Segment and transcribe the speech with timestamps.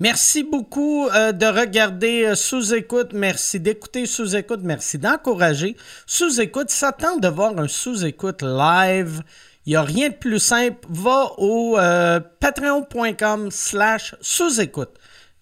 [0.00, 3.12] Merci beaucoup euh, de regarder euh, sous-écoute.
[3.12, 4.60] Merci d'écouter sous-écoute.
[4.64, 6.70] Merci d'encourager sous-écoute.
[6.70, 9.22] Ça tente de voir un sous-écoute live.
[9.66, 10.84] Il n'y a rien de plus simple.
[10.90, 14.90] Va au euh, patreon.com slash sous-écoute.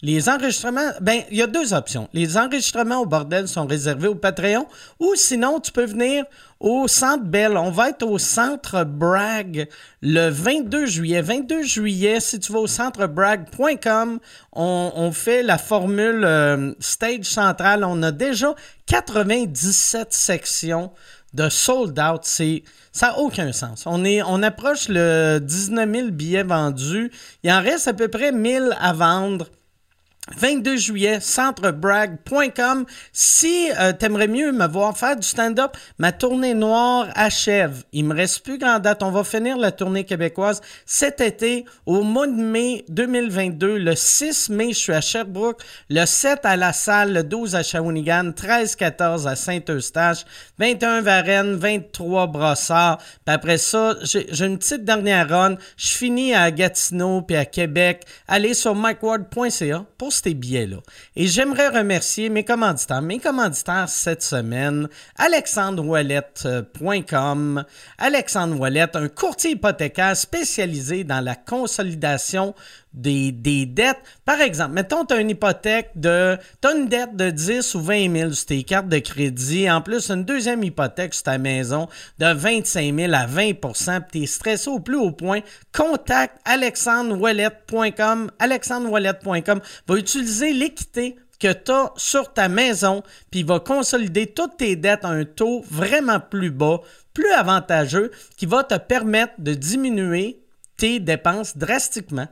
[0.03, 2.07] Les enregistrements, ben, il y a deux options.
[2.13, 4.67] Les enregistrements au bordel sont réservés au Patreon
[4.99, 6.25] ou sinon, tu peux venir
[6.63, 7.57] au Centre Bell.
[7.57, 9.67] On va être au Centre Bragg
[10.01, 11.21] le 22 juillet.
[11.21, 14.19] 22 juillet, si tu vas au centrebragg.com,
[14.53, 17.83] on, fait la formule euh, stage central.
[17.83, 18.55] On a déjà
[18.87, 20.91] 97 sections
[21.33, 22.23] de sold out.
[22.23, 23.83] Ça n'a aucun sens.
[23.85, 27.11] On, approche le 19 000 billets vendus.
[27.43, 29.47] Il en reste à peu près 1000 à vendre.
[30.31, 32.85] 22 juillet, centrebrag.com.
[33.11, 37.83] Si euh, t'aimerais mieux me voir faire du stand-up, ma tournée noire achève.
[37.91, 39.03] Il me reste plus grand date.
[39.03, 43.77] On va finir la tournée québécoise cet été, au mois de mai 2022.
[43.77, 45.61] Le 6 mai, je suis à Sherbrooke.
[45.89, 50.23] Le 7 à la salle, le 12 à Shawinigan, 13-14 à Saint-Eustache,
[50.57, 52.97] 21 Varennes, 23 Brossard.
[53.25, 55.57] Puis après ça, j'ai une petite dernière run.
[55.75, 58.03] Je finis à Gatineau puis à Québec.
[58.29, 60.77] Allez sur mikeward.ca pour ces billets-là.
[61.15, 63.01] Et j'aimerais remercier mes commanditaires.
[63.01, 67.63] Mes commanditaires cette semaine, alexandrewallet.com.
[67.97, 72.53] Alexandre Wallet, un courtier hypothécaire spécialisé dans la consolidation
[72.93, 74.01] des, dettes.
[74.25, 76.37] Par exemple, mettons, tu as une hypothèque de.
[76.61, 79.69] Tu as une dette de 10 ou 20 000 sur tes cartes de crédit.
[79.69, 81.87] En plus, une deuxième hypothèque sur ta maison
[82.19, 85.41] de 25 000 à 20% tu es stressé au plus haut point.
[85.71, 88.31] Contacte alexandrewallet.com.
[88.39, 94.75] Alexandrewallet.com va utiliser l'équité que tu as sur ta maison, puis va consolider toutes tes
[94.77, 96.79] dettes à un taux vraiment plus bas,
[97.13, 100.39] plus avantageux, qui va te permettre de diminuer
[100.77, 102.27] tes dépenses drastiquement.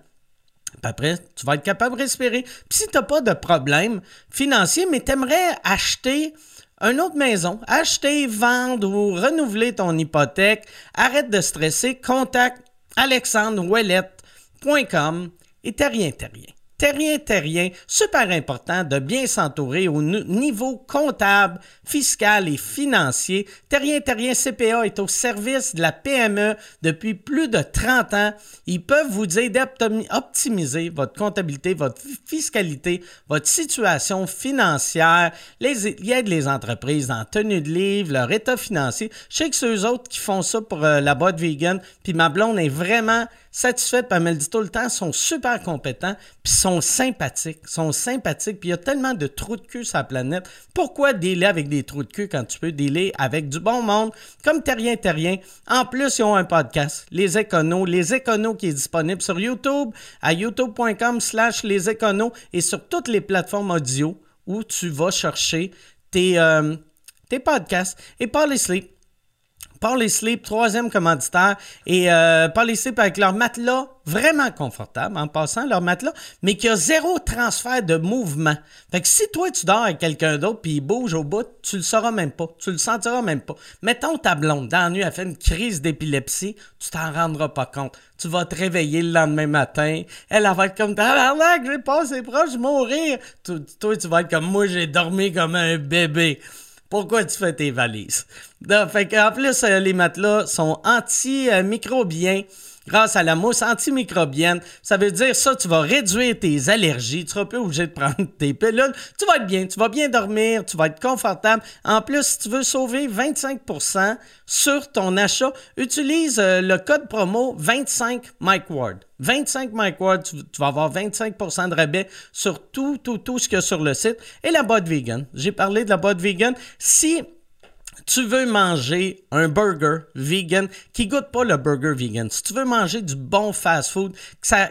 [0.83, 2.43] Après, tu vas être capable de respirer.
[2.43, 6.33] Puis si tu n'as pas de problème financier, mais tu aimerais acheter
[6.81, 10.65] une autre maison, acheter, vendre ou renouveler ton hypothèque,
[10.95, 12.63] arrête de stresser, contacte
[12.97, 15.29] alexandrewellet.com
[15.63, 16.47] et t'as rien, t'as rien.
[16.81, 23.47] Terrien, terrien, super important de bien s'entourer au niveau comptable, fiscal et financier.
[23.69, 28.33] Terrien, terrien CPA est au service de la PME depuis plus de 30 ans.
[28.65, 35.33] Ils peuvent vous aider à optimiser votre comptabilité, votre fiscalité, votre situation financière.
[35.59, 39.11] Les, ils aident les entreprises en tenue de livre, leur état financier.
[39.29, 41.79] Je sais que c'est eux autres qui font ça pour euh, la boîte vegan.
[42.03, 46.15] Puis ma blonde est vraiment satisfaite, puis elle me tout le temps, sont super compétents,
[46.41, 49.97] puis sont sympathiques, sont sympathiques, puis il y a tellement de trous de cul sur
[49.97, 50.49] la planète.
[50.73, 54.11] Pourquoi dealer avec des trous de cul quand tu peux dealer avec du bon monde,
[54.43, 55.37] comme Terrien Terrien?
[55.67, 59.91] En plus, ils ont un podcast, Les Éconos, Les Éconos qui est disponible sur YouTube,
[60.21, 64.17] à youtube.com slash Les Éconos, et sur toutes les plateformes audio
[64.47, 65.71] où tu vas chercher
[66.09, 66.75] tes, euh,
[67.45, 67.97] podcasts.
[68.19, 68.90] Et les Sleep,
[69.81, 75.81] Paul Sleep, troisième commanditaire, et euh, Sleep avec leur matelas vraiment confortable en passant leur
[75.81, 78.55] matelas, mais qui a zéro transfert de mouvement.
[78.91, 81.77] Fait que si toi tu dors avec quelqu'un d'autre puis il bouge au bout, tu
[81.77, 83.55] le sauras même pas, tu le sentiras même pas.
[83.81, 87.65] Mettons ta blonde dans la nuit a fait une crise d'épilepsie, tu t'en rendras pas
[87.65, 87.97] compte.
[88.19, 92.53] Tu vas te réveiller le lendemain matin, elle, va être comme tabarnak, j'ai passé proche
[92.53, 93.17] de mourir.
[93.79, 96.39] Toi tu vas être comme moi, j'ai dormi comme un bébé.
[96.91, 98.27] Pourquoi tu fais tes valises?
[98.89, 102.43] fait en plus, euh, les matelas sont antimicrobiens
[102.87, 104.61] grâce à la mousse antimicrobienne.
[104.81, 107.25] Ça veut dire ça, tu vas réduire tes allergies.
[107.25, 108.93] Tu seras plus obligé de prendre tes pilules.
[109.17, 111.63] Tu vas être bien, tu vas bien dormir, tu vas être confortable.
[111.83, 117.55] En plus, si tu veux sauver 25% sur ton achat, utilise euh, le code promo
[117.57, 118.65] 25 Mike
[119.19, 123.59] 25 Mike tu, vas avoir 25% de rabais sur tout, tout, tout ce qu'il y
[123.59, 124.17] a sur le site.
[124.43, 125.25] Et la boîte vegan.
[125.33, 126.55] J'ai parlé de la boîte vegan.
[126.79, 127.21] Si
[128.13, 132.65] tu veux manger un burger vegan qui goûte pas le burger vegan, si tu veux
[132.65, 134.13] manger du bon fast-food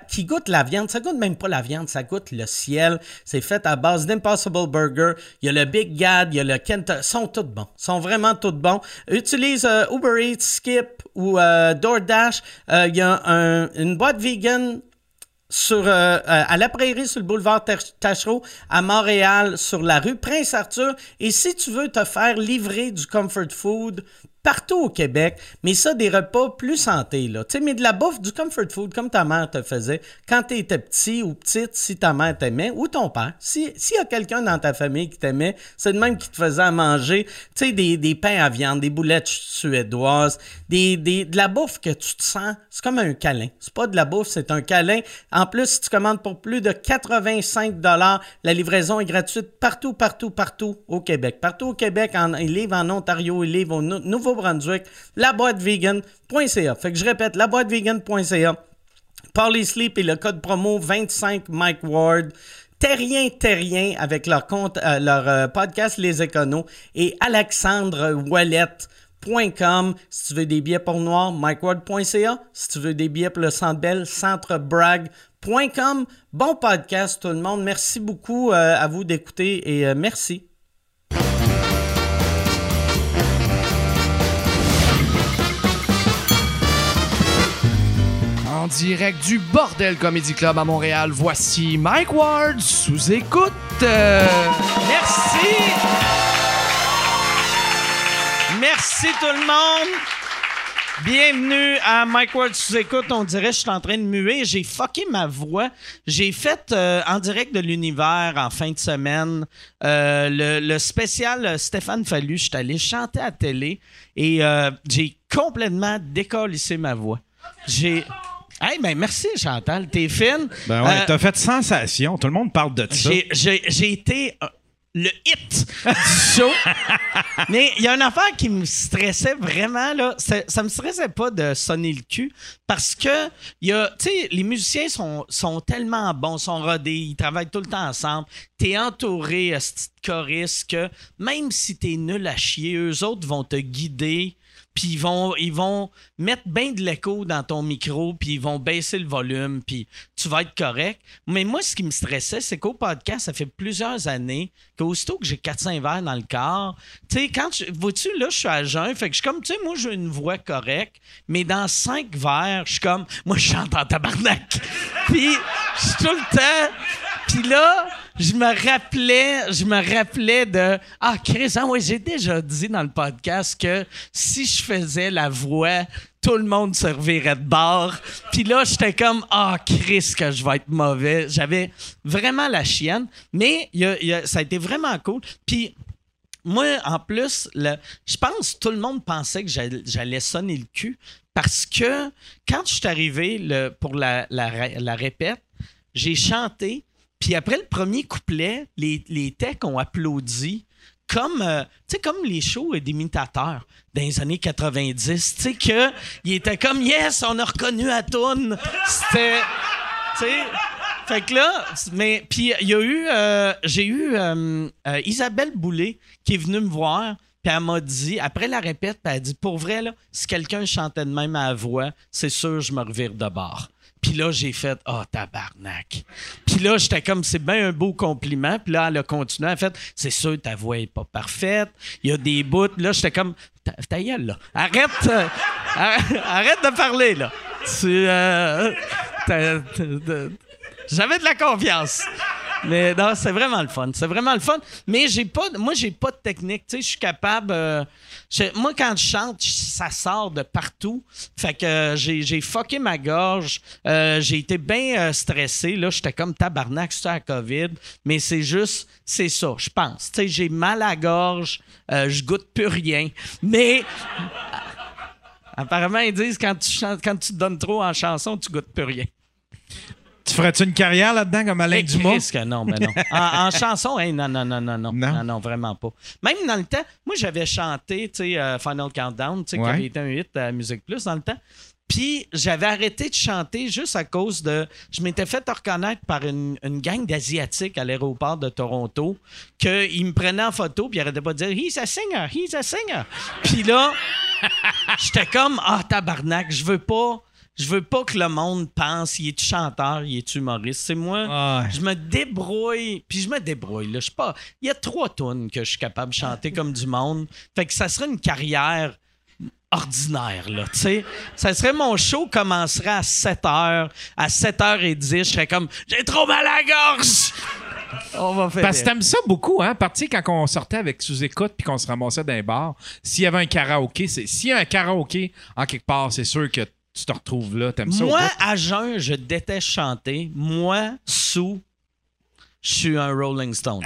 [0.09, 3.01] qui goûte la viande, ça goûte même pas la viande, ça goûte le ciel.
[3.25, 5.13] C'est fait à base d'Impossible Burger.
[5.41, 7.03] Il y a le Big Gad, il y a le Kent.
[7.03, 7.66] sont tous bons.
[7.78, 8.83] sont vraiment tous bons.
[9.09, 12.42] Utilise euh, Uber Eats, Skip ou euh, DoorDash.
[12.71, 13.22] Euh, il y a
[13.75, 14.83] une boîte vegan
[15.51, 17.65] sur, euh, euh, à la Prairie, sur le boulevard
[17.99, 20.95] Tachereau, à Montréal, sur la rue Prince-Arthur.
[21.19, 24.05] Et si tu veux te faire livrer du comfort food
[24.42, 27.45] partout au Québec, mais ça, des repas plus santé, là.
[27.45, 30.42] Tu sais, mais de la bouffe, du comfort food, comme ta mère te faisait quand
[30.45, 33.33] tu étais petit ou petite, si ta mère t'aimait, ou ton père.
[33.39, 36.63] S'il y a quelqu'un dans ta famille qui t'aimait, c'est le même qui te faisait
[36.63, 40.39] à manger, tu sais, des, des, pains à viande, des boulettes suédoises,
[40.69, 43.48] des, des, de la bouffe que tu te sens, c'est comme un câlin.
[43.59, 45.01] C'est pas de la bouffe, c'est un câlin.
[45.33, 47.75] En plus, si tu commandes pour plus de 85
[48.45, 51.39] la livraison est gratuite partout, partout, partout au Québec.
[51.41, 53.83] Partout au Québec, en, il livre en Ontario, il livre au
[54.30, 54.84] Nouveau-Brunswick.
[56.80, 58.56] Fait que je répète, laboîtevegan.ca.
[59.34, 62.32] Parley Sleep et le code promo 25 Mike Ward.
[62.78, 70.28] Terrien Terrien avec leur compte, euh, leur euh, podcast Les Éconos et Alexandre Wallet.com si
[70.28, 72.38] tu veux des billets pour noir, MikeWard.ca.
[72.54, 76.06] Si tu veux des billets pour le Centre Bell, centrebrag.com.
[76.32, 77.62] Bon podcast tout le monde.
[77.62, 80.50] Merci beaucoup euh, à vous d'écouter et merci.
[88.60, 93.54] En direct du Bordel Comedy Club à Montréal, voici Mike Ward sous écoute.
[93.80, 95.57] Merci.
[98.60, 99.89] Merci tout le monde.
[101.07, 103.07] Bienvenue à Mike Ward sous écoute.
[103.09, 104.45] On dirait que je suis en train de muer.
[104.45, 105.71] J'ai fucké ma voix.
[106.06, 109.47] J'ai fait euh, en direct de l'univers en fin de semaine
[109.83, 112.36] euh, le, spécial Stéphane Fallu.
[112.36, 113.80] Je suis allé chanter à télé
[114.16, 117.21] et euh, j'ai complètement décollissé ma voix.
[117.66, 118.04] J'ai
[118.60, 120.48] Hey, ben merci Chantal, t'es fine.
[120.66, 122.18] Ben ouais, t'as fait sensation.
[122.18, 123.10] Tout le monde parle de ça.
[123.33, 124.36] J'ai été
[124.95, 126.51] le hit du show.
[127.48, 130.15] Mais il y a une affaire qui me stressait vraiment, là.
[130.18, 132.33] Ça me stressait pas de sonner le cul
[132.66, 133.30] parce que,
[133.60, 133.91] y a,
[134.30, 138.27] les musiciens sont, sont tellement bons, sont rodés, ils travaillent tout le temps ensemble.
[138.59, 139.59] T'es entouré de
[140.04, 144.36] choristes que même si t'es nul à chier, eux autres vont te guider
[144.75, 148.59] puis ils vont, ils vont mettre bien de l'écho dans ton micro, puis ils vont
[148.59, 149.87] baisser le volume, puis
[150.17, 151.01] tu vas être correct.
[151.27, 155.27] Mais moi, ce qui me stressait, c'est qu'au podcast, ça fait plusieurs années qu'aussitôt que
[155.27, 156.77] j'ai 400 verres dans le corps,
[157.09, 159.43] tu sais, quand tu vois-tu, là, je suis à jeun, fait que je suis comme,
[159.43, 160.97] tu sais, moi, j'ai une voix correcte,
[161.28, 164.61] mais dans cinq verres, je suis comme, moi, je chante en tabarnak.
[165.07, 165.33] puis,
[165.77, 166.75] je suis tout le temps.
[167.32, 167.88] Puis là,
[168.18, 172.82] je me rappelais, je me rappelais de ah Chris, ah ouais, j'ai déjà dit dans
[172.82, 175.84] le podcast que si je faisais la voix,
[176.21, 177.94] tout le monde servirait de bord.
[178.32, 181.28] Puis là, j'étais comme ah Chris que je vais être mauvais.
[181.28, 181.71] J'avais
[182.04, 183.71] vraiment la chienne, mais
[184.24, 185.21] ça a été vraiment cool.
[185.47, 185.77] Puis
[186.44, 189.50] moi, en plus, je pense tout le monde pensait que
[189.84, 190.98] j'allais sonner le cul
[191.32, 192.10] parce que
[192.48, 195.42] quand je suis arrivé pour la, la répète,
[195.94, 196.84] j'ai chanté,
[197.21, 200.67] puis après le premier couplet, les, les techs ont applaudi
[201.07, 201.65] comme, euh,
[202.03, 205.34] comme les shows d'imitateurs dans les années 90.
[205.34, 205.93] Tu sais, qu'ils
[206.33, 209.41] étaient comme, yes, on a reconnu à C'était.
[210.19, 210.43] Tu sais.
[211.07, 214.69] Fait que là, mais puis il y a eu, euh, j'ai eu euh,
[215.05, 219.13] Isabelle Boulay qui est venue me voir, puis elle m'a dit, après la répète, elle
[219.13, 222.61] a dit, pour vrai, là, si quelqu'un chantait de même à la voix, c'est sûr,
[222.61, 223.71] je me revire de bord.
[224.01, 226.05] Puis là, j'ai fait Ah, oh, tabarnak.
[226.47, 228.59] Puis là, j'étais comme C'est bien un beau compliment.
[228.59, 229.49] Puis là, elle a continué.
[229.49, 231.71] Elle a fait C'est sûr, ta voix n'est pas parfaite.
[232.03, 232.69] Il y a des bouts.
[232.79, 233.35] Là, j'étais comme
[233.89, 234.39] Ta gueule, là.
[234.55, 235.27] Arrête, euh,
[235.77, 237.31] arrête, de parler, là.
[237.81, 238.07] Tu.
[238.09, 238.73] Euh,
[240.91, 242.03] J'avais de la confiance.
[242.65, 243.91] Mais c'est vraiment le fun.
[243.95, 244.59] C'est vraiment le fun.
[244.86, 246.65] Mais j'ai pas, moi, j'ai pas de technique.
[246.66, 247.53] Tu sais, je suis capable.
[247.53, 247.84] Euh,
[248.54, 251.03] moi, quand je chante, ça sort de partout.
[251.36, 253.60] Fait que euh, j'ai fucké ma gorge.
[253.86, 255.77] Euh, j'ai été bien stressé.
[255.77, 257.71] Là, j'étais comme tabarnak sur la COVID.
[258.04, 260.11] Mais c'est juste, c'est ça, je pense.
[260.12, 261.61] Tu sais, j'ai mal à la gorge.
[261.90, 263.08] je goûte plus rien.
[263.42, 263.85] Mais.
[265.56, 268.85] Apparemment, ils disent quand tu quand tu te donnes trop en chanson, tu goûtes plus
[268.85, 269.04] rien.
[270.30, 272.30] Tu ferais-tu une carrière là-dedans comme Alain Dumas?
[272.32, 272.92] Que non, mais non.
[273.10, 275.25] En, chanson, non, non, non, non, non, non?
[275.25, 275.92] Non, vraiment pas.
[276.22, 279.68] Même dans le temps, moi, j'avais chanté, tu sais, euh, Final Countdown, tu sais, qui
[279.68, 281.37] avait été un hit à Musique Plus dans le temps.
[281.88, 284.68] Puis j'avais arrêté de chanter juste à cause de.
[284.92, 289.16] Je m'étais fait reconnaître par une, gang d'Asiatiques à l'aéroport de Toronto
[289.58, 292.54] qu'ils me prenaient en photo puis ils arrêtaient pas de dire He's a singer, he's
[292.54, 293.02] a singer.
[293.42, 293.92] Puis là,
[295.00, 297.20] j'étais comme Ah, tabarnak, je veux pas
[297.57, 300.80] je veux pas que le monde pense il est chanteur, il est humoriste.
[300.87, 303.92] C'est moi, je me débrouille, puis je me débrouille.
[303.92, 304.00] Là.
[304.00, 304.35] Je pas.
[304.62, 307.26] Il y a trois tonnes que je suis capable de chanter comme du monde.
[307.54, 308.97] Fait que ça serait une carrière
[309.71, 311.04] ordinaire, là, tu sais.
[311.37, 313.88] Ça serait mon show commencerait à 7 h.
[314.16, 317.33] À 7h10, je serais comme «J'ai trop mal à la gorge!»
[318.14, 318.62] On va faire.
[318.62, 319.75] Parce que t'aimes ça beaucoup, hein?
[319.75, 322.75] Partir quand on sortait avec sous-écoute puis qu'on se ramassait dans un bar.
[323.02, 326.25] S'il y avait un karaoké, c'est s'il y a un karaoké en quelque part, c'est
[326.25, 326.61] sûr que
[327.00, 327.73] tu te retrouves là.
[327.73, 328.04] T'aimes ça?
[328.04, 330.30] Moi, à jeun, je déteste chanter.
[330.35, 331.62] Moi, sous,
[332.62, 333.83] je suis un Rolling Stone.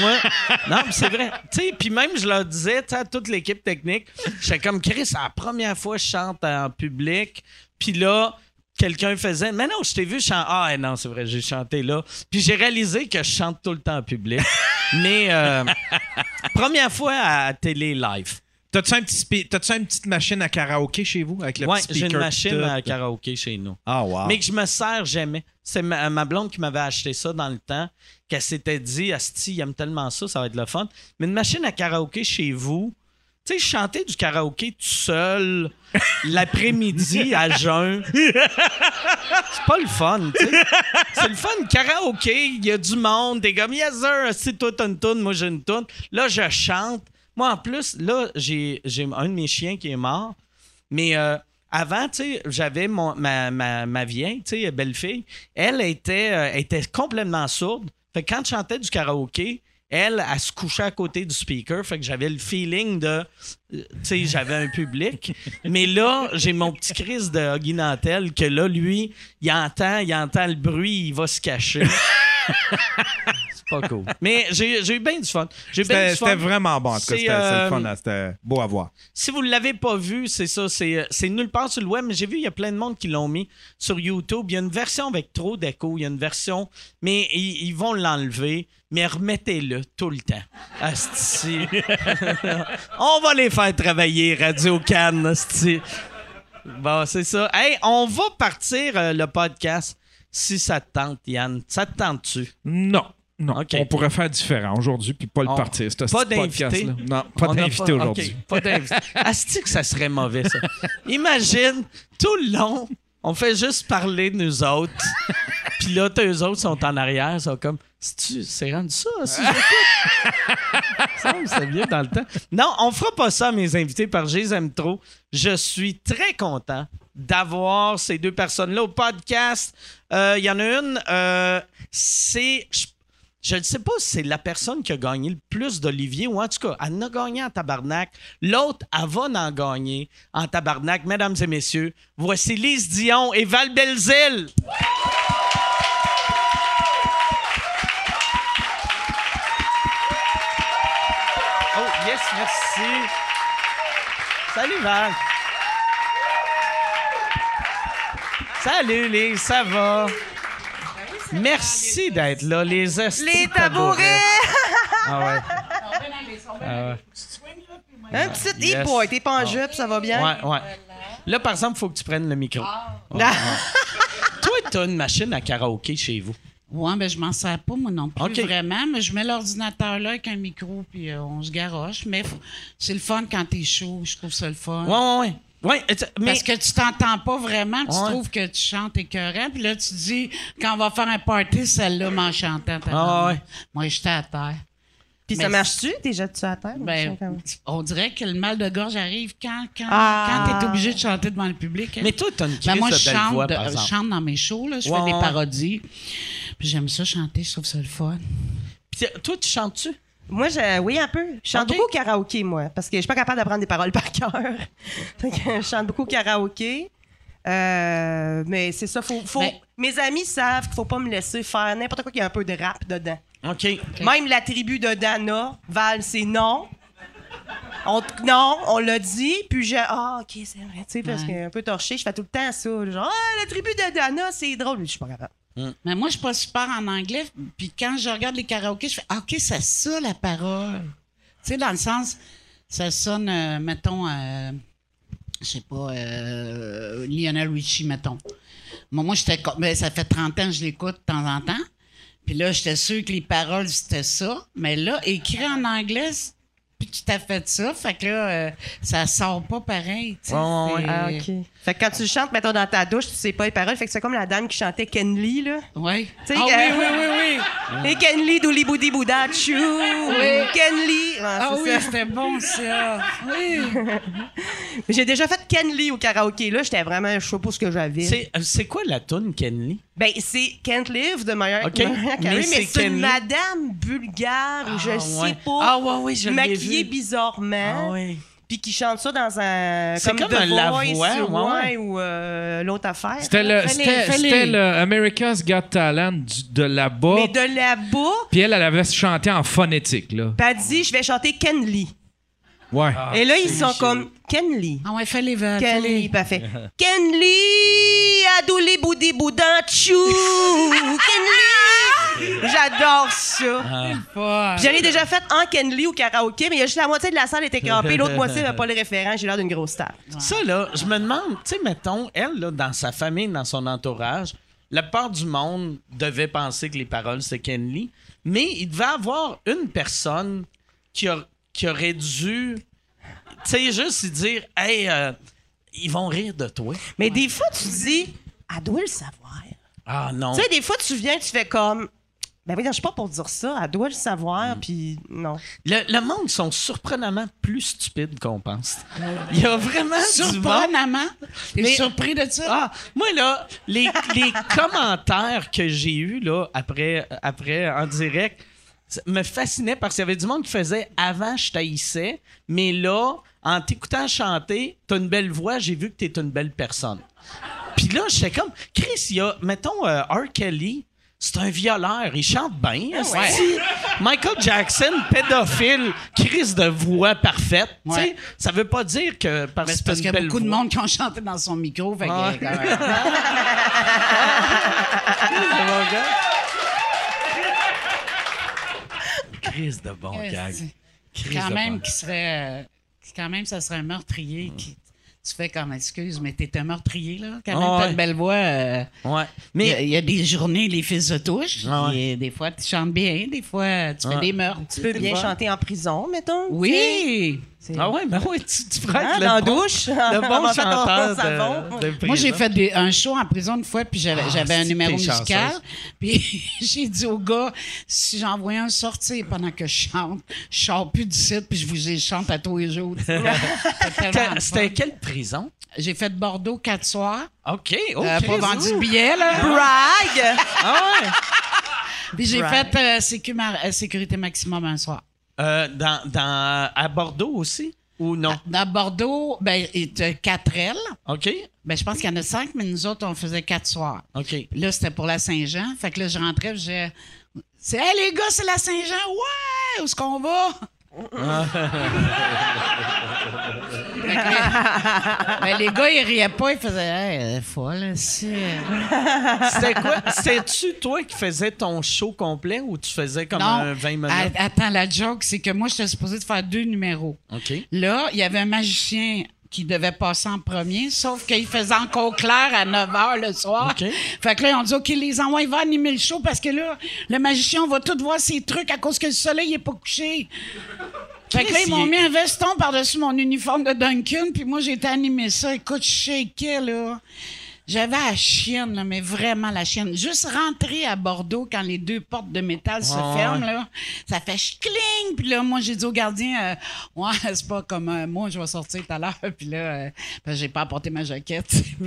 [0.00, 0.12] Moi,
[0.68, 1.30] non, mais c'est vrai.
[1.52, 4.06] Tu sais, puis même, je leur disais, tu à toute l'équipe technique,
[4.40, 7.44] j'étais comme, Chris, c'est la première fois que je chante en public.
[7.78, 8.36] Puis là,
[8.76, 10.46] quelqu'un faisait, mais non, je t'ai vu chanter.
[10.48, 12.02] Ah, non, c'est vrai, j'ai chanté là.
[12.30, 14.40] Puis j'ai réalisé que je chante tout le temps en public.
[14.94, 15.64] mais euh,
[16.54, 18.40] première fois à télé live.
[18.70, 21.80] T'as-tu un petit spe- t'as-tu une petite machine à karaoké chez vous avec le Ouais,
[21.80, 23.76] petit j'ai une machine à karaoké chez nous.
[23.86, 24.26] Ah, wow.
[24.26, 25.42] mais que je me sers jamais.
[25.62, 27.88] C'est ma, ma blonde qui m'avait acheté ça dans le temps,
[28.28, 30.86] qu'elle s'était dit, Asti, il aime tellement ça, ça va être le fun.
[31.18, 32.94] Mais une machine à karaoké chez vous,
[33.46, 35.70] tu sais, chanter du karaoké tout seul
[36.24, 40.52] l'après-midi à jeun, c'est pas le fun, tu sais.
[41.14, 44.70] C'est le fun, karaoké, il y a du monde, t'es comme, yes sir, si toi
[44.76, 45.84] t'as une toune, moi j'ai une toune.
[46.12, 47.02] Là, je chante.
[47.38, 48.82] Moi, en plus, là, j'ai
[49.16, 50.34] un de mes chiens qui est mort.
[50.90, 51.36] Mais euh,
[51.70, 55.24] avant, tu sais, j'avais mon- ma, ma, ma vieille, tu sais, belle-fille.
[55.54, 57.90] Elle était, euh, était complètement sourde.
[58.12, 61.86] Fait que quand je chantais du karaoké, elle, elle se couchait à côté du speaker.
[61.86, 63.06] Fait que j'avais le feeling de.
[63.06, 63.24] euh,
[63.70, 65.32] Tu sais, j'avais un public.
[65.64, 70.12] Mais là, j'ai mon petit Chris de Huggy Nantel que là, lui, il entend, il
[70.12, 71.86] entend le bruit, il va se cacher.
[73.70, 74.04] Pas cool.
[74.20, 75.48] Mais j'ai j'ai eu bien du fun.
[75.72, 76.26] J'ai bien C'était du fun.
[76.26, 76.90] c'était vraiment bon.
[76.90, 77.84] En tout cas, c'était euh, fun.
[77.84, 78.90] hein, C'était beau à voir.
[79.12, 81.88] Si vous ne l'avez pas vu, c'est ça, c'est, euh, c'est nulle part sur le
[81.88, 83.48] web, mais j'ai vu, il y a plein de monde qui l'ont mis
[83.78, 84.46] sur YouTube.
[84.48, 86.68] Il y a une version avec trop d'écho, il y a une version,
[87.02, 90.42] mais ils, ils vont l'enlever, mais remettez-le tout le temps.
[90.80, 91.58] Asti.
[92.98, 95.80] on va les faire travailler, Radio Cannes, asti.
[96.80, 97.50] Bon, c'est ça.
[97.54, 99.98] Hey, on va partir euh, le podcast,
[100.30, 101.62] si ça te tente, Yann.
[101.66, 102.52] Ça te tente-tu?
[102.64, 103.04] Non.
[103.40, 103.62] Non.
[103.74, 105.88] On pourrait faire différent aujourd'hui puis pas le On- partir.
[106.10, 106.84] pas d'invité?
[107.08, 108.36] Non, pas d'invité aujourd'hui.
[108.48, 108.96] pas d'invité.
[109.14, 110.58] Asti que ça serait mauvais, ça.
[111.06, 111.84] Imagine,
[112.18, 112.88] tout le long,
[113.22, 114.92] on fait juste parler de nous autres.
[115.78, 119.62] Puis là, eux autres sont en arrière, sont comme, c'est rendu ça, si j'écoute?
[121.22, 122.24] Ça semble bien dans le temps.
[122.52, 125.00] Non, on fera pas ça, mes invités, parce que je les aime trop.
[125.32, 129.74] Je suis très content d'avoir ces deux personnes-là au podcast.
[130.12, 132.66] Euh, Il y en a une, euh, c'est...
[132.70, 132.86] je-
[133.48, 136.38] je ne sais pas si c'est la personne qui a gagné le plus d'Olivier ou
[136.38, 138.10] en tout cas, elle en a gagné en tabarnak.
[138.42, 141.06] L'autre, elle va en gagner en tabarnak.
[141.06, 144.48] Mesdames et messieurs, voici Lise Dion et Val Belzile.
[151.74, 153.08] Oh, yes, merci.
[154.54, 155.12] Salut, Val.
[158.62, 160.06] Salut, Lise, ça va?
[161.32, 164.20] Merci d'être là, les estis Les tabourets!
[165.06, 165.40] Ah ouais.
[166.60, 166.96] Ah ouais.
[168.12, 168.74] Un petit Yes.
[168.78, 170.22] hey boy, t'es pas en jupe, ça va bien?
[170.24, 170.58] Ouais, ouais.
[171.26, 172.60] Là, par exemple, il faut que tu prennes le micro.
[172.60, 172.96] Ouais, Ah.
[173.14, 173.24] ouais.
[174.42, 176.34] Toi, t'as une machine à karaoké chez vous?
[176.70, 178.86] Ouais, ben je m'en sers pas, moi non plus, vraiment.
[178.92, 182.04] Mais je mets l'ordinateur là avec un micro, puis euh, on se garoche.
[182.06, 182.22] Mais
[182.78, 184.00] c'est le fun quand t'es chaud.
[184.04, 184.84] Je trouve ça le fun.
[184.84, 185.34] Ouais, ouais, ouais.
[185.62, 185.82] Ouais,
[186.20, 188.10] mais Parce que tu t'entends pas vraiment, tu Ouais.
[188.10, 191.66] trouves que tu chantes écœurant, puis là, tu dis, quand on va faire un party,
[191.66, 192.78] celle-là m'en chantant.
[192.90, 193.40] Ah ouais.
[193.74, 194.54] Moi, j'étais à terre.
[195.26, 195.92] Puis ça marche-tu?
[196.02, 196.76] T'es jeté-tu à terre?
[196.78, 197.18] Ben,
[197.66, 200.46] on dirait que le mal de gorge arrive quand, quand, Ah.
[200.48, 201.98] quand t'es obligé de chanter devant le public.
[201.98, 202.00] hein.
[202.02, 204.08] mais toi, t'as une Ben, moi, de je belle chante, voix, de- par je chante
[204.08, 205.82] dans mes shows, là, je Ouais, fais des parodies.
[206.58, 208.16] Puis j'aime ça chanter, je trouve ça le fun.
[208.90, 209.90] Puis, toi, tu chantes-tu?
[210.28, 211.24] Moi, je, oui, un peu.
[211.42, 213.92] Je chante beaucoup au karaoké, moi, parce que je suis pas capable d'apprendre des paroles
[213.92, 214.32] par cœur.
[215.20, 216.90] Que je chante beaucoup au karaoké.
[217.46, 221.42] Euh, mais c'est ça, faut, faut- Mais- mes amis savent qu'il faut pas me laisser
[221.42, 223.18] faire n'importe quoi qui a un peu de rap dedans.
[223.48, 223.66] OK.
[224.04, 226.68] Même la tribu de Dana, Val, c'est non.
[227.86, 229.78] On, non, on l'a dit, puis j'ai.
[229.78, 231.28] Ah, ok, c'est vrai, tu sais, parce Ouais.
[231.28, 232.68] que un peu torché, je fais tout le temps ça.
[232.90, 234.80] Genre, ah, la tribu de Dana, c'est drôle.
[234.80, 235.30] Je suis pas capable.
[235.84, 237.24] Mais moi, je suis pas super en anglais.
[237.56, 240.82] Puis quand je regarde les karaokés, je fais ah, OK, c'est ça la parole.
[241.44, 242.16] Tu sais, dans le sens,
[242.68, 244.52] ça sonne, euh, mettons, euh,
[245.40, 248.18] je sais pas, euh, Lionel Richie, mettons.
[248.90, 251.64] Moi, j'étais ben, ça fait 30 ans que je l'écoute de temps en temps.
[252.26, 254.46] Puis là, j'étais sûr que les paroles, c'était ça.
[254.54, 256.10] Mais là, écrit en anglais,
[256.78, 257.74] plus tout à fait ça.
[257.74, 258.50] Fait que là, euh,
[258.82, 260.16] ça sort pas pareil.
[260.22, 260.34] tu sais.
[260.34, 260.40] Ouais,
[260.74, 260.82] ouais.
[260.84, 261.08] C'est- Ah,
[261.40, 261.46] OK.
[261.64, 263.76] Fait que quand tu le chantes, mettons, dans ta douche, tu sais pas les paroles.
[263.76, 265.58] Fait que c'est comme la dame qui chantait Ken Lee, là.
[265.74, 266.06] Ouais.
[266.26, 267.38] Tu sais, ah oui, oui, oui,
[267.82, 267.90] oui.
[267.90, 269.52] Et Ken Lee, Douli Boudi Bouda, Chou.
[270.54, 271.16] Ken Lee.
[271.18, 271.80] Ouais, Ah c'est oui, ça.
[271.80, 272.98] c'était bon, ça.
[273.26, 273.60] Oui.
[274.88, 276.50] J'ai déjà fait Ken Lee au karaoké.
[276.50, 278.02] Là, j'étais vraiment, je sais pas ce que j'avais.
[278.04, 279.78] C'est, euh, c'est quoi la toune, Kenley?
[279.98, 281.78] Ben, c'est Can't Live de Mariah, OK.
[281.78, 285.36] Mariah Carey, Mais mais, c'est une madame bulgare, je Ah, sais ouais.
[285.44, 286.88] pas, Ah, ouais, ouais, je l'ai maquillée vu.
[286.90, 288.16] bizarrement, Ah, ouais.
[288.46, 289.96] puis qui chante ça dans un...
[289.98, 291.76] C'est comme The un La Voice, Voix, ouais, ouais, ouais.
[291.78, 293.16] ou euh, l'autre affaire.
[293.20, 297.14] C'était le, America's Got Talent du- de là-bas.
[297.16, 300.32] Mais de là-bas, Puis elle, elle avait chanté en phonétique, là.
[300.36, 301.88] puis elle dit, je vais chanter Ken Lee.
[302.70, 302.92] Ouais.
[303.14, 304.80] Et là, ils sont comme, Ken Lee.
[304.86, 305.98] Ah ouais, fais-les, va, Ken fais-les.
[306.00, 306.42] Lee, parfait.
[306.76, 309.94] Ken Lee, Adouli Boudi Boudan Chou.
[310.70, 312.40] Ken Lee.
[312.42, 313.62] J'adore ça.
[314.14, 314.56] Pas.
[314.58, 316.76] Puis J'en ai déjà fait en Ken Lee au karaoké, mais il y a juste
[316.78, 319.14] la moitié de la salle était crampée, l'autre moitié n'avait pas le référent.
[319.16, 319.92] J'ai l'air d'une grosse star.
[320.18, 323.66] Ça, là, je me demande, tu sais, mettons, elle, là, dans sa famille, dans son
[323.66, 324.34] entourage,
[324.70, 327.90] la part du monde devait penser que les paroles, c'est Ken Lee,
[328.24, 330.44] mais il devait avoir une personne
[330.92, 331.24] qui, a-
[331.58, 332.54] qui aurait dû,
[333.44, 335.10] tu sais, juste se dire, hey, euh,
[335.72, 336.72] ils vont rire de toi.
[336.98, 338.14] Mais des fois, tu dis,
[338.56, 339.42] elle doit le savoir.
[339.84, 340.34] Ah non.
[340.36, 341.88] Tu sais, des fois, tu viens, tu fais comme,
[342.46, 345.36] ben oui, je suis pas pour dire ça, elle doit le savoir, puis non.
[345.64, 348.76] Le, le monde sont surprenamment plus stupides qu'on pense.
[349.32, 350.32] Il y a vraiment du monde.
[350.32, 351.08] Surprenamment?
[351.54, 352.44] T'es Mais- surpris de ça?
[352.48, 358.44] Ah, moi, là, les, les commentaires que j'ai eus, là, après, après, en direct,
[359.06, 363.14] me fascinait parce qu'il y avait du monde qui faisait avant, je taillissais, mais là,
[363.42, 367.00] en t'écoutant chanter, t'as une belle voix, j'ai vu que t'es une belle personne.
[367.76, 370.32] Puis là, j'étais comme, Chris, il y a, mettons, euh, R.
[370.32, 370.84] Kelly,
[371.20, 373.00] c'est un violeur, il chante bien.
[373.00, 373.58] esti.
[374.00, 377.68] Michael Jackson, pédophile, Chris de voix parfaite.
[377.84, 378.14] Ouais.
[378.38, 380.68] Ça veut pas dire que parce que c'est parce qu'il y a beaucoup de monde
[380.68, 381.96] qui ont chanté dans son micro.
[381.96, 382.32] Fait que, Ah.
[382.40, 382.78] quand même.
[389.50, 390.54] Chris de bon gag.
[391.32, 392.62] Quand de même bon- qui serait euh,
[393.16, 394.76] quand même ça serait un meurtrier qui
[395.26, 397.90] tu fais comme excuse mais t'es un meurtrier là quand même Ah t'as ouais.
[397.90, 399.24] une belle voix euh, Ouais.
[399.54, 401.98] il y a- Mais il y, a des journées les fils se touchent Ah ouais.
[401.98, 404.20] et des fois tu chantes bien des fois tu fais Ouais.
[404.20, 406.46] des meurtres Tu peux bien chanter en prison, mettons.
[406.50, 407.40] oui
[407.78, 409.86] ah ouais, ben ouais, tu, tu ferais Hein, le dans la bon, douche?
[409.88, 413.84] le bon chanteur de, de Moi, j'ai fait des- un show en prison une fois,
[413.84, 415.52] puis j'avais Ah, j'avais un numéro musical.
[415.98, 417.52] Puis j'ai dit au gars,
[417.86, 420.20] si j'en voyais un sortir pendant que je chante,
[420.50, 422.94] je sors plus du site, puis je vous chante à tous les jours.
[424.40, 425.50] C'était quelle prison?
[425.76, 427.24] J'ai fait Bordeaux quatre soirs.
[427.46, 428.04] OK, OK.
[428.04, 429.40] Euh, pas vendu de billets, là.
[429.40, 430.36] Brag!
[430.64, 431.08] Ah ouais.
[432.16, 432.72] Puis j'ai Right.
[432.72, 435.02] fait euh, sécu- mar- euh, sécurité maximum un soir.
[435.40, 437.74] Euh, dans, dans, à Bordeaux aussi?
[437.98, 438.38] Ou non?
[438.46, 440.76] Dans Bordeaux, ben, il y a quatre ailes.
[441.06, 441.28] OK,
[441.64, 444.02] Ben, je pense qu'il y en a cinq, mais nous autres, on faisait quatre soirs.
[444.14, 444.34] OK.
[444.52, 445.74] Là, c'était pour la Saint-Jean.
[445.78, 446.90] Fait que là, je rentrais, j'ai.
[447.58, 448.94] C'est, hey, les gars, c'est la Saint-Jean.
[448.94, 450.54] Ouais, où est-ce qu'on va?
[454.14, 458.34] Là, ben, les gars, ils riaient pas, ils faisaient, hey, elle est folle, c'est.
[459.52, 459.96] C'était quoi?
[460.12, 464.10] C'était-tu toi qui faisais ton show complet ou tu faisais comme un 20 minutes?
[464.36, 467.16] a- attends, la joke, c'est que moi, j'étais supposé de faire deux numéros.
[467.32, 467.52] OK.
[467.72, 472.14] Là, il y avait un magicien qui devait passer en premier, sauf qu'il faisait encore
[472.14, 473.70] clair à 9 h le soir.
[473.80, 473.88] OK.
[474.20, 476.38] Fait que là, ils ont dit, OK, les enfants, il va animer le show parce
[476.38, 476.76] que là,
[477.08, 479.72] le magicien, on va tout voir ses trucs à cause que le soleil n'est pas
[479.72, 480.28] couché.
[481.30, 484.60] Fait que là, ils m'ont mis un veston par-dessus mon uniforme de Duncan, puis moi,
[484.60, 485.54] j'ai été animer ça.
[485.54, 487.00] Écoute, je shakeais, là.
[487.68, 489.94] J'avais la chienne, là, mais vraiment la chienne.
[489.94, 493.52] Juste rentrer à Bordeaux quand les deux portes de métal se Ah, ferment, ouais.
[493.52, 493.68] là,
[494.08, 495.16] ça fait cling.
[495.16, 496.54] Puis là, moi, j'ai dit au gardien, euh,
[496.96, 499.14] ouais, c'est pas comme euh, moi, je vais sortir tout à l'heure.
[499.36, 499.90] Puis là, euh,
[500.28, 501.52] j'ai pas apporté ma jaquette.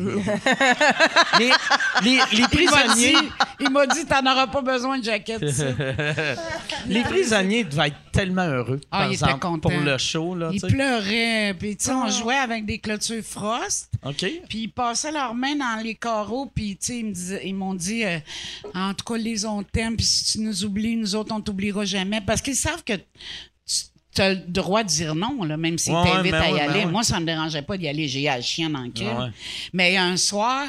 [2.03, 3.15] Les, prisonniers,
[3.59, 5.43] il m'a dit, t'en auras pas besoin de jaquette.
[6.87, 9.69] les prisonniers devaient être tellement heureux, Ah, ils étaient contents.
[9.69, 10.35] pour le show.
[10.35, 10.73] Là, Il tu sais.
[10.75, 11.55] pleurait.
[11.57, 13.89] Puis, tu sais, on jouait avec des clôtures frost.
[14.03, 14.25] OK.
[14.49, 16.77] Puis ils passaient leurs mains dans les carreaux, puis
[17.43, 18.19] ils m'ont dit, euh,
[18.73, 21.85] en tout cas, les on t'aime, puis si tu nous oublies, nous autres, on t'oubliera
[21.85, 22.21] jamais.
[22.21, 22.93] Parce qu'ils savent que
[24.13, 26.49] tu as le droit de dire non, là, même s'ils Ouais, ouais, t'invitent ben à
[26.49, 26.85] y ouais, ben aller.
[26.85, 28.07] Moi, ça me dérangeait pas d'y aller.
[28.07, 29.05] J'ai la chienne en queue.
[29.05, 29.31] Ouais, ouais.
[29.73, 30.65] Mais un soir,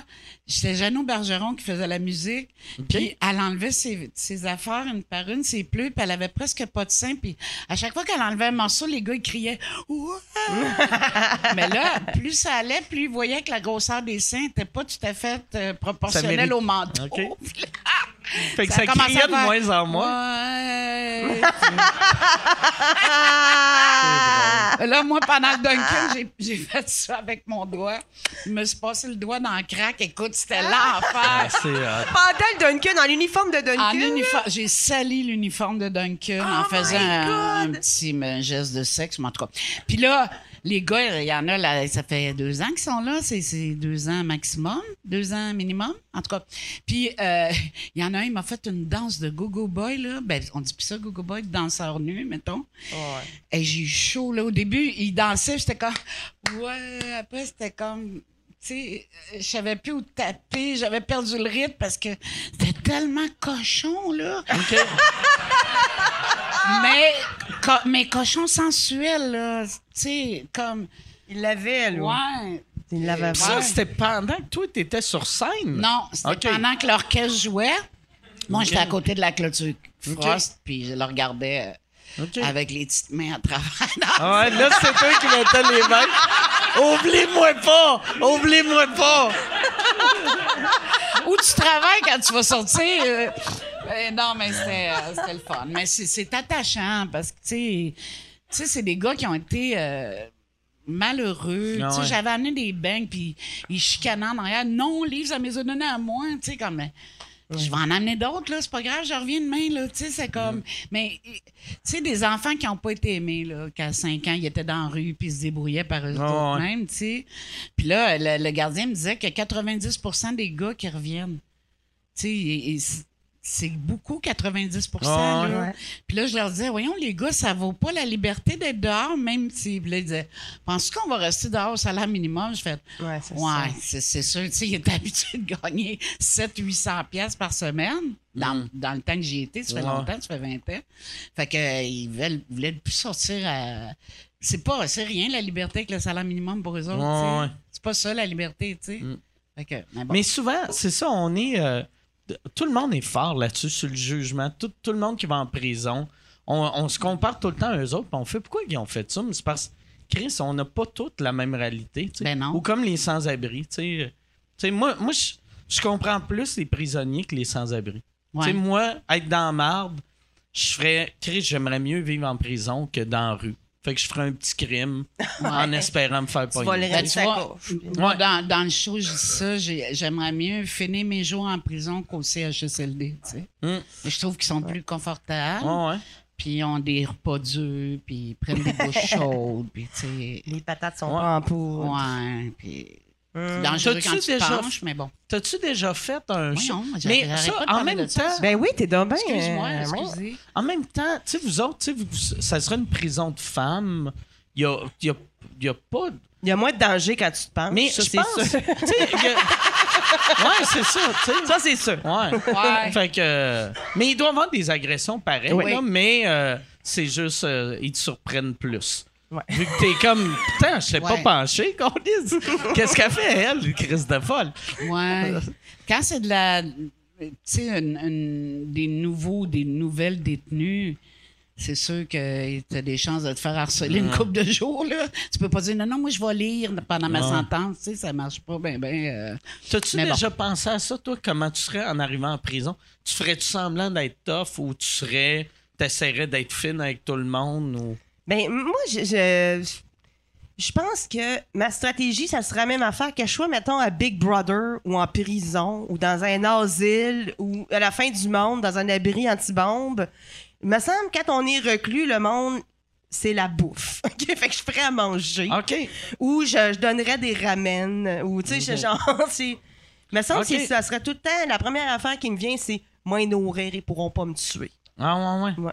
[0.46, 2.48] c'était Jeannot Bergeron qui faisait la musique.
[2.88, 6.66] Puis elle enlevait ses, ses affaires une par une, ses pleux, puis elle avait presque
[6.66, 7.14] pas de sein.
[7.14, 7.36] Puis
[7.68, 10.18] à chaque fois qu'elle enlevait un morceau, les gars, ils criaient «Ouais!»
[11.56, 14.84] Mais là, plus ça allait, plus ils voyaient que la grosseur des seins n'était pas
[14.84, 17.04] tout à fait euh, proportionnelle au manteau.
[17.04, 17.20] OK.
[18.56, 21.28] Fait que a ça commencé criait de moins en moins.
[21.28, 21.40] Ouais,
[24.86, 27.98] Là, moi, pendant le Duncan, j'ai- fait ça avec mon doigt.
[28.46, 30.00] Je me suis passé le doigt dans le crack.
[30.00, 31.60] Écoute, c'était Ah, l'enfer.
[31.62, 34.42] c'est, euh, Pendant le Duncan, en uniforme de Duncan.
[34.46, 39.30] J'ai sali l'uniforme de Duncan en Oh faisant un, petit geste de sexe, mais en
[39.30, 39.52] tout cas.
[39.86, 40.30] Puis là,
[40.64, 43.42] les gars, il y en a, là, ça fait deux ans qu'ils sont là, c'est
[43.42, 46.44] c'est deux ans maximum, deux ans minimum, en tout cas.
[46.86, 47.50] Puis euh,
[47.94, 50.20] il y en a un, il m'a fait une danse de go-go boy, là.
[50.22, 52.64] Ben, on dit plus ça, go-go boy, danseur nu, mettons.
[53.50, 54.44] Et j'ai eu chaud, là.
[54.44, 55.94] Au début, il dansait, j'étais comme,
[56.60, 58.20] ouais, après, c'était comme,
[58.60, 62.10] tu sais, je savais plus où taper, j'avais perdu le rythme parce que
[62.52, 64.44] c'était tellement cochon, là.
[66.82, 67.12] mais,
[67.62, 69.64] co- mais cochon sensuel, là.
[69.66, 70.86] Tu sais, comme,
[71.28, 72.02] Il l'avait, là.
[72.02, 72.64] ouais.
[72.90, 75.48] Il l'avait Ça, c'était pendant que toi, t'étais sur scène?
[75.66, 77.72] Non, c'était pendant que l'orchestre jouait.
[78.48, 81.74] Moi, j'étais à côté de la clôture Frost, puis je le regardais
[82.18, 83.88] euh, avec les petites mains à travers.
[84.18, 86.06] Ah ouais, là, c'est toi qui mettais les mains.
[86.82, 88.02] Oublie-moi pas!
[88.20, 89.30] Oublie-moi pas!
[91.26, 92.80] Où tu travailles quand tu vas sortir?
[93.06, 93.28] euh,
[94.12, 95.66] non, mais c'était euh, le fun.
[95.68, 97.94] Mais c'est- attachant parce que, tu
[98.48, 100.26] sais, c'est des gars qui ont été euh,
[100.86, 101.78] malheureux.
[101.82, 102.06] Ah Tu sais, ouais.
[102.06, 103.36] J'avais amené des beignes, puis
[103.68, 104.64] ils chicanaient en arrière.
[104.64, 106.24] Non, livre, ça me les a donnés à moi.
[106.42, 106.82] Tu sais, comme.
[107.50, 110.10] Je vais en amener d'autres, là, c'est pas grave, je reviens demain, là, tu sais,
[110.10, 110.56] c'est comme...
[110.60, 110.62] Mm.
[110.90, 111.32] Mais, tu
[111.84, 114.84] sais, des enfants qui n'ont pas été aimés, là, qu'à 5 ans, ils étaient dans
[114.84, 117.26] la rue, puis ils se débrouillaient par eux Ah, tu sais.
[117.76, 121.40] Puis là, le, le gardien me disait que 90% des gars qui reviennent,
[122.16, 123.04] tu sais,
[123.44, 125.60] c'est- beaucoup, 90 Ah, là.
[125.60, 125.72] ouais.
[126.06, 129.16] Puis là, je leur disais, voyons, les gars, ça vaut pas la liberté d'être dehors,
[129.16, 129.80] même si...
[129.80, 130.28] Puis là, ils disaient,
[130.64, 132.54] penses-tu qu'on va rester dehors au salaire minimum?
[132.54, 133.68] Je fais, Ouais, c'est Ouais, ça.
[133.80, 134.42] c'est, c'est sûr.
[134.44, 138.14] Tu sais, il est habitué de gagner 700-800 pièces par semaine.
[138.34, 139.84] Dans, dans le temps que j'y étais, ça fait Mm.
[139.88, 139.94] Ouais.
[139.96, 140.80] longtemps, ça fait 20 ans.
[141.36, 142.08] Fait que, euh, ils
[142.48, 143.92] voulaient plus sortir à...
[144.40, 146.96] C'est pas, c'est rien la liberté avec le salaire minimum pour eux autres.
[146.98, 147.52] Ouais, ouais.
[147.70, 148.98] C'est pas ça la liberté, tu sais.
[149.04, 149.18] Mm.
[149.58, 150.14] Fait que, mais bon.
[150.14, 151.60] Mais souvent, c'est ça, on est.
[151.60, 151.82] euh,
[152.54, 154.50] tout le monde est fort là-dessus, sur le jugement.
[154.50, 156.08] Tout, tout le monde qui va en prison,
[156.46, 158.86] on, on se compare tout le temps à eux autres, on fait pourquoi ils ont
[158.86, 159.22] fait ça?
[159.22, 162.10] Mais c'est parce que, Chris, on n'a pas toute la même réalité.
[162.20, 162.54] Ben non.
[162.54, 163.66] Ou comme les sans-abri.
[164.64, 168.02] Moi, moi je, comprends plus les prisonniers que les sans-abri.
[168.34, 168.52] Ouais.
[168.52, 170.00] Moi, être dans la marde,
[170.52, 171.14] je ferais.
[171.20, 173.56] Chris, j'aimerais mieux vivre en prison que dans la rue.
[173.84, 175.04] Fait que je ferais un petit crime
[175.44, 177.56] en espérant me faire Tu pas vas les Ben, tu vois,
[178.10, 178.16] Ouais.
[178.16, 182.02] dans, dans le show, je dis ça, j'ai- j'aimerais mieux finir mes jours en prison
[182.02, 183.48] qu'au CHSLD, tu sais.
[183.62, 183.80] Mm.
[184.04, 185.66] Mais Je trouve qu'ils sont plus confortables.
[185.66, 185.96] Ouais, ouais.
[186.36, 190.42] puis ils ont des repas durs, puis ils prennent des bouches chaudes, puis tu sais,
[190.46, 191.20] Les patates sont Ouais.
[191.20, 191.88] pas en poudre.
[191.92, 192.86] ouais, puis
[193.34, 195.10] C'est dangereux T'as-tu quand tu déjà penches, mais bon.
[195.26, 196.74] T'as-tu déjà fait un show?
[196.74, 199.16] Voyons, Mais ça, pas de en même temps, Ben oui, t'es donc bien.
[199.16, 200.36] Excuse-moi, euh, excusez.
[200.54, 204.12] en même temps, tu sais, vous autres, vous- ça serait une prison de femmes.
[204.54, 205.14] Il y a, il y a-
[205.60, 206.10] il y a pas.
[206.10, 207.70] de- Il y a moins de danger quand tu te penses.
[207.72, 208.48] Mais ça, je c'est pense.
[208.50, 208.60] sûr.
[210.38, 211.46] Ouais, c'est ça, tu sais.
[211.46, 211.98] Ça, c'est sûr.
[212.04, 212.52] Ouais.
[212.52, 212.92] Ouais.
[212.92, 213.70] Fait que.
[213.96, 215.70] Mais il doit y avoir des agressions pareilles, Oui.
[215.72, 217.44] là, mais euh, c'est juste.
[217.44, 219.06] euh, ils te surprennent plus.
[219.32, 219.42] Ouais.
[219.48, 220.36] Vu que t'es comme.
[220.58, 222.38] Putain, je sais pas penché, qu'on dise.
[222.74, 224.52] Qu'est-ce qu'elle fait, elle, Chris de folle?
[224.90, 225.32] Ouais.
[225.88, 226.62] Quand c'est de la.
[226.62, 230.96] Tu sais, une- une- des nouveaux, des nouvelles détenues,
[231.56, 234.84] c'est sûr que tu as des chances de te faire harceler une couple de jours.
[234.84, 235.06] Là.
[235.30, 237.78] Tu peux pas dire non, non, moi je vais lire pendant ma sentence.
[237.78, 238.58] Tu sais, ça marche pas.
[238.58, 238.94] Ben, ben.
[239.06, 239.36] euh,
[239.70, 240.04] T'as-tu bon.
[240.04, 242.74] déjà pensé à ça, toi, comment tu serais en arrivant en prison?
[243.04, 245.48] Tu ferais-tu semblant d'être tough ou tu serais.
[245.78, 247.96] T'essaierais d'être fine avec tout le monde ou?
[248.26, 249.80] Ben, moi, je, je,
[250.58, 253.90] je pense que ma stratégie, ça serait la même affaire que je sois, mettons, à
[253.90, 258.60] Big Brother ou en prison ou dans un asile ou à la fin du monde,
[258.60, 260.06] dans un abri anti-bombe.
[260.62, 262.60] Il me semble que quand on est reclus, le monde,
[263.10, 264.00] c'est la bouffe.
[264.06, 264.36] OK?
[264.36, 265.48] Fait que je ferais à manger.
[265.56, 265.74] OK.
[266.20, 268.22] Ou je, je donnerais des ramen.
[268.22, 269.58] Ou, tu sais, genre, c'est.
[270.12, 271.30] Il me semble que ça serait tout le temps.
[271.48, 274.70] La première affaire qui me vient, c'est moins nourrir, ils pourront pas me tuer.
[274.98, 275.64] Ah, ouais, ouais.
[275.64, 275.72] Ouais.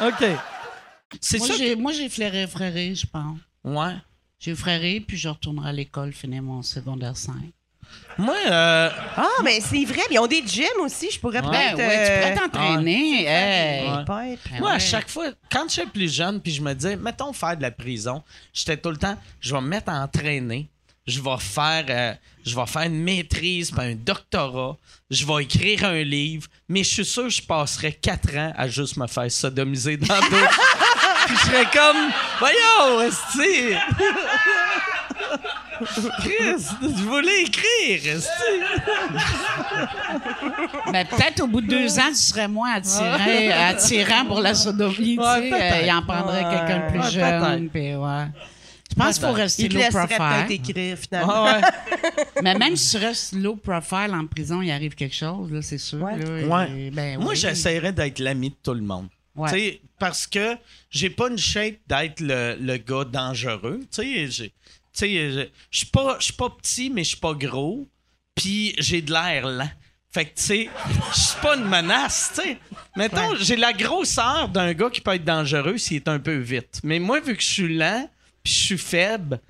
[0.00, 0.24] OK.
[1.20, 1.54] C'est moi, ça.
[1.56, 3.38] j'ai, moi, j'ai flairé, fréré, je pense.
[3.64, 3.94] Ouais.
[4.38, 7.34] J'ai fréré, puis je retournerai à l'école, finir mon secondaire 5.
[8.18, 11.10] Moi, euh, Ah, mais c'est vrai, mais ils ont des gyms aussi.
[11.10, 11.76] Je pourrais Ben peut-être.
[11.78, 13.24] ouais, tu pourrais euh, t'entraîner.
[13.26, 13.88] Hey.
[13.88, 14.38] Ouais.
[14.50, 17.56] Ben Moi, à chaque fois, quand j'étais plus jeune, puis je me disais, mettons faire
[17.56, 20.68] de la prison, j'étais tout le temps, je vais me mettre à entraîner,
[21.10, 22.14] je vais faire, euh,
[22.46, 24.76] je vais faire une maîtrise, puis un doctorat,
[25.10, 28.68] je vais écrire un livre, mais je suis sûr que je passerais quatre ans à
[28.68, 30.36] juste me faire sodomiser dans le dos.
[31.26, 33.74] puis je serais comme, voyons, esti.
[36.20, 38.30] Chris, je voulais écrire, esti.
[40.92, 45.16] Ben, peut-être au bout de deux ans, tu serais moins attiré, attirant pour la sodomie.
[45.16, 45.52] tu sais.
[45.52, 46.50] Euh, il en prendrait Ouais.
[46.50, 47.68] quelqu'un de plus Ouais, jeune.
[47.68, 48.26] puis ouais.
[48.90, 50.46] Je pense qu'il faut rester low profile.
[50.50, 51.32] écrire, finalement.
[51.32, 52.24] Ah ouais.
[52.42, 55.78] Mais même si tu restes low profile en prison, il arrive quelque chose, là, c'est
[55.78, 56.02] sûr.
[56.02, 56.18] Ouais.
[56.18, 56.46] là.
[56.46, 56.80] Ouais.
[56.86, 57.36] Et- ben Moi, oui.
[57.36, 59.08] j'essaierais d'être l'ami de tout le monde.
[59.36, 59.48] Ouais.
[59.52, 60.56] Tu sais, Parce que
[60.90, 63.80] j'ai pas une shape d'être le, le gars dangereux.
[63.92, 64.52] Tu sais, j'ai- tu
[64.92, 67.86] sais, je suis pas, je suis pas petit, mais je suis pas gros.
[68.34, 69.70] Puis j'ai de l'air lent.
[70.12, 70.68] Fait que, tu sais,
[71.14, 72.58] je suis pas une menace, tu sais.
[72.96, 76.80] Mettons, j'ai la grosseur d'un gars qui peut être dangereux s'il est un peu vite.
[76.82, 78.08] Mais moi, vu que je suis lent,
[78.42, 79.40] puis je suis faible,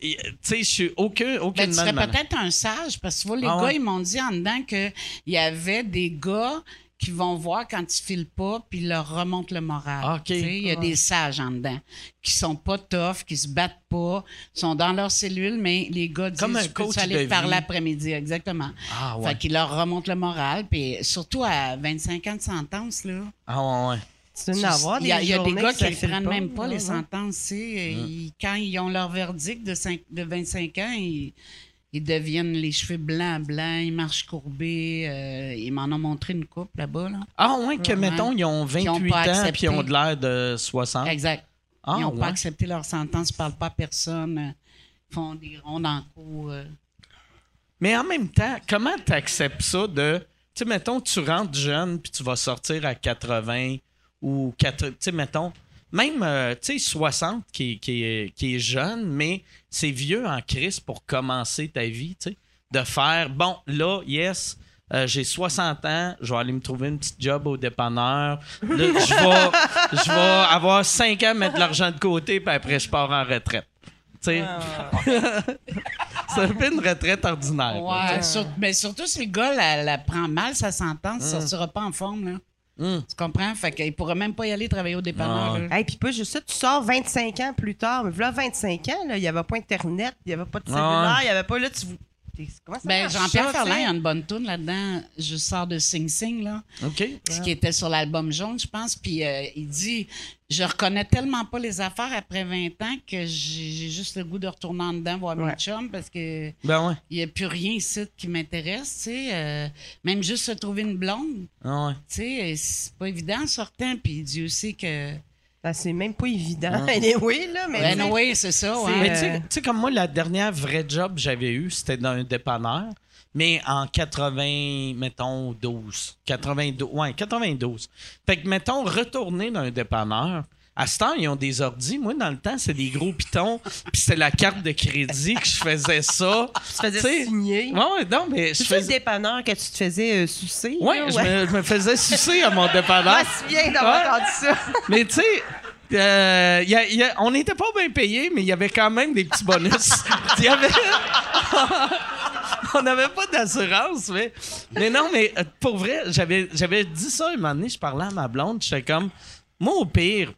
[0.00, 3.22] et, tu sais, je suis aucun, Ben, aucun tu serais peut-être un sage, parce que
[3.22, 3.76] tu vois, les Ah gars, ouais?
[3.76, 4.92] ils m'ont dit en dedans qu'il
[5.26, 6.62] y avait des gars
[6.98, 10.00] qui vont voir quand tu files pas, puis ils leur remontent le moral.
[10.04, 10.24] Ah, OK.
[10.24, 11.78] Tu sais, Il y a des sages en dedans
[12.22, 16.30] qui sont pas tough, qui se battent pas, sont dans leur cellule, mais les gars
[16.30, 18.70] disent Comme un coach aller par l'après-midi, exactement.
[18.92, 19.28] Ah ouais.
[19.30, 23.20] Fait qu'ils leur remontent le moral, puis surtout à 25 ans de sentence, là.
[23.46, 23.98] Ah ouais, ouais.
[24.34, 24.64] Tu Il y
[25.12, 27.52] a, des il y a des journées gars qui ne prennent même pas les sentences.
[28.40, 31.32] quand ils ont leur verdict de, cinq- de 25 ans, ils,
[31.92, 35.06] ils deviennent les cheveux blancs, blancs, ils marchent courbés.
[35.08, 37.10] euh, ils m'en ont montré une coupe là-bas.
[37.10, 37.20] Là.
[37.36, 39.92] Ah ouais, que, mettons, ils ont Qui ont 28 pas ans, puis ils ont de
[39.92, 41.06] l'air de 60.
[41.06, 41.46] Exact.
[41.84, 42.18] Ah, ils n'ont ouais.
[42.18, 44.54] pas accepté leur sentence, ils ne parlent pas à personne.
[45.10, 46.50] Ils font des rondes en cours.
[46.50, 46.64] euh.
[47.78, 50.18] Mais en même temps, comment tu acceptes ça de.
[50.54, 53.76] Tu sais, mettons, tu rentres jeune, puis tu vas sortir à 80
[54.24, 54.88] ou 4.
[54.88, 55.52] Tu sais, mettons,
[55.92, 60.40] même, euh, tu sais, 60 qui, est- qui, qui est jeune, mais c'est vieux en
[60.40, 62.36] crise pour commencer ta vie, tu sais.
[62.72, 64.56] De faire, bon, là, yes.
[64.92, 68.40] euh, j'ai 60 ans, je vais aller me trouver une petite job au dépanneur.
[68.62, 72.80] Là, je vais, je vais avoir 5 ans mettre de l'argent de côté, puis après,
[72.80, 73.66] je pars en retraite.
[74.20, 74.44] Tu sais,
[76.34, 77.74] c'est un peu une retraite ordinaire.
[77.74, 77.82] là,
[78.16, 81.40] Ouais, sur- mais surtout si le gars la, la prend mal, sa sentence, il ne
[81.40, 82.24] sortira pas en forme.
[82.32, 82.38] Là.
[82.78, 83.02] Hum.
[83.08, 83.54] Tu comprends?
[83.54, 85.60] Fait qu'il pourrait même pas y aller travailler au dépanneur.
[85.70, 85.78] Ah.
[85.78, 88.04] Hey, puis pas juste ça, tu sors 25 ans plus tard.
[88.04, 90.64] Mais là, 25 ans, là, il n'y avait pas Internet, il n'y avait pas de
[90.68, 91.86] Ah cellulaire, il n'y avait pas là, tu.
[92.64, 95.02] Comment ça Ben, Jean-Pierre Ferland, il y a une bonne tune là-dedans.
[95.18, 97.04] Je sors de Sing Sing, là, OK.
[97.30, 98.96] ce qui était sur l'album jaune, je pense.
[98.96, 100.06] Puis euh, il dit
[100.50, 104.46] Je reconnais tellement pas les affaires après 20 ans que j'ai juste le goût de
[104.48, 105.56] retourner en dedans voir mes Ouais.
[105.56, 106.94] chums parce que Ben ouais.
[107.10, 108.94] il n'y a plus rien ici qui m'intéresse.
[108.96, 109.28] tu sais.
[109.32, 109.68] Euh,
[110.04, 111.92] même juste se trouver une blonde, Ah ouais.
[112.08, 113.94] tu sais, c'est pas évident en sortant.
[114.02, 115.14] Puis Dieu sait que.
[115.64, 116.84] Ben, c'est même pas évident.
[116.88, 117.80] Anyway, là, mais.
[117.80, 118.78] Ben tu sais, oui, c'est ça.
[118.82, 118.92] ouais.
[119.00, 121.96] Mais Euh, sais- tu sais, comme moi, la dernière vraie job que j'avais eue, c'était
[121.96, 122.84] dans un dépanneur,
[123.34, 126.18] mais en 80, mettons, 12.
[126.26, 126.90] 92.
[126.92, 127.88] Ouais, 92.
[128.26, 130.44] Fait que, mettons, retourner dans un dépanneur.
[130.76, 131.98] À ce temps, ils ont des ordis.
[131.98, 133.60] Moi, dans le temps, c'est des gros pitons.
[133.92, 136.48] Puis c'était la carte de crédit que je faisais ça.
[136.52, 137.72] Tu faisais Tu sais, signer.
[137.72, 138.92] Ouais, non, mais je C'est ça le faisais.
[138.94, 140.76] dépanneur que tu te faisais euh, sucer?
[140.80, 143.18] Ouais, là, je me, je me faisais sucer à mon dépanneur.
[143.20, 144.08] Je me souviens d'avoir Ouais.
[144.08, 144.58] entendu ça.
[144.88, 145.42] Mais tu sais,
[145.92, 148.90] euh, y a- y a- on n'était pas bien payés, mais il y avait quand
[148.90, 149.70] même des petits bonus.
[150.38, 150.68] Il y avait...
[152.74, 154.32] on n'avait pas d'assurance, mais...
[154.72, 158.06] Mais non, mais euh, pour vrai, j'avais, j'avais dit ça un moment donné, je parlais
[158.06, 159.10] à ma blonde, j'étais comme,
[159.60, 160.32] moi au pire,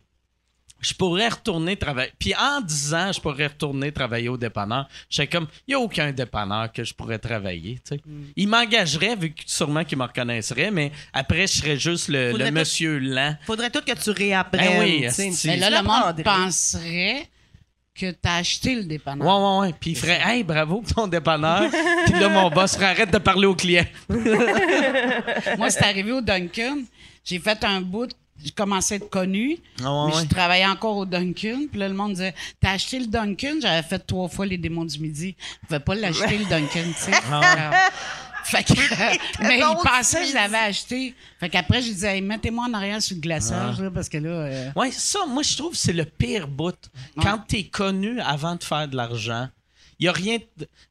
[0.80, 2.12] je pourrais retourner travailler.
[2.18, 4.88] Puis en 10 ans, je pourrais retourner travailler au dépanneur.
[5.08, 7.80] J'étais comme, il n'y a aucun dépanneur que je pourrais travailler.
[7.84, 8.00] tu sais.
[8.36, 12.98] Il m'engagerait, vu que sûrement qu'il me reconnaîtrait, mais après, je serais juste le, monsieur
[12.98, 13.36] lent.
[13.46, 14.78] Faudrait tout que tu réapprennes.
[14.78, 15.28] Ben oui, tu sais.
[15.28, 15.48] esti.
[15.48, 17.28] Mais là, le monde penserait
[17.94, 19.26] que tu as acheté le dépanneur.
[19.26, 19.74] Ouais, ouais, ouais.
[19.80, 21.70] Puis il ferait, hey, bravo pour ton dépanneur.
[22.04, 23.86] Puis là, mon boss ferait, arrête de parler aux clients.
[25.58, 26.78] Moi, c'est arrivé au Duncan.
[27.24, 28.10] J'ai fait un bout,
[28.44, 30.22] j'ai commencé à être connu, Ah ouais, mais ouais.
[30.24, 31.60] je travaillais encore au Duncan.
[31.70, 34.84] Puis là, le monde disait T'as acheté le Duncan J'avais fait trois fois les démons
[34.84, 35.34] du midi.
[35.62, 37.12] Je pouvais pas l'acheter, le Duncan, tu sais.
[37.30, 37.88] Ah
[38.44, 38.72] Fait que,
[39.42, 41.14] mais il pensait que je l'avais acheté.
[41.40, 44.28] Fait qu'après, je disais Hey, Mettez-moi en arrière sur le glaçage, là, parce que là.
[44.30, 46.76] euh, Ouais, ça, moi, je trouve que c'est le pire bout.
[47.20, 49.48] Quand t'es connu avant de faire de l'argent,
[49.98, 50.38] il y a rien.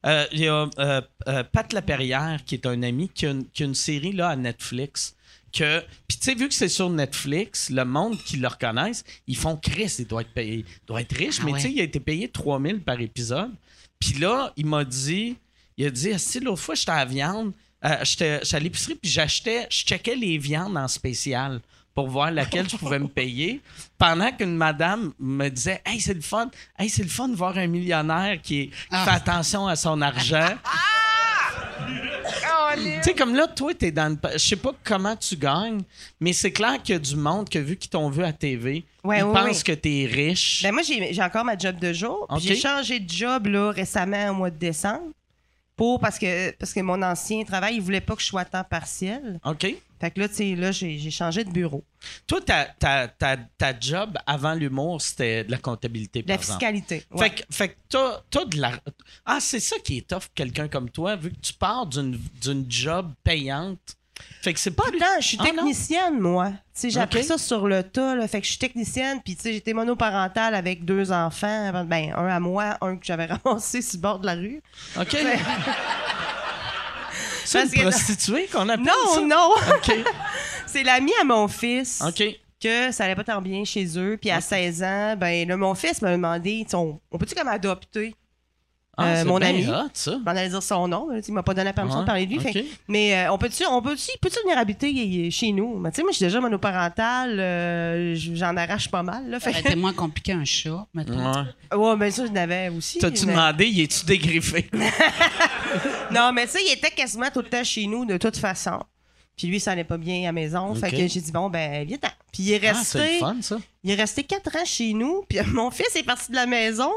[0.04, 3.46] euh, Il y a euh, euh, Pat Laperrière, qui est un ami, qui a une,
[3.48, 5.14] qui a une série là, à Netflix.
[5.56, 9.36] Que, puis tu sais, vu que c'est sur Netflix, le monde qui le reconnaissent, ils
[9.36, 11.58] font Chris, il doit être payé, il doit être riche, Ah mais ouais.
[11.60, 13.52] tu sais, il a été payé 3000 par épisode.
[13.98, 15.36] Puis là, il m'a dit,
[15.78, 17.52] Il a dit, si l'autre fois, j'étais à la viande,
[17.84, 21.60] euh, j'étais j'étais à l'épicerie, puis j'achetais, je checkais les viandes en spécial
[21.94, 23.60] pour voir laquelle je pouvais me payer.
[23.96, 27.56] Pendant qu'une madame me disait, hey, c'est le fun, hey, c'est le fun de voir
[27.56, 29.04] un millionnaire qui, est- qui Ah.
[29.04, 30.48] fait attention à son argent.
[32.76, 34.18] Tu sais, comme là, toi, t'es dans une...
[34.32, 35.80] Je sais pas comment tu gagnes,
[36.20, 38.84] mais c'est clair qu'il y a du monde que, vu qu'ils t'ont vu à TV,
[39.04, 39.62] Ouais, ils ouais, pensent ouais.
[39.62, 40.62] que t'es riche.
[40.62, 42.26] Ben moi, j'ai encore ma job de jour.
[42.38, 45.12] J'ai changé de job là, récemment au mois de décembre.
[45.76, 48.44] Pour, parce, que, parce que mon ancien travail, il voulait pas que je sois à
[48.46, 49.38] temps partiel.
[49.44, 49.66] OK?
[50.00, 51.82] Fait que là, tu sais, là, j'ai changé de bureau.
[52.26, 56.58] Toi, ta, ta, ta, ta job avant l'humour, c'était de la comptabilité, la exemple.
[56.60, 57.04] fiscalité.
[57.12, 57.18] ouais.
[57.28, 57.74] Fait que, fait que
[58.30, 58.72] t'as, de la...
[59.24, 62.18] Ah, c'est ça qui est tough, quelqu'un comme toi, vu que tu pars d'une,
[62.68, 63.80] job payante.
[64.42, 64.84] Fait que c'est pas...
[64.98, 66.50] Tant, je suis Ah, technicienne, moi.
[66.50, 67.04] Tu sais, j'ai Ok.
[67.04, 68.26] appris ça sur le tas, là.
[68.28, 71.84] Fait que je suis technicienne, puis tu sais, j'étais monoparentale avec deux enfants.
[71.84, 74.62] Ben, un à moi, un que j'avais ramassé sur le bord de la rue.
[74.98, 75.16] OK.
[77.68, 79.20] c'est une prostituée qu'on appelle Non, ça?
[79.22, 79.50] non!
[79.76, 79.96] OK.
[80.66, 82.02] C'est l'ami à mon fils.
[82.06, 82.22] OK.
[82.62, 84.18] que ça allait pas tant bien chez eux.
[84.20, 88.14] Puis à 16 ans, ben là, mon fils m'a demandé, on, on peut-tu comme adopter
[88.98, 89.66] Ah, Euh, mon ami?
[89.68, 90.12] hot, ça.
[90.12, 92.26] Je m'en allais dire son nom, il m'a pas donné la permission Ouais, de parler
[92.26, 92.40] de lui.
[92.40, 95.78] fait- mais euh, on peut-tu on peut-tu peut-tu venir habiter chez nous?
[95.78, 99.28] Mais tu sais, moi, je suis déjà monoparentale, euh, j'en arrache pas mal.
[99.30, 101.44] Là, fait moins compliqué un chat, maintenant.
[101.72, 101.76] Ouais.
[101.76, 102.98] ouais, mais ça, je l'avais aussi.
[102.98, 104.68] T'as-tu mais- demandé, y es-tu dégriffé?
[106.10, 108.78] Non, mais tu sais, il était quasiment tout le temps chez nous, de toute façon.
[109.36, 110.74] Puis lui, ça allait pas bien à la maison.
[110.74, 112.08] Fait que j'ai dit, bon, ben, viens-t'en.
[112.32, 113.14] Puis il est Ah, c'est resté.
[113.14, 113.56] le fun, ça.
[113.84, 115.24] il est resté quatre ans chez nous.
[115.28, 116.90] Puis mon fils est parti de la maison.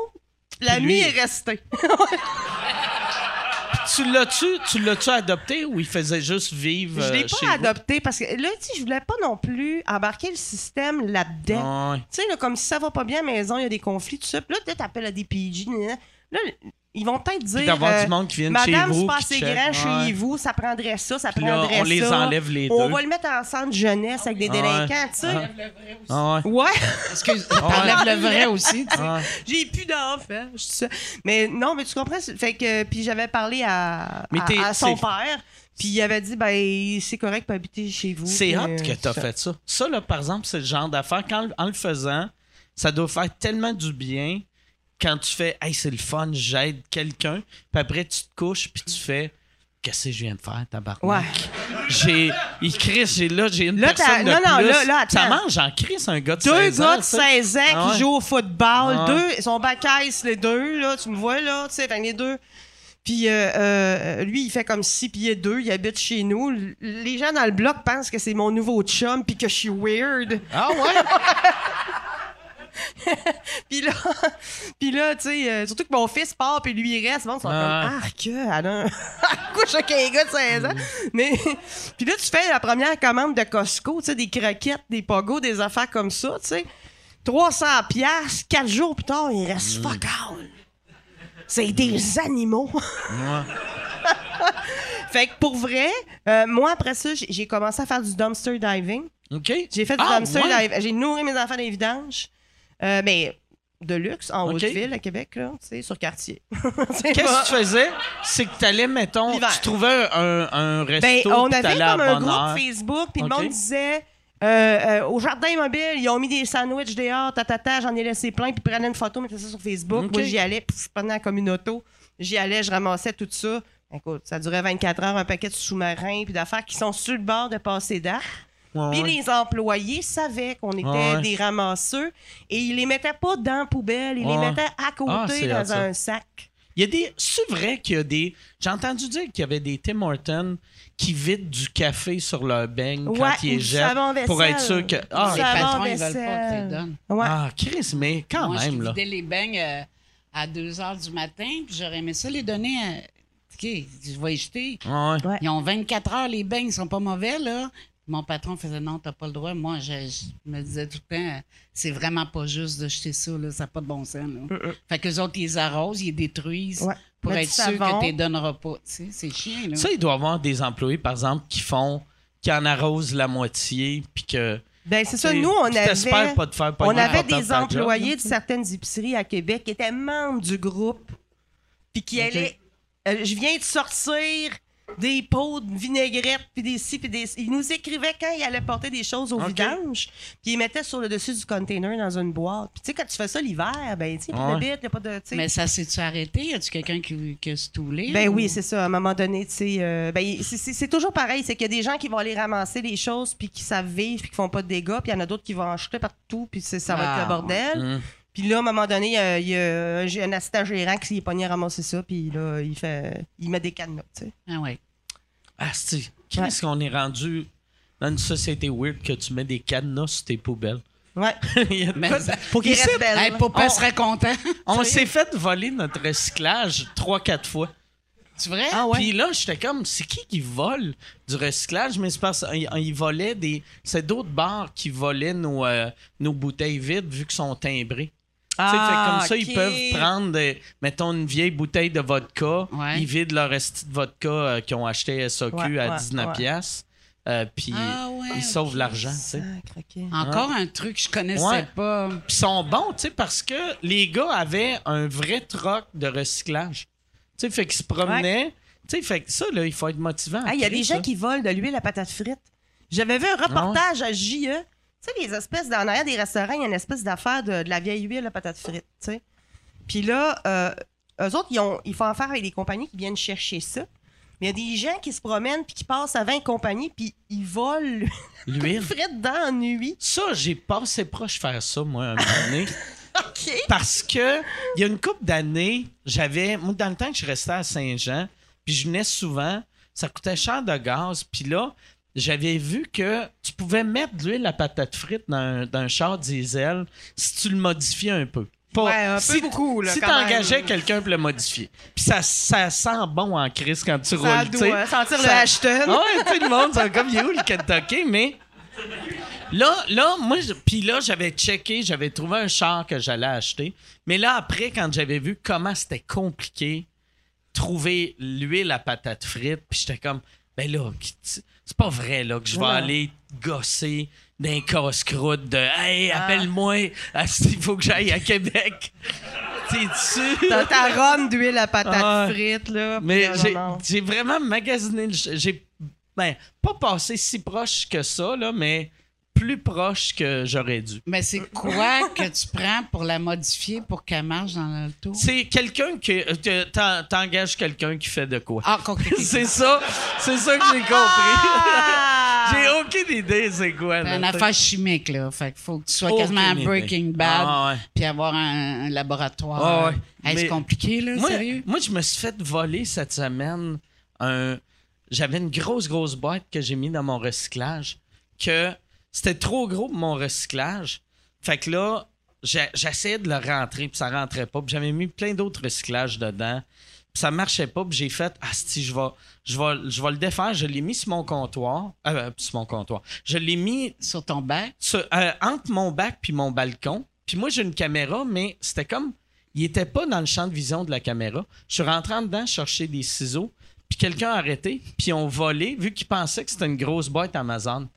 [0.62, 1.60] L'ami est resté.
[3.96, 7.58] Tu l'as-tu, tu l'as-tu adopté ou il faisait juste vivre Je l'ai euh, chez pas
[7.58, 7.66] vous?
[7.68, 11.94] adopté parce que là, tu sais, je voulais pas non plus embarquer le système là-dedans.
[11.94, 11.98] Ouais.
[12.12, 13.70] Tu sais, là, comme si ça va pas bien à la maison, il y a
[13.70, 14.42] des conflits, tout ça.
[14.42, 15.26] Puis là, peut-être appelles à des
[15.68, 15.98] nan.
[16.32, 16.40] Là,
[16.94, 17.66] ils vont peut-être dire.
[17.66, 19.06] D'avoir euh, du monde qui vient Madame, chez c'est vous.
[19.08, 20.12] pas qui assez grand chez Ouais.
[20.14, 22.20] vous, ça prendrait ça, ça Puis là, prendrait on les ça.
[22.20, 22.94] enlève les On deux.
[22.94, 24.62] va le mettre en centre jeunesse avec des Ouais.
[24.62, 25.50] délinquants, tu sais.
[26.10, 26.52] Ah ouais.
[26.52, 26.70] Ouais,
[27.12, 28.86] Excuse, t'enlèves le vrai aussi.
[28.86, 29.02] tu sais.
[29.04, 29.20] Ah.
[29.46, 30.48] j'ai plus d'enfants.
[30.54, 30.88] je suis ça.
[31.24, 32.20] Mais non, mais tu comprends?
[32.20, 34.26] c'est- Fait que, puis j'avais parlé à,
[34.74, 35.40] son c'est- père,
[35.78, 38.26] puis il avait dit, ben, c'est correct pour habiter chez vous.
[38.26, 39.22] C'est puis, hot euh, que t'as ça.
[39.22, 39.56] fait ça.
[39.66, 41.24] Ça, là, par exemple, c'est le genre d'affaire,
[41.58, 42.28] en le faisant,
[42.76, 44.40] ça doit faire tellement du bien
[45.02, 48.84] quand tu fais «Hey, c'est le fun, j'aide quelqu'un.» Puis après, tu te couches, puis
[48.84, 49.32] tu fais
[49.82, 51.02] «Qu'est-ce que je viens de faire, tabarnak?
[51.04, 51.26] Ouais.
[51.88, 52.32] J'ai...
[52.62, 54.68] Il crie, j'ai là, j'ai une Là, personne de non, non, plus.
[54.68, 57.18] là, là, Ça mange en crise, un gars de Deux 16 ans, gars de ça.
[57.30, 57.94] 16 ans Ah ouais.
[57.94, 58.58] qui jouent au football.
[58.98, 59.14] Ah ouais.
[59.16, 60.98] Deux, ils sont bacaisses, les deux, là.
[60.98, 62.38] Tu me vois, là, tu sais, les deux.
[63.06, 66.52] Puis euh, euh, lui, il fait comme 6 pieds 2, il habite chez nous.
[66.82, 69.70] Les gens dans le bloc pensent que c'est mon nouveau chum puis que je suis
[69.70, 70.42] weird.
[70.54, 70.76] Ah ouais?
[73.70, 73.92] Puis là,
[74.80, 77.26] puis là tu sais, euh, surtout que mon fils part puis lui il reste.
[77.28, 77.90] Bon, ils sont Ah.
[77.90, 78.86] comme, arc, elle a un-
[79.54, 80.70] couche avec un gars de 16 ans.
[80.74, 81.10] Mm.
[81.14, 81.32] Mais,
[81.98, 85.40] puis là, tu fais la première commande de Costco, tu sais, des croquettes, des pogos,
[85.40, 86.66] des affaires comme ça, tu sais.
[87.26, 89.48] 300 piastres, 4 jours plus tard, il Mm.
[89.52, 90.50] reste fuck all.
[91.48, 92.70] C'est des animaux.
[95.12, 95.90] fait que pour vrai,
[96.28, 99.04] euh, moi, après ça, j'ai commencé à faire du dumpster diving.
[99.32, 99.52] OK.
[99.72, 100.68] J'ai fait du Ah, dumpster ouais?
[100.68, 100.82] diving.
[100.82, 102.30] J'ai nourri mes enfants les vidanges.
[102.84, 103.40] Euh, mais
[103.82, 104.56] de luxe, en Ok.
[104.56, 106.42] Haute-Ville, à Québec, là, tu sais, sur quartier.
[106.52, 107.90] Qu'est-ce que tu faisais?
[108.24, 109.52] C'est que t'allais, mettons, L'hiver.
[109.54, 112.58] tu trouvais un, un resto, Ben, on avait comme un groupe heure.
[112.58, 114.06] Facebook, puis le monde disait
[114.44, 114.48] euh,
[115.02, 118.52] euh, au jardin mobile, ils ont mis des sandwichs dehors, tatata, j'en ai laissé plein,
[118.52, 120.06] puis prenaient une photo, mettaient ça sur Facebook.
[120.06, 120.14] Ok.
[120.14, 121.84] Moi, j'y allais, puis je prenais la communauto.
[122.18, 123.62] J'y allais, je ramassais tout ça.
[123.94, 127.20] Écoute, ça durait 24 heures, un paquet de sous-marins, puis d'affaires qui sont sur le
[127.20, 128.22] bord de passer date.
[128.76, 129.10] Ouais, Puis ouais.
[129.18, 131.22] les employés savaient qu'on était Ouais.
[131.22, 132.12] des ramasseurs
[132.50, 135.66] et ils les mettaient pas dans la poubelle, ils les mettaient à Ah, côté dans
[135.66, 135.80] ça.
[135.82, 136.26] un sac.
[136.76, 137.14] Il y a des.
[137.18, 138.36] C'est vrai qu'il y a des.
[138.60, 140.58] J'ai entendu dire qu'il y avait des Tim Hortons
[140.96, 144.96] qui vident du café sur leur beigne quand ils les jettent pour être sûr que.
[145.12, 146.96] Ah, Les patrons, ils veulent pas que tu les donnes.
[147.10, 147.26] Ouais.
[147.28, 148.90] ah Chris, mais quand Moi, même, je là.
[148.92, 149.82] vidais les beignes euh,
[150.32, 153.02] à 2 h du matin, puis j'aurais aimé ça les donner à.
[153.62, 153.68] OK,
[154.06, 154.80] je vais les jeter.
[154.86, 155.18] Ouais.
[155.28, 155.38] Ouais.
[155.42, 157.70] Ils ont 24 heures, les beignes, ils sont pas mauvais, là.
[158.10, 159.54] Mon patron faisait non, t'as pas le droit.
[159.54, 161.40] Moi, je, je me disais tout le temps, euh,
[161.74, 163.52] c'est vraiment pas juste de jeter ça, là.
[163.52, 164.58] Ça n'a pas de bon sens, là.
[164.90, 166.96] Fait que les autres, ils les arrosent, ils les détruisent Ouais.
[167.22, 168.00] pour être sûr savon.
[168.00, 168.74] que tu les donneras pas.
[168.78, 169.76] Tu sais, c'est chiant, là.
[169.76, 172.02] Ça, il doit y avoir des employés, par exemple, qui font.
[172.42, 174.60] qui en arrosent la moitié, puis que.
[174.86, 175.32] Ben, c'est ça.
[175.34, 179.64] Nous, on avait, pas te faire on avait des employés de certaines épiceries à Québec
[179.66, 181.12] qui étaient membres du groupe,
[181.94, 182.58] puis qui allaient.
[183.08, 184.52] euh, je viens de sortir
[184.98, 187.26] des pots de vinaigrette, puis des ci, puis des...
[187.38, 190.08] Il nous écrivait quand il allait porter des choses au vidange,
[190.42, 192.72] puis il mettait sur le dessus du container dans une boîte.
[192.74, 194.54] Puis tu sais, quand tu fais ça l'hiver, ben, tu sais, Ouais.
[194.54, 195.16] le bit, il a pas de...
[195.20, 195.36] tu sais.
[195.36, 196.42] Mais ça s'est-tu arrêté?
[196.46, 198.12] Y a-tu quelqu'un qui, qui a stoulé?
[198.12, 198.84] Ben ou- oui, c'est ça.
[198.84, 201.44] À un moment donné, tu sais, euh, ben, c'est- toujours pareil.
[201.46, 203.86] C'est qu'il y a des gens qui vont aller ramasser les choses puis qui savent
[203.88, 205.00] vivre puis qui font pas de dégâts.
[205.04, 207.10] Puis il y en a d'autres qui vont en jeter partout puis ça va être
[207.16, 207.80] Ah, le bordel.
[207.80, 208.02] Hum.
[208.40, 210.32] Puis là, à un moment donné, il y a, il y a un, j'ai un
[210.32, 212.02] assistant gérant qui s'est pogné à ramasser ça.
[212.04, 214.32] Puis là, il fait, il met des cadenas, tu sais.
[214.50, 214.80] Ah ouais.
[215.58, 216.12] Ah, c'est.
[216.30, 217.48] Qu'est-ce qu'on est rendu
[218.00, 220.80] dans une société weird que tu mets des cadenas sur tes poubelles?
[221.16, 221.36] Ouais.
[221.70, 223.18] Il y a de Mais Faut qu'il reste belle.
[223.18, 224.32] Hey, papa On- serait content.
[224.66, 227.70] On s'est fait voler notre recyclage trois, quatre fois.
[228.38, 228.68] C'est vrai?
[228.72, 229.00] Ah ouais?
[229.00, 230.94] Puis là, j'étais comme, c'est qui qui vole
[231.28, 232.00] du recyclage?
[232.00, 233.64] Mais c'est parce qu'ils volaient des.
[233.84, 235.90] C'est d'autres bars qui volaient nos, euh,
[236.22, 238.14] nos bouteilles vides vu qu'ils sont timbrées.
[238.60, 242.68] Fait comme ça, ils peuvent prendre, des- mettons, une vieille bouteille de vodka.
[242.72, 243.00] Ouais.
[243.02, 245.98] Ils vident leur esti de vodka euh, qu'ils ont acheté à SOQ Ouais, à ouais,
[245.98, 246.34] 19 ouais.
[246.34, 246.86] piastres.
[247.28, 249.12] Euh, puis Ah ouais, ils sauvent l'argent.
[250.12, 251.68] Encore un truc que je connaissais Ouais.
[251.76, 252.10] pas.
[252.10, 253.54] Puis ils sont bons, tu sais, parce que
[253.84, 256.88] les gars avaient un vrai troc de recyclage.
[257.38, 258.54] Tu sais, fait qu'ils se promenaient.
[258.88, 260.42] Tu sais, fait que ça, là, il faut être motivant.
[260.46, 262.40] Ah, Il y a des gens qui volent de l'huile à patate frite.
[262.90, 264.48] J'avais vu un reportage à JE.
[265.02, 267.64] Tu sais, les espèces, dans arrière des restaurants, il y a une espèce d'affaire de,
[267.64, 269.22] de la vieille huile à patate frite, tu sais.
[269.88, 270.76] Puis là, euh,
[271.22, 273.86] eux autres, ils, ont, ils font affaire avec des compagnies qui viennent chercher ça.
[274.40, 276.92] Mais il y a des gens qui se promènent puis qui passent à 20 compagnies
[276.96, 278.06] puis ils volent
[278.48, 278.82] L'huile?
[278.84, 279.96] frite dans nuit.
[280.00, 282.66] Ça, j'ai passé proche de faire ça, moi, un moment donné.
[283.20, 283.52] OK.
[283.68, 284.42] Parce que
[284.76, 286.56] il y a une couple d'années, j'avais.
[286.56, 288.30] Moi, dans le temps que je restais à Saint-Jean,
[288.64, 289.62] puis je venais souvent,
[289.94, 291.24] ça coûtait cher de gaz.
[291.24, 291.76] Puis là,
[292.16, 295.88] j'avais vu que tu pouvais mettre de l'huile à patate frite dans un, dans un
[295.88, 296.86] char diesel
[297.16, 298.48] si tu le modifiais un peu.
[298.74, 301.70] Pas- Ouais, un peu si, beaucoup, là, Si t'engageais quelqu'un pour le modifier.
[301.96, 304.70] Puis ça, ça sent bon en crise quand tu Ça roules, tu sais.
[304.70, 305.80] doit sentir le Ça- Ashton.
[305.88, 308.04] ah ouais, tu sais, le monde, c'est comme, il est où le Kentucky?
[308.06, 308.38] Mais
[309.52, 313.74] là, là, moi, puis là, j'avais checké, j'avais trouvé un char que j'allais acheter.
[314.06, 316.88] Mais là, après, quand j'avais vu comment c'était compliqué,
[317.54, 320.22] trouver l'huile à patate frite, puis j'étais comme,
[320.56, 321.16] ben là, qui-
[321.70, 323.12] c'est pas vrai, là, que je vais aller
[323.44, 324.10] gosser
[324.40, 328.92] d'un casse-croûte de, hey, appelle-moi, asti, il faut que j'aille à Québec.
[329.70, 330.50] T'es-tu?
[330.50, 332.28] Dans ta ronde d'huile à patate Ah.
[332.28, 333.00] frite, là.
[333.04, 333.30] Mais
[333.88, 335.10] j'ai- vraiment magasiné.
[335.12, 335.64] J'ai
[336.18, 338.90] ben, pas passé si proche que ça, là, mais
[339.40, 341.02] plus proche que j'aurais dû.
[341.06, 345.14] Mais c'est quoi que tu prends pour la modifier pour qu'elle marche dans l'auto?
[345.14, 346.22] C'est quelqu'un qui.
[346.42, 348.62] te- t'en- T'engages quelqu'un qui fait de quoi.
[348.66, 348.80] Ah,
[349.18, 349.80] c'est ça.
[350.20, 350.90] C'est ça que j'ai compris.
[350.92, 352.52] Ah!
[352.54, 352.70] j'ai
[353.02, 354.00] aucune idée c'est quoi.
[354.04, 355.32] C'est là, une affaire chimique, là.
[355.32, 356.56] Fait qu'il faut que tu sois Aucune quasiment un.
[356.56, 357.80] Breaking Bad, Ah, ouais.
[357.96, 359.64] puis avoir un, un laboratoire.
[359.64, 359.96] Ah, ouais.
[360.32, 361.64] Hey, c'est compliqué, là, Moi, sérieux?
[361.66, 363.78] moi, je me suis fait voler cette semaine
[364.20, 364.58] un.
[365.12, 367.98] J'avais une grosse, grosse boîte que j'ai mis dans mon recyclage.
[368.38, 368.72] Que
[369.12, 371.02] c'était trop gros pour mon recyclage.
[371.42, 372.08] Fait que là,
[372.44, 374.62] j'essayais de le rentrer, puis ça rentrait pas.
[374.62, 376.62] Puis j'avais mis plein d'autres recyclages dedans.
[377.14, 379.08] Puis ça marchait pas, puis j'ai fait Ah, si, je vais,
[379.44, 380.54] je, vais, je vais le défaire.
[380.54, 381.94] Je l'ai mis sur mon comptoir.
[382.08, 383.02] Euh, sur mon comptoir.
[383.24, 384.76] Je l'ai mis Sur ton bac?
[384.80, 387.06] sur- euh, entre mon bac puis mon balcon.
[387.26, 389.14] Puis moi, j'ai une caméra, mais c'était comme.
[389.56, 391.46] Il était pas dans le champ de vision de la caméra.
[391.68, 393.52] Je suis rentré en dedans chercher des ciseaux.
[393.90, 394.82] Puis quelqu'un a arrêté.
[394.98, 397.88] Puis ils ont volé, vu qu'ils pensaient que c'était une grosse boîte Amazon.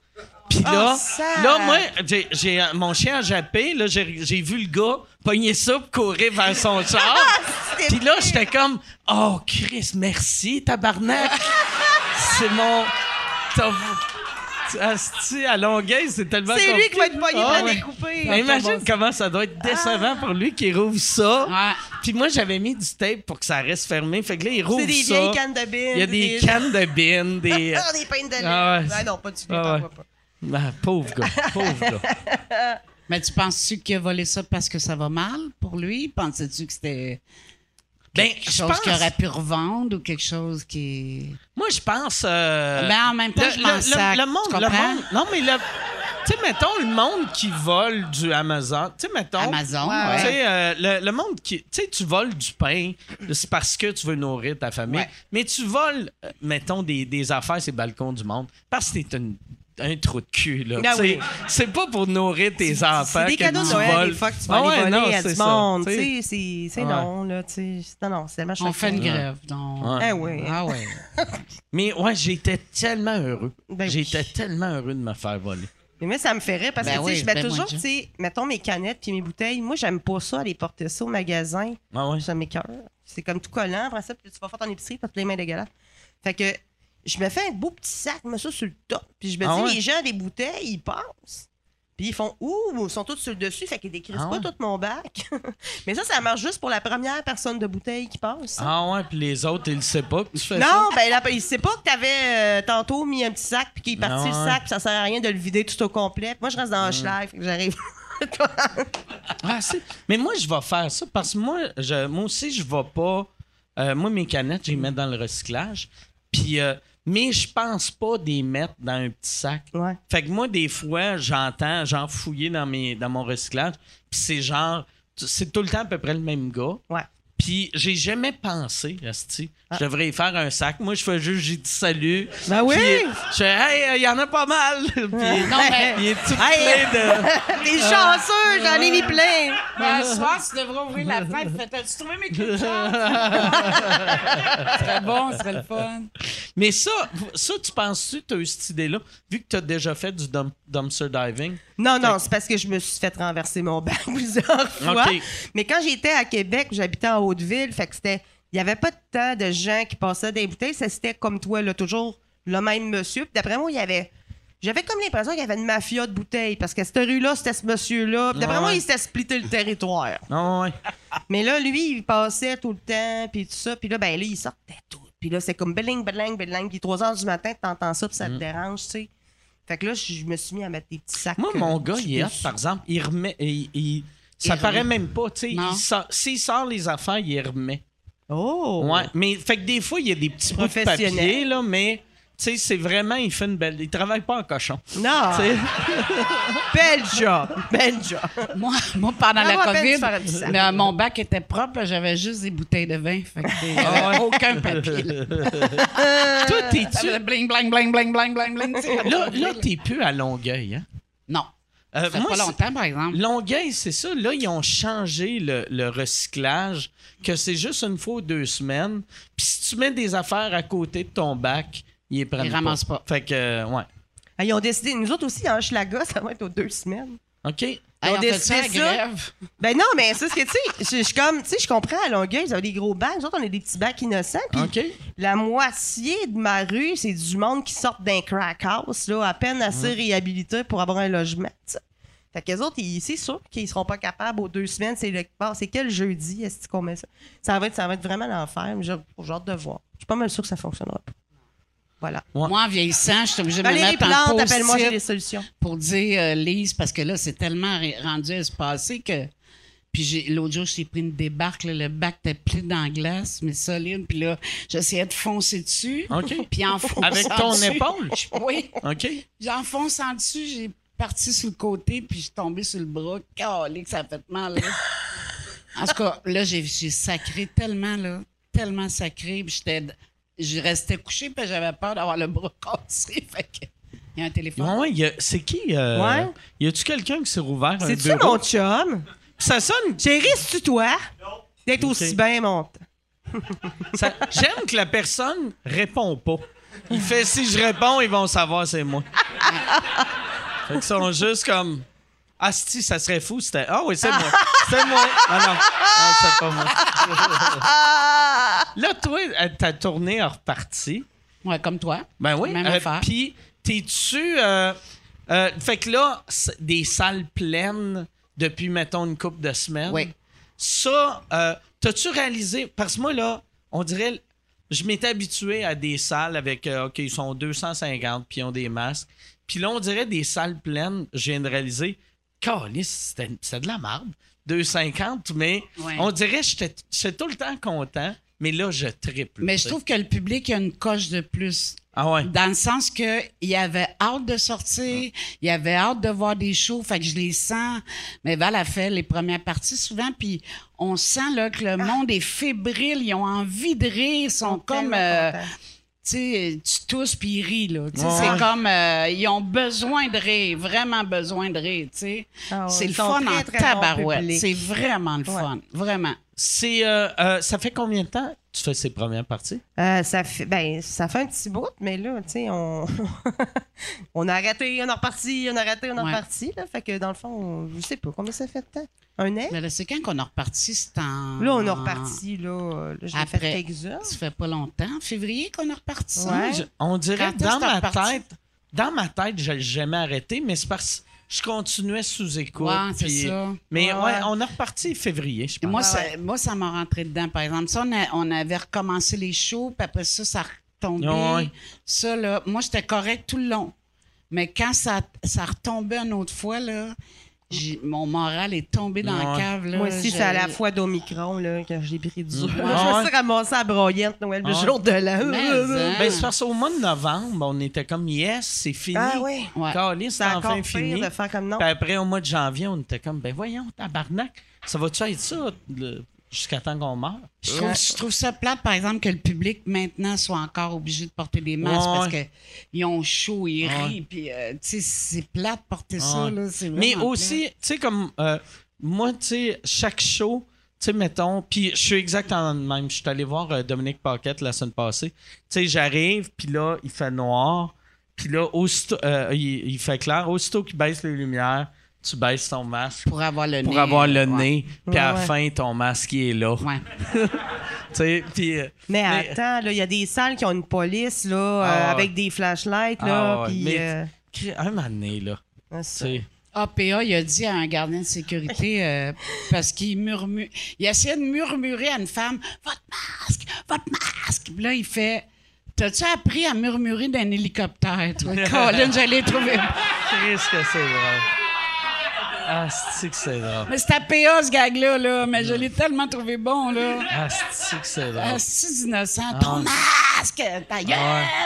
[0.55, 1.42] Puis là, Oh, ça!
[1.42, 3.74] là, moi, j'ai, j'ai- mon chien a jappé.
[3.74, 7.16] Là, j'ai, vu le gars pogner ça pour courir vers son char.
[7.88, 8.78] Puis là, j'étais comme,
[9.09, 11.30] oh, Chris, merci, tabarnak.
[12.38, 12.84] C'est mon.
[14.80, 18.40] Asti, à Longueuil, c'est tellement C'est lui qui va être pogné Ah, ouais.
[18.40, 21.46] imagine comment ça doit être décevant pour lui qui rouvre ça.
[21.46, 21.72] Ouais.
[22.03, 24.22] Puis moi, j'avais mis du tape pour que ça reste fermé.
[24.22, 25.14] Fait que là, il rouvre C'est des ça.
[25.20, 25.90] vieilles cannes de bine.
[25.94, 27.74] Il y a des cannes de bin, des.
[27.76, 28.40] Ah, des de lait.
[28.44, 28.86] Ah ouais.
[28.98, 29.53] Ah non, pas du tout.
[29.55, 29.80] Ah ouais.
[29.82, 29.88] pas.
[30.55, 32.01] Ah, pauvre gars, pauvre gars.
[33.09, 36.09] Mais tu penses-tu qu'il a volé ça parce que ça va mal pour lui?
[36.09, 37.20] Pensais-tu que c'était
[38.14, 38.80] Ben, quelque chose pense.
[38.80, 41.34] qu'il aurait pu revendre ou quelque chose qui...
[41.57, 42.22] Moi, je pense.
[42.26, 45.05] euh, Mais en même temps, je m'en le, sac, le monde, tu le monde.
[45.12, 45.59] Non, mais le.
[46.24, 48.93] Tu sais, mettons le monde qui vole du Amazon.
[48.97, 49.40] Tu sais, mettons.
[49.40, 51.59] Amazon, Ouais, Tu sais, euh, le, le monde qui.
[51.64, 52.93] Tu sais, tu voles du pain,
[53.32, 55.01] c'est parce que tu veux nourrir ta famille.
[55.01, 55.11] Ouais.
[55.32, 59.16] Mais tu voles, euh, mettons, des, des affaires les balcons du monde parce que t'es
[59.16, 59.36] une-
[59.80, 60.80] un trou de cul, là.
[60.84, 61.18] Ah oui.
[61.48, 63.04] C'est pas pour nourrir tes enfants.
[63.04, 64.08] C'est des que cadeaux de tu Noël, voles.
[64.10, 65.84] des fois, que tu vas Ah aller ouais, voler non, à c'est du ça, monde.
[65.84, 67.80] c'est non, là, tu sais.
[67.82, 69.84] c'est- Non, non, c'est tellement On fait une grève, donc...
[69.84, 69.98] Ouais.
[70.02, 70.42] Ah oui.
[70.48, 70.86] Ah ouais.
[71.72, 73.52] Mais ouais, j'étais tellement heureux.
[73.68, 73.90] Ben oui.
[73.90, 75.68] j'étais tellement heureux de me faire voler.
[76.00, 77.66] Mais moi, ça me ferait parce Ben que, tu sais, oui, je mets ben toujours,
[77.66, 79.60] tu sais, mettons mes canettes puis mes bouteilles.
[79.60, 81.74] Moi, j'aime pas ça, aller porter ça au magasin.
[81.94, 82.18] Ah ouais.
[82.20, 82.64] Ça m'écoeure.
[83.04, 83.84] C'est comme tout collant.
[83.86, 85.68] Après ça, puis tu vas faire ton épicerie, t'as plein les mains dégueulasses.
[86.24, 86.44] Fait que,
[87.05, 89.03] je me fais un beau petit sac, mets ça sur le top.
[89.18, 89.74] Puis je me Ah dis, ouais?
[89.74, 91.48] les gens des bouteilles, ils passent.
[91.96, 94.40] Puis ils font Ouh, ils sont tous sur le dessus, fait qu'ils décrivent Ah pas
[94.40, 95.28] tout mon bac.
[95.86, 98.57] Mais ça, ça marche juste pour la première personne de bouteille qui passe.
[98.61, 100.66] Ah ouais, puis les autres, ils le savent pas que tu fais ça?
[100.66, 103.82] Non, ben là, il sait pas que t'avais euh, tantôt mis un petit sac puis
[103.82, 105.80] qu'il est parti Non, le sac puis ça sert à rien de le vider tout
[105.82, 106.34] au complet.
[106.40, 107.76] Moi, je reste dans le schleif, fait que j'arrive.
[109.42, 109.59] Ah,
[110.09, 113.26] Mais moi, je vais faire ça parce que moi, je, moi aussi, je vais pas.
[113.78, 115.88] euh, moi, mes canettes, je les mets dans le recyclage.
[116.30, 116.74] Puis, euh,
[117.05, 119.64] mais je pense pas des mettre dans un petit sac.
[119.74, 119.96] Ouais.
[120.11, 123.74] Fait que moi, des fois, j'entends, genre, fouiller dans, mes, dans mon recyclage.
[124.11, 124.86] Puis c'est genre,
[125.16, 126.78] c'est tout le temps à peu près le même gars.
[126.88, 127.03] Ouais.
[127.43, 130.78] Puis j'ai jamais pensé, Asti, je devrais y faire un sac.
[130.78, 132.28] Moi, je fais juste, j'ai dit salut.
[132.47, 132.76] Ben oui!
[132.76, 134.84] Puis, je fais, hey, il y en a pas mal.
[134.95, 136.86] Puis, Non, mais- il est tout Hey!
[136.86, 137.64] plein de.
[137.64, 139.57] T'es chanceux, j'en ai mis plein!
[139.78, 141.51] Ben, ce soir, tu devrais ouvrir la fenêtre.
[141.68, 142.93] T'as-tu trouvé mes char?
[144.78, 146.03] Ce serait bon, ce serait le fun.
[146.57, 146.90] Mais ça,
[147.34, 148.99] ça tu penses-tu, tu as eu cette idée-là,
[149.30, 151.57] vu que tu as déjà fait du dump- dumpster diving?
[151.78, 155.05] Non, non, c'est parce que je me suis fait renverser mon bac plusieurs fois.
[155.07, 155.22] OK.
[155.55, 158.22] Mais quand j'étais à Québec, j'habitais en Haute-Ville, fait que c'était.
[158.52, 161.62] Il n'y avait pas tant de gens qui passaient des bouteilles, ça c'était comme toi,
[161.62, 163.24] là, toujours le même monsieur.
[163.24, 164.10] Puis d'après moi, il y avait.
[164.60, 167.52] J'avais comme l'impression qu'il y avait une mafia de bouteilles, parce que cette rue-là, c'était
[167.52, 168.30] ce monsieur-là.
[168.30, 170.18] Puis d'après moi, il s'était splitté le territoire.
[170.30, 170.72] Ouais.
[171.28, 173.74] Mais là, lui, il passait tout le temps, puis tout ça.
[173.74, 175.00] Puis là, ben là, il sortait tout.
[175.18, 176.68] Puis là, c'est comme beling, beling, beling.
[176.68, 179.08] Puis 3 heures du matin, t'entends ça, puis ça te dérange, tu sais.
[179.66, 181.38] Fait que là, je me suis mis à mettre des petits sacs.
[181.38, 183.34] Moi, euh, mon gars, il par exemple, il remet.
[183.40, 184.04] il- il-
[184.49, 184.99] ça paraît remet.
[184.99, 186.03] même pas, tu sais.
[186.11, 187.82] S'il sort les affaires, il les remet.
[188.28, 188.82] Oh!
[188.86, 189.03] Ouais.
[189.14, 192.03] Mais, fait que des fois, il y a des petits bouts de papier, là, mais,
[192.38, 193.76] tu sais, c'est vraiment, il fait une belle.
[193.78, 194.78] Il travaille pas en cochon.
[194.97, 195.30] Non!
[195.36, 195.57] Tu sais.
[196.74, 197.49] Bel job!
[197.70, 198.20] Bel job!
[198.57, 202.97] Moi, moi pendant la COVID, le- mon bac était propre, j'avais juste des bouteilles de
[202.97, 203.20] vin.
[203.22, 204.18] Fait que Ah ouais.
[204.20, 205.03] aucun papier.
[205.26, 207.18] Toi, Ça t'es-tu.
[207.20, 209.11] bling, bling, bling, bling, bling, bling, bling.
[209.11, 210.84] Là, là t'es plus à Longueuil, hein?
[211.28, 211.45] Non.
[211.95, 213.18] Euh, Ça fait moi, pas longtemps, par exemple.
[213.18, 214.14] Longueuil, c'est ça.
[214.14, 216.90] Là, ils ont changé le, le recyclage,
[217.22, 219.03] que c'est juste une fois ou deux semaines.
[219.36, 222.53] Puis si tu mets des affaires à côté de ton bac, ils les prennent Ils
[222.53, 223.03] ramassent pas.
[223.07, 223.82] Fait que, euh, ouais.
[224.38, 227.16] Ah, Ils ont décidé, nous autres aussi, en Schlaga, ça va être aux deux semaines.
[227.45, 227.64] OK.
[228.03, 228.68] Hey, Ils ont on décidé ça ça?
[228.68, 229.30] grève.
[229.61, 232.09] Ben non, mais c'est ce que, tu sais, je- comme, tu sais, je comprends, à
[232.09, 233.16] Longueuil, ils avaient des gros bacs.
[233.18, 234.40] Nous autres, on a des petits bacs innocents.
[234.50, 234.61] Puis
[235.16, 239.34] la moitié de ma rue, c'est du monde qui sort d'un crack house, là, à
[239.34, 241.78] peine assez réhabilité pour avoir un logement, tu sais.
[242.32, 244.96] Fait que les autres, ils- c'est sûr qu'ils seront pas capables aux deux semaines.
[244.96, 247.07] C'est le bon, c'est quel jeudi est-ce qu'on met ça?
[247.42, 248.74] Ça va être, ça va être vraiment l'enfer.
[248.80, 248.92] j'ai
[249.32, 249.80] hâte de voir.
[249.94, 251.12] Je suis pas mal sûr que ça fonctionnera pas.
[252.03, 252.22] Voilà.
[252.34, 252.48] Ouais.
[252.48, 255.42] Moi, en vieillissant, je suis obligée de me mettre en Plante, appelle-moi, j'ai des solutions.
[255.61, 259.26] pour dire euh, Lise, parce que là, c'est tellement rendu à se passer que.
[259.92, 262.88] Puis j'ai- l'autre jour, j'ai pris une débarque, là, le bac était plein dans la
[262.90, 264.07] glace, mais solide.
[264.09, 264.38] Puis là,
[264.68, 266.07] j'essayais de foncer dessus.
[266.11, 266.34] OK.
[266.50, 268.11] Puis en fonçant Avec ton dessus- épaule?
[268.42, 268.70] Oui.
[268.82, 269.07] OK.
[269.48, 273.18] En dessus, j'ai parti sur le côté, puis je suis tombé sur le bras.
[273.34, 274.55] Calé que ça a fait mal.
[274.55, 274.61] Là.
[275.80, 278.22] En tout cas, là, j'ai j'ai sacré tellement, là,
[278.53, 279.42] tellement sacré.
[279.44, 279.86] Puis j'étais,
[280.38, 283.26] je restais couché, puis j'avais peur d'avoir le bras cassé.
[283.34, 283.66] Fait que,
[284.16, 284.68] il y a un téléphone.
[284.68, 285.60] Ouais, ouais, il y a- c'est qui?
[285.76, 286.28] euh, Ouais.
[286.60, 288.32] Y a-tu quelqu'un qui s'est rouvert un C'est-tu bureau?
[288.32, 289.02] mon chum?
[289.38, 289.98] Ça sonne.
[289.98, 290.96] Chérie, c'est-tu toi?
[291.66, 292.68] D'être aussi bien, mon
[293.94, 296.36] ça- J'aime que la personne répond pas.
[296.90, 299.02] Il fait si je réponds, ils vont savoir c'est moi.
[300.68, 301.82] fait qu'ils sont juste comme.
[302.45, 303.66] Ah, si, ça serait fou, c'était.
[303.68, 304.32] Ah oui, c'est moi.
[304.68, 305.07] C'est moi.
[305.28, 305.55] Ah non.
[305.57, 306.64] Ah, c'est pas moi.
[308.76, 311.05] Là, toi, euh, ta tournée a reparti.
[311.45, 312.01] Ouais, comme toi.
[312.20, 312.51] Ben oui.
[312.53, 313.01] Même Euh, affaire.
[313.03, 314.38] Puis, t'es-tu.
[314.38, 314.72] euh,
[315.30, 316.24] euh, fait que là,
[316.59, 319.93] des salles pleines depuis, mettons, une couple de semaines.
[319.93, 320.09] Oui.
[320.57, 322.66] Ça, euh, t'as-tu réalisé.
[322.66, 324.20] Parce que moi, là, on dirait.
[324.70, 326.66] Je m'étais habitué à des salles avec.
[326.66, 329.09] euh, OK, ils sont 250 puis ils ont des masques.
[329.47, 331.07] Puis là, on dirait des salles pleines.
[331.12, 331.99] Je viens de réaliser.
[332.43, 334.09] Calice, c'était de la merde.
[334.47, 335.95] 250, mais Ouais.
[335.99, 338.14] on dirait que j'étais tout le temps content.
[338.40, 339.40] Mais là, je triple.
[339.45, 341.76] Mais je trouve que le public a une coche de plus.
[341.95, 342.24] Ah ouais.
[342.24, 346.53] Dans le sens que il avait hâte de sortir, il avait hâte de voir des
[346.53, 347.80] shows, fait que je les sens.
[348.24, 350.43] Mais Val a fait les premières parties souvent, puis
[350.76, 354.59] on sent là que le monde est fébrile, ils ont envie de rire, ils sont
[354.59, 355.30] comme, euh,
[356.11, 357.90] sais, tu tousses puis ils rient là.
[357.90, 358.12] Tu sais, Ouais.
[358.20, 362.26] C'est comme, euh, ils ont besoin de rire, vraiment besoin de rire, tu sais.
[362.50, 366.14] Ah ouais, c'est le fun très, en bon tabarouette, c'est vraiment le fun, vraiment.
[366.34, 369.61] C'est euh, euh, ça fait combien de temps tu fais ses premières parties?
[369.78, 372.86] Euh, ça fait ben ça fait un petit bout, mais là, tu sais, on
[374.14, 376.11] on a arrêté, on a reparti, on a arrêté, on a Ouais.
[376.14, 376.53] reparti.
[376.57, 378.86] Là, fait que dans le fond, on- je sais pas combien ça fait de temps?
[379.18, 379.48] Un an?
[379.53, 380.74] Mais là, c'est quand qu'on a reparti?
[380.74, 381.38] C'est en.
[381.40, 382.92] Là, on a reparti, là.
[382.92, 383.62] là J'ai fait Après.
[383.64, 383.98] quelques-uns.
[384.03, 384.96] Ça fait pas longtemps.
[384.96, 386.18] En février qu'on a reparti.
[386.20, 386.30] ça?
[386.30, 386.53] Ouais.
[386.55, 388.12] Je- on dirait Quand dans ma reparti?
[388.12, 388.30] tête,
[388.72, 392.66] dans ma tête, je l'ai jamais arrêté, mais c'est parce que je continuais sous écoute.
[392.66, 393.52] Ouais, puis- ça.
[393.70, 394.20] Mais Ouais, ouais, ouais.
[394.26, 395.70] on a reparti février, je pense.
[395.70, 396.16] moi, Ouais, ça, ouais.
[396.18, 397.68] moi, ça m'a rentré dedans, par exemple.
[397.68, 400.44] Ça, on, a- on avait recommencé les shows, puis après ça, ça a
[400.82, 401.08] retombé.
[401.08, 401.50] Ouais, ouais.
[401.86, 403.72] Ça, là, moi, j'étais correct tout le long.
[404.30, 406.94] Mais quand ça, ça retombait une autre fois, là,
[407.82, 409.24] mon moral est tombé dans Ouais.
[409.24, 409.66] la cave.
[409.66, 412.48] Là, Moi aussi, Je- c'est à la fois d'Omicron, là, que j'ai pris dur.
[412.48, 412.55] Mhm.
[412.57, 414.64] je Ah me suis ramassé à broyette Noël, le Ah.
[414.66, 415.20] jour de l'an.
[415.26, 415.92] Mais, hein.
[415.98, 418.96] Ben, c'est parce qu'au mois de novembre, on était comme yes, c'est fini.
[418.98, 419.46] Ah oui.
[419.57, 419.70] Ouais.
[420.11, 421.00] C'est enfin fini.
[421.00, 421.59] de faire comme non.
[421.59, 424.32] Puis après, au mois de janvier, on était comme, ben voyons, tabarnak,
[424.64, 425.36] ça va-tu être ça
[425.74, 427.20] le- jusqu'à temps qu'on meurt?
[427.42, 431.06] Je trouve, je trouve ça plate, par exemple, que le public maintenant soit encore obligé
[431.06, 432.08] de porter des masques Ouais, parce
[432.70, 433.84] qu'ils ont chaud, ils Ouais.
[433.84, 436.48] rient, puis euh, tu sais, c'est plate de porter ça, là.
[436.50, 438.38] c'est Mais aussi, tu sais, comme euh,
[438.80, 440.44] moi, tu sais, chaque show,
[440.80, 442.90] tu sais, mettons, puis je suis exactement le même.
[442.90, 445.10] Je suis allé voir euh, Dominique Paquette la semaine passée.
[445.10, 445.16] Tu
[445.50, 447.74] sais, j'arrive, puis là, il fait noir,
[448.16, 450.28] puis là, aussitôt, euh, il, il fait clair.
[450.28, 451.70] Aussitôt qu'il baisse les lumières,
[452.03, 453.80] tu baisses ton masque Pour avoir le pour nez.
[453.80, 454.36] avoir le euh, ouais.
[454.38, 455.26] nez, puis à la Ouais.
[455.26, 456.55] fin, ton masque, il est là.
[456.55, 456.80] Ouais.
[457.94, 458.59] Tu sais, puis...
[458.59, 461.36] euh, Mais Mais- attends, là, il y a des salles qui ont une police, là,
[461.36, 461.90] euh, Ah, ouais.
[462.00, 463.61] avec des flashlights, Ah, là, puis...
[463.62, 464.05] Mais- euh,
[464.57, 465.38] un moment donné, là.
[466.55, 469.12] APA, il a dit à un gardien de sécurité, euh,
[469.50, 470.48] parce qu'il murmure,
[470.78, 473.84] il essayait de murmurer à une femme, votre masque, votre
[474.26, 474.48] masque.
[474.55, 475.24] Puis là, il fait,
[475.76, 478.32] t'as-tu appris à murmurer d'un hélicoptère, toi?
[478.50, 479.53] Colin, j'allais trouver.
[479.53, 481.41] Qu'est-ce que c'est drôle.
[482.55, 483.66] Ah, c'est que c'est drôle?
[483.70, 485.26] Mais c'est APA, ce gag-là, là.
[485.26, 486.98] Mais je l'ai tellement trouvé bon, là.
[487.11, 488.22] Ah, c'est que c'est drôle?
[488.24, 489.38] Ah, c'est innocent?
[489.40, 490.98] Ton masque, ta gueule!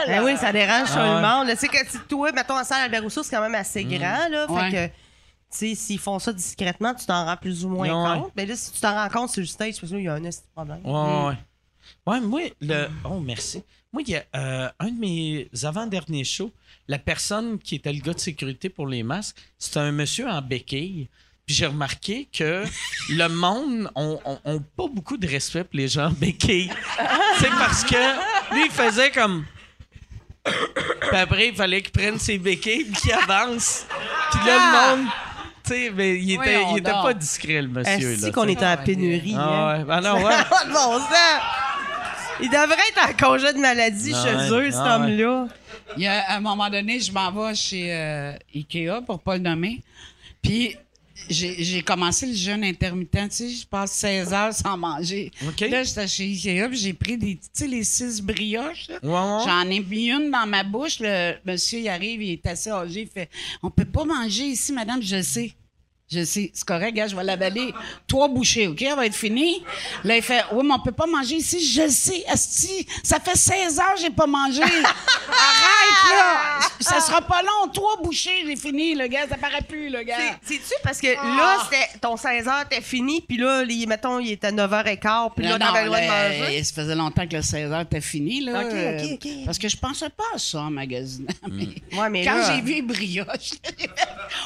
[0.09, 1.51] Ben oui, ça dérange tout Ah le monde.
[1.51, 4.29] Tu sais, que si toi, mettons, en salle Albert Rousseau, c'est quand même assez grand,
[4.31, 4.51] là.
[4.51, 4.71] Ouais.
[4.71, 4.95] Fait que, tu
[5.51, 8.33] sais, s'ils font ça discrètement, tu t'en rends plus ou moins compte.
[8.37, 10.09] Mais là, si tu t'en rends compte sur le stage, parce que là, il y
[10.09, 10.81] a un petit problème.
[10.85, 11.35] Ouais, ouais, ouais.
[12.07, 12.89] Ouais, moi, le.
[13.05, 13.62] Oh, merci.
[13.93, 16.53] Moi, il y a euh, un de mes avant-derniers shows,
[16.89, 20.43] la personne qui était le gars de sécurité pour les masques, c'était un monsieur en
[20.43, 21.09] béquille.
[21.47, 22.64] Puis j'ai remarqué que
[23.11, 26.70] le monde ont on, on pas beaucoup de respect pour les gens en béquille.
[27.39, 29.45] C'est parce que lui, il faisait comme.
[30.45, 33.87] Puis après, il fallait qu'il prenne ses béquilles puis qu'il avance.
[34.30, 35.09] Puis là, le monde.
[35.64, 38.12] Tu sais, mais il était, il était pas discret, le monsieur.
[38.12, 39.78] Est-ce là, qu'on était à pénurie, Ah hein?
[39.78, 39.84] ouais.
[39.84, 40.34] Ben non, ouais.
[40.51, 41.43] Pas de bon sens!
[42.41, 45.49] Il devrait être en congé de maladie Ah chez ouais, eux, cet ah homme-là.
[45.97, 49.37] Il y a, à un moment donné, je m'en vais chez euh, Ikea, pour pas
[49.37, 49.82] le nommer.
[50.43, 50.76] Puis,
[51.30, 53.30] j'ai commencé le jeûne intermittent.
[53.30, 55.30] Tu sais, je passe 16 heures sans manger.
[55.47, 55.61] OK.
[55.61, 58.89] Là, j'étais chez Ikea, puis j'ai pris des, tu sais, les six brioches.
[58.89, 58.99] là.
[59.03, 59.45] Ouais, ouais.
[59.45, 60.99] J'en ai mis une dans ma bouche.
[61.01, 63.03] Le monsieur, il arrive, il est assez âgé.
[63.03, 63.30] Il fait
[63.62, 65.53] On peut pas manger ici, madame, je sais.
[66.09, 67.75] Je sais, c'est correct, gars, je vais l'avaler.
[68.07, 68.81] Trois bouchées, OK?
[68.81, 69.65] Elle va être finie.
[70.05, 71.59] Là, il fait Oui, mais on peut pas manger ici.
[71.69, 72.87] Je sais, Asti.
[73.03, 74.63] Ça fait 16 heures que j'ai pas mangé.
[75.29, 76.61] Arrête, là.
[76.81, 77.69] Ça sera pas long.
[77.73, 79.27] Trois bouchées, j'ai fini, le gars.
[79.29, 80.17] Ça paraît plus, le gars.
[80.45, 84.31] C'est- C'est-tu parce que là, c'était ton 16h était fini, puis là, les- mettons, il
[84.31, 86.63] était 9h15, puis là, t'avais le droit de manger?
[86.65, 88.61] Ça faisait longtemps que le 16 heures était fini, là.
[88.61, 89.29] OK, OK, OK.
[89.45, 91.27] Parce que je pensais pas à ça en magasinant.
[91.51, 91.67] Mais
[91.99, 92.75] Ouais, mais quand là- j'ai vu
[93.77, 93.91] fait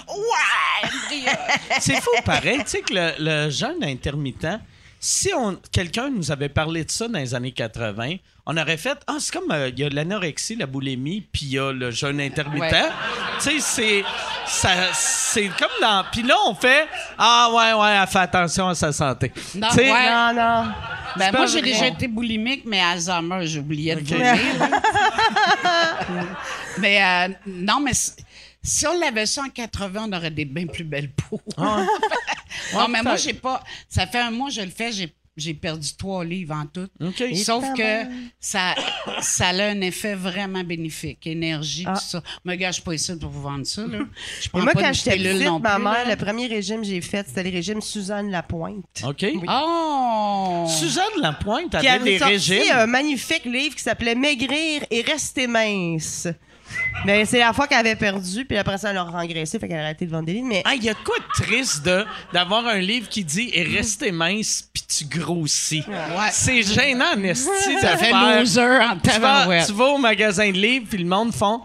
[0.08, 1.49] Ouais, brioche!
[1.80, 2.58] C'est fou, pareil.
[2.64, 4.46] Tu sais que le, le jeûne intermittent,
[5.02, 8.98] si on quelqu'un nous avait parlé de ça dans les années 80, on aurait fait
[9.06, 11.90] Ah, c'est comme euh, il y a l'anorexie, la boulimie, puis il y a le
[11.90, 12.70] jeûne intermittent.
[12.72, 12.88] Ouais.
[13.42, 14.04] Tu sais, c'est.
[14.46, 16.04] ça- C'est comme dans.
[16.12, 16.86] Puis là, on fait
[17.16, 19.32] Ah, ouais, ouais, elle fait attention à sa santé.
[19.54, 20.10] Non, Tu sais, ouais.
[20.10, 20.72] Non, non.
[21.16, 24.08] Ben, moi, j'ai déjà été boulimique, mais Alzheimer, j'ai oublié de Ok.
[24.10, 24.68] vomir, là.
[26.78, 27.92] mais euh, non, mais
[28.62, 31.40] si, on l'avait ça en 80, on aurait des bien plus belles peaux.
[31.56, 31.84] Ah
[32.74, 33.62] non, mais moi, j'ai pas.
[33.88, 35.14] Ça fait un mois que je le fais, j'ai.
[35.36, 36.88] J'ai perdu trois livres en tout.
[37.00, 37.22] OK.
[37.36, 38.02] Sauf que
[38.40, 38.74] ça,
[39.22, 41.26] ça a un effet vraiment bénéfique.
[41.26, 41.94] Énergie, Ah.
[41.94, 42.22] tout ça.
[42.44, 43.86] Me gars, je suis pas ici pour vous vendre ça.
[43.86, 44.00] Là.
[44.42, 46.10] Je prends moi, pas quand de j'étais petite, non ma mère, là.
[46.10, 49.02] le premier régime que j'ai fait, c'était le régime Suzanne Lapointe.
[49.06, 49.24] OK.
[49.48, 50.66] Oh!
[50.68, 52.72] Suzanne Lapointe Qui avait des sorti régimes.
[52.74, 56.26] un magnifique livre qui s'appelait Maigrir et rester mince.
[57.04, 59.78] Mais c'est la fois qu'elle avait perdu, puis après ça, elle a rengraissé, fait qu'elle
[59.78, 60.46] a arrêté de vendre des livres.
[60.48, 63.50] Mais Ah, il y a de quoi de triste de, d'avoir un livre qui dit
[63.52, 65.84] Et restez mince, puis tu grossis.
[66.32, 67.48] C'est gênant, Nestie,
[67.80, 71.32] Ça fait loser en tu, vas, tu vas au magasin de livres, puis le monde
[71.34, 71.62] font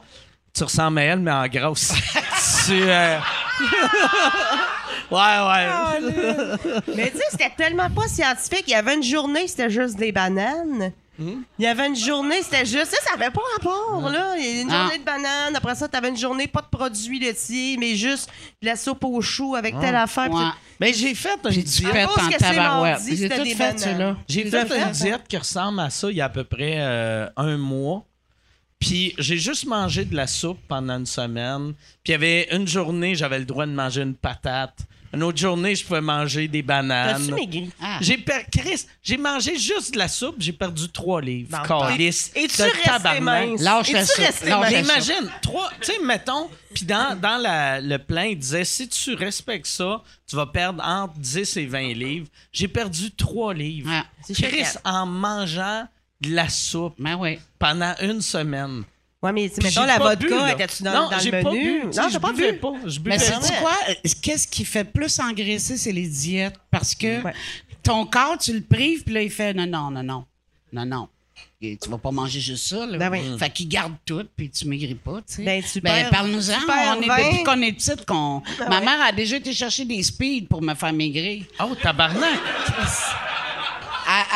[0.54, 1.92] Tu ressembles à elle, mais en grosse.
[2.66, 3.18] tu, euh,
[5.12, 6.82] Ouais, ouais.
[6.96, 8.64] Mais tu sais, c'était tellement pas scientifique.
[8.68, 10.92] Il y avait une journée, c'était juste des bananes.
[11.20, 12.88] Il y avait une journée, c'était juste.
[12.88, 14.36] Ça, ça avait pas rapport, là.
[14.38, 14.82] Il y a Une Ah.
[14.84, 15.56] journée de bananes.
[15.56, 18.30] Après ça, t'avais une journée, pas de produits laitiers, mais juste
[18.62, 20.32] de la soupe aux choux avec telle affaire.
[20.32, 20.44] Ouais.
[20.80, 22.08] Mais j'ai fait une diète.
[22.10, 22.92] en tabarouette.
[22.94, 23.90] mardi, J'ai c'était tout des fait.
[24.28, 24.78] J'ai fait?
[24.86, 28.06] une diète qui ressemble à ça il y a à peu près euh, un mois.
[28.80, 31.74] Puis j'ai juste mangé de la soupe pendant une semaine.
[32.04, 34.80] Puis il y avait une journée, j'avais le droit de manger une patate.
[35.16, 37.18] Une autre journée, je pouvais manger des bananes.
[37.20, 37.72] T'as-tu maigri?
[37.82, 37.98] Ah.
[38.02, 38.46] J'ai per...
[38.52, 41.50] Chris, j'ai mangé juste de la soupe, j'ai perdu trois livres.
[41.90, 43.50] Calice de resté tabarnak.
[43.50, 43.62] mince?
[43.62, 44.26] Lâche la soupe.
[44.26, 44.72] resté Lâche mince?
[44.72, 48.66] la Mais imagine, trois, tu sais, mettons, puis dans, dans la- le plein, il disait
[48.66, 52.28] si tu respectes ça, tu vas perdre entre 10 et 20 livres.
[52.52, 53.90] J'ai perdu trois livres.
[54.28, 55.88] C'est Chris, en mangeant
[56.22, 58.84] de la soupe Ben pendant une semaine.
[59.26, 60.52] Ouais, mais mettons, j'ai la bu, vodka, là.
[60.54, 61.82] étais-tu dans, non, dans j'ai le pas menu?
[61.82, 61.88] bu.
[61.88, 62.54] tu sais, Non, je t'as pas bu.
[62.58, 62.74] pas.
[62.86, 63.78] Je buvais Mais sais-tu quoi?
[64.22, 66.56] Qu'est-ce qui fait plus engraisser, c'est les diètes?
[66.72, 67.34] Parce que Ouais.
[67.84, 70.26] ton corps, tu le prives, puis là, il fait non, non, non, non.
[70.72, 71.08] Non, non.
[71.62, 72.98] Et tu vas pas manger juste ça, là.
[72.98, 73.22] Ben oui.
[73.40, 75.44] Fait qu'il garde tout, puis tu maigris pas, tu sais.
[75.44, 76.60] Ben, tu perds- parle-nous-en.
[76.60, 77.18] tu perds On est, 20.
[77.32, 78.42] depuis qu'on est petite, qu'on...
[78.70, 78.86] Ma ouais.
[78.86, 81.44] mère a déjà été chercher des speeds pour me faire maigrir.
[81.60, 82.40] Oh, tabarnak!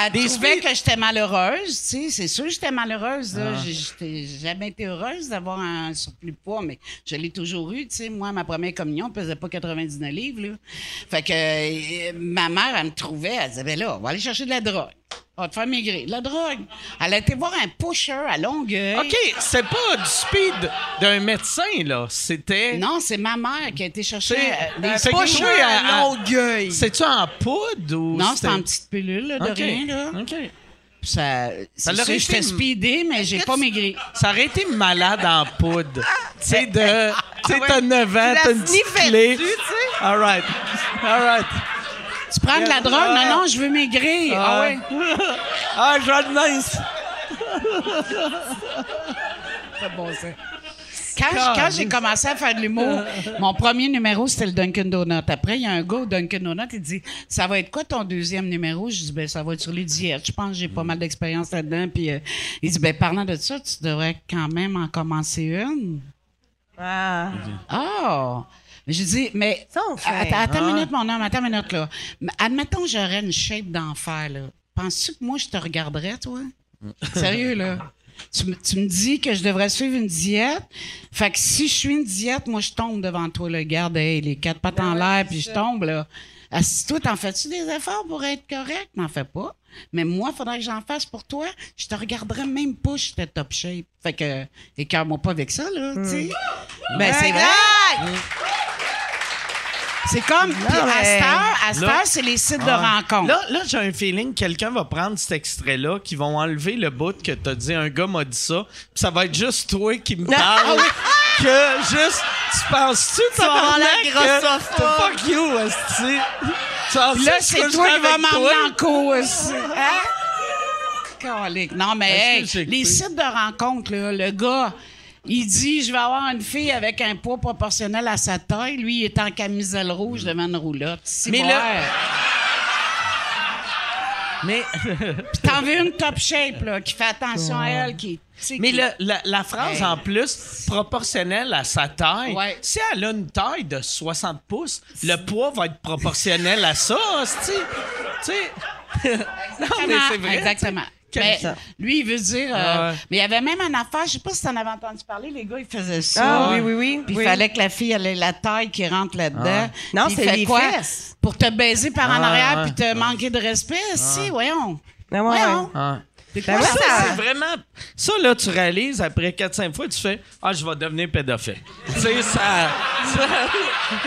[0.06, 2.10] Elle, elle trouvait que j'étais malheureuse, tu sais.
[2.10, 3.54] C'est sûr que j'étais malheureuse, là.
[3.64, 7.88] J'ai- J'étais jamais été heureuse d'avoir un surplus de poids, mais je l'ai toujours eu,
[7.88, 8.10] tu sais.
[8.10, 10.54] Moi, ma première communion pesait pas 99 livres, là.
[11.10, 14.20] Fait que euh, ma mère, elle me trouvait, elle disait, ben là, on va aller
[14.20, 14.90] chercher de la drogue.
[15.40, 16.04] On va te faire maigrir.
[16.10, 16.60] La drogue.
[17.00, 18.98] Elle a été voir un pusher à Longueuil.
[19.00, 20.70] OK, c'est pas du speed
[21.00, 22.08] d'un médecin, là.
[22.10, 22.76] C'était.
[22.78, 26.74] Non, c'est ma mère qui a été chercher C'est- euh, des pushers à à- Longueuil.
[26.74, 28.18] C'est-tu en poudre ou.
[28.18, 30.12] Non, c'était en petite pilule, là, de rien, là.
[30.20, 30.34] OK.
[31.02, 33.96] Ça, c'est l'aurait sûr, été j'étais speedé, mais j'ai pas maigri.
[34.14, 36.02] Ça aurait été malade en poudre.
[36.42, 37.12] tu sais, de.
[37.46, 37.68] Tu sais, ouais.
[37.70, 39.38] t'as 9 ans, Tu t'as une petite clé.
[39.38, 39.46] tu.
[40.02, 40.44] All right.
[41.02, 41.46] All right.
[42.34, 42.94] Tu prends de la drogue?
[42.94, 44.34] Non, non, je veux maigrir.
[44.38, 44.80] Ah, ouais?
[45.76, 46.78] Ah, je nice.
[51.18, 53.02] Quand, je- quand j'ai commencé à faire de l'humour,
[53.40, 55.24] mon premier numéro, c'était le Dunkin' Donut.
[55.28, 57.84] Après, il y a un gars au Dunkin' Donut, il dit Ça va être quoi
[57.84, 60.26] ton deuxième numéro Je dis ben, Ça va être sur les diètes.
[60.26, 61.88] Je pense que j'ai pas mal d'expérience là-dedans.
[61.94, 62.20] Puis euh,
[62.62, 66.00] il dit ben, Parlant de ça, tu devrais quand même en commencer une.
[66.78, 67.32] Ah.
[67.68, 68.44] Ah!
[68.46, 69.68] Mais Je dis, mais.
[69.70, 70.10] Ça, on fait.
[70.10, 71.90] Attends, attends une minute, mon homme, attends une minute, là.
[72.22, 74.40] Mais Admettons, j'aurais une shape d'enfer, là.
[74.76, 76.40] Penses-tu que moi, je te regarderais, toi?
[77.14, 77.78] Sérieux, là?
[78.34, 80.64] Tu, me- tu me dis que je devrais suivre une diète?
[81.12, 84.20] Fait que si je suis une diète, moi, je tombe devant toi, le garde, hey,
[84.22, 86.06] les quatre pattes en l'air, puis je tombe, là.
[86.52, 88.90] Ah, si toi, t'en fais-tu des efforts pour être correct?
[88.98, 89.56] T'en fais pas.
[89.94, 91.46] Mais moi, faudrait que j'en fasse pour toi.
[91.78, 93.86] Je te regarderais même pas, je j'étais top shape.
[94.02, 94.46] Fait que,
[94.78, 96.30] écœure-moi pas avec ça, là, tu sais.
[96.98, 98.10] Ben, c'est vrai.
[100.12, 103.28] C'est comme, puis à cette heure, à cette Là- heure, c'est les sites de rencontres.
[103.28, 106.90] Là, là j'ai un feeling que quelqu'un va prendre cet extrait-là, qui vont enlever le
[106.90, 109.98] bout que t'as dit, un gars m'a dit ça, puis ça va être juste toi
[109.98, 110.80] qui me parle.
[111.38, 112.22] que juste,
[112.54, 114.98] tu penses-tu, vas avoir tabarnak, la que- grossophobe.
[114.98, 115.60] Fuck you.
[115.98, 116.04] Tu
[117.16, 119.54] Puis là, c'est toi qui vas m'emmener en cours aussi.
[119.54, 120.00] Hein?
[121.76, 124.74] Non, mais hey, les sites de rencontres, là, le gars,
[125.30, 128.78] il dit Je vais avoir une fille avec un poids proportionnel à sa taille.
[128.78, 131.00] Lui, il est en camisole rouge devant une roulotte.
[131.30, 131.82] Mais là-.
[134.46, 138.22] Mais, Puis t'en veux une top shape, là, qui fait attention à elle, qui.
[138.58, 139.84] mais qui- le- la, la phrase Hey.
[139.84, 142.58] en plus, proportionnelle à sa taille, Ouais.
[142.62, 146.98] si elle a une taille de 60 pouces, le poids va être proportionnel à ça.
[147.44, 147.52] Tu
[148.22, 148.52] sais.
[149.60, 150.38] non, mais c'est vrai.
[150.38, 150.84] Exactement.
[151.12, 151.56] Quel- Mais ça.
[151.80, 152.50] lui, il veut dire.
[152.56, 152.98] euh, Ah ouais.
[153.10, 155.30] Mais il y avait même une affaire, je sais pas si t'en avais entendu parler,
[155.32, 156.22] les gars, ils faisaient ça.
[156.24, 157.04] Ah, oui, oui, oui.
[157.06, 157.24] Puis il oui.
[157.26, 159.70] fallait que la fille elle ait la taille qui rentre là-dedans.
[159.94, 160.62] Non, Puis il c'est les quoi?
[160.62, 161.16] fesses.
[161.22, 163.76] Pour te baiser par en Ah, arrière puis te manquer de respect.
[163.96, 164.80] Si, voyons.
[165.12, 165.64] Ben ouais, Voyons.
[165.64, 165.70] ouais.
[165.76, 166.00] Ah.
[166.32, 166.80] C'est Ben Ça, ça?
[167.08, 167.56] c'est vraiment.
[167.96, 171.58] Ça, là, tu réalises après 4-5 fois, tu fais Ah, je vais devenir pédophile.
[171.88, 172.70] tu sais, ça.
[173.04, 173.28] ça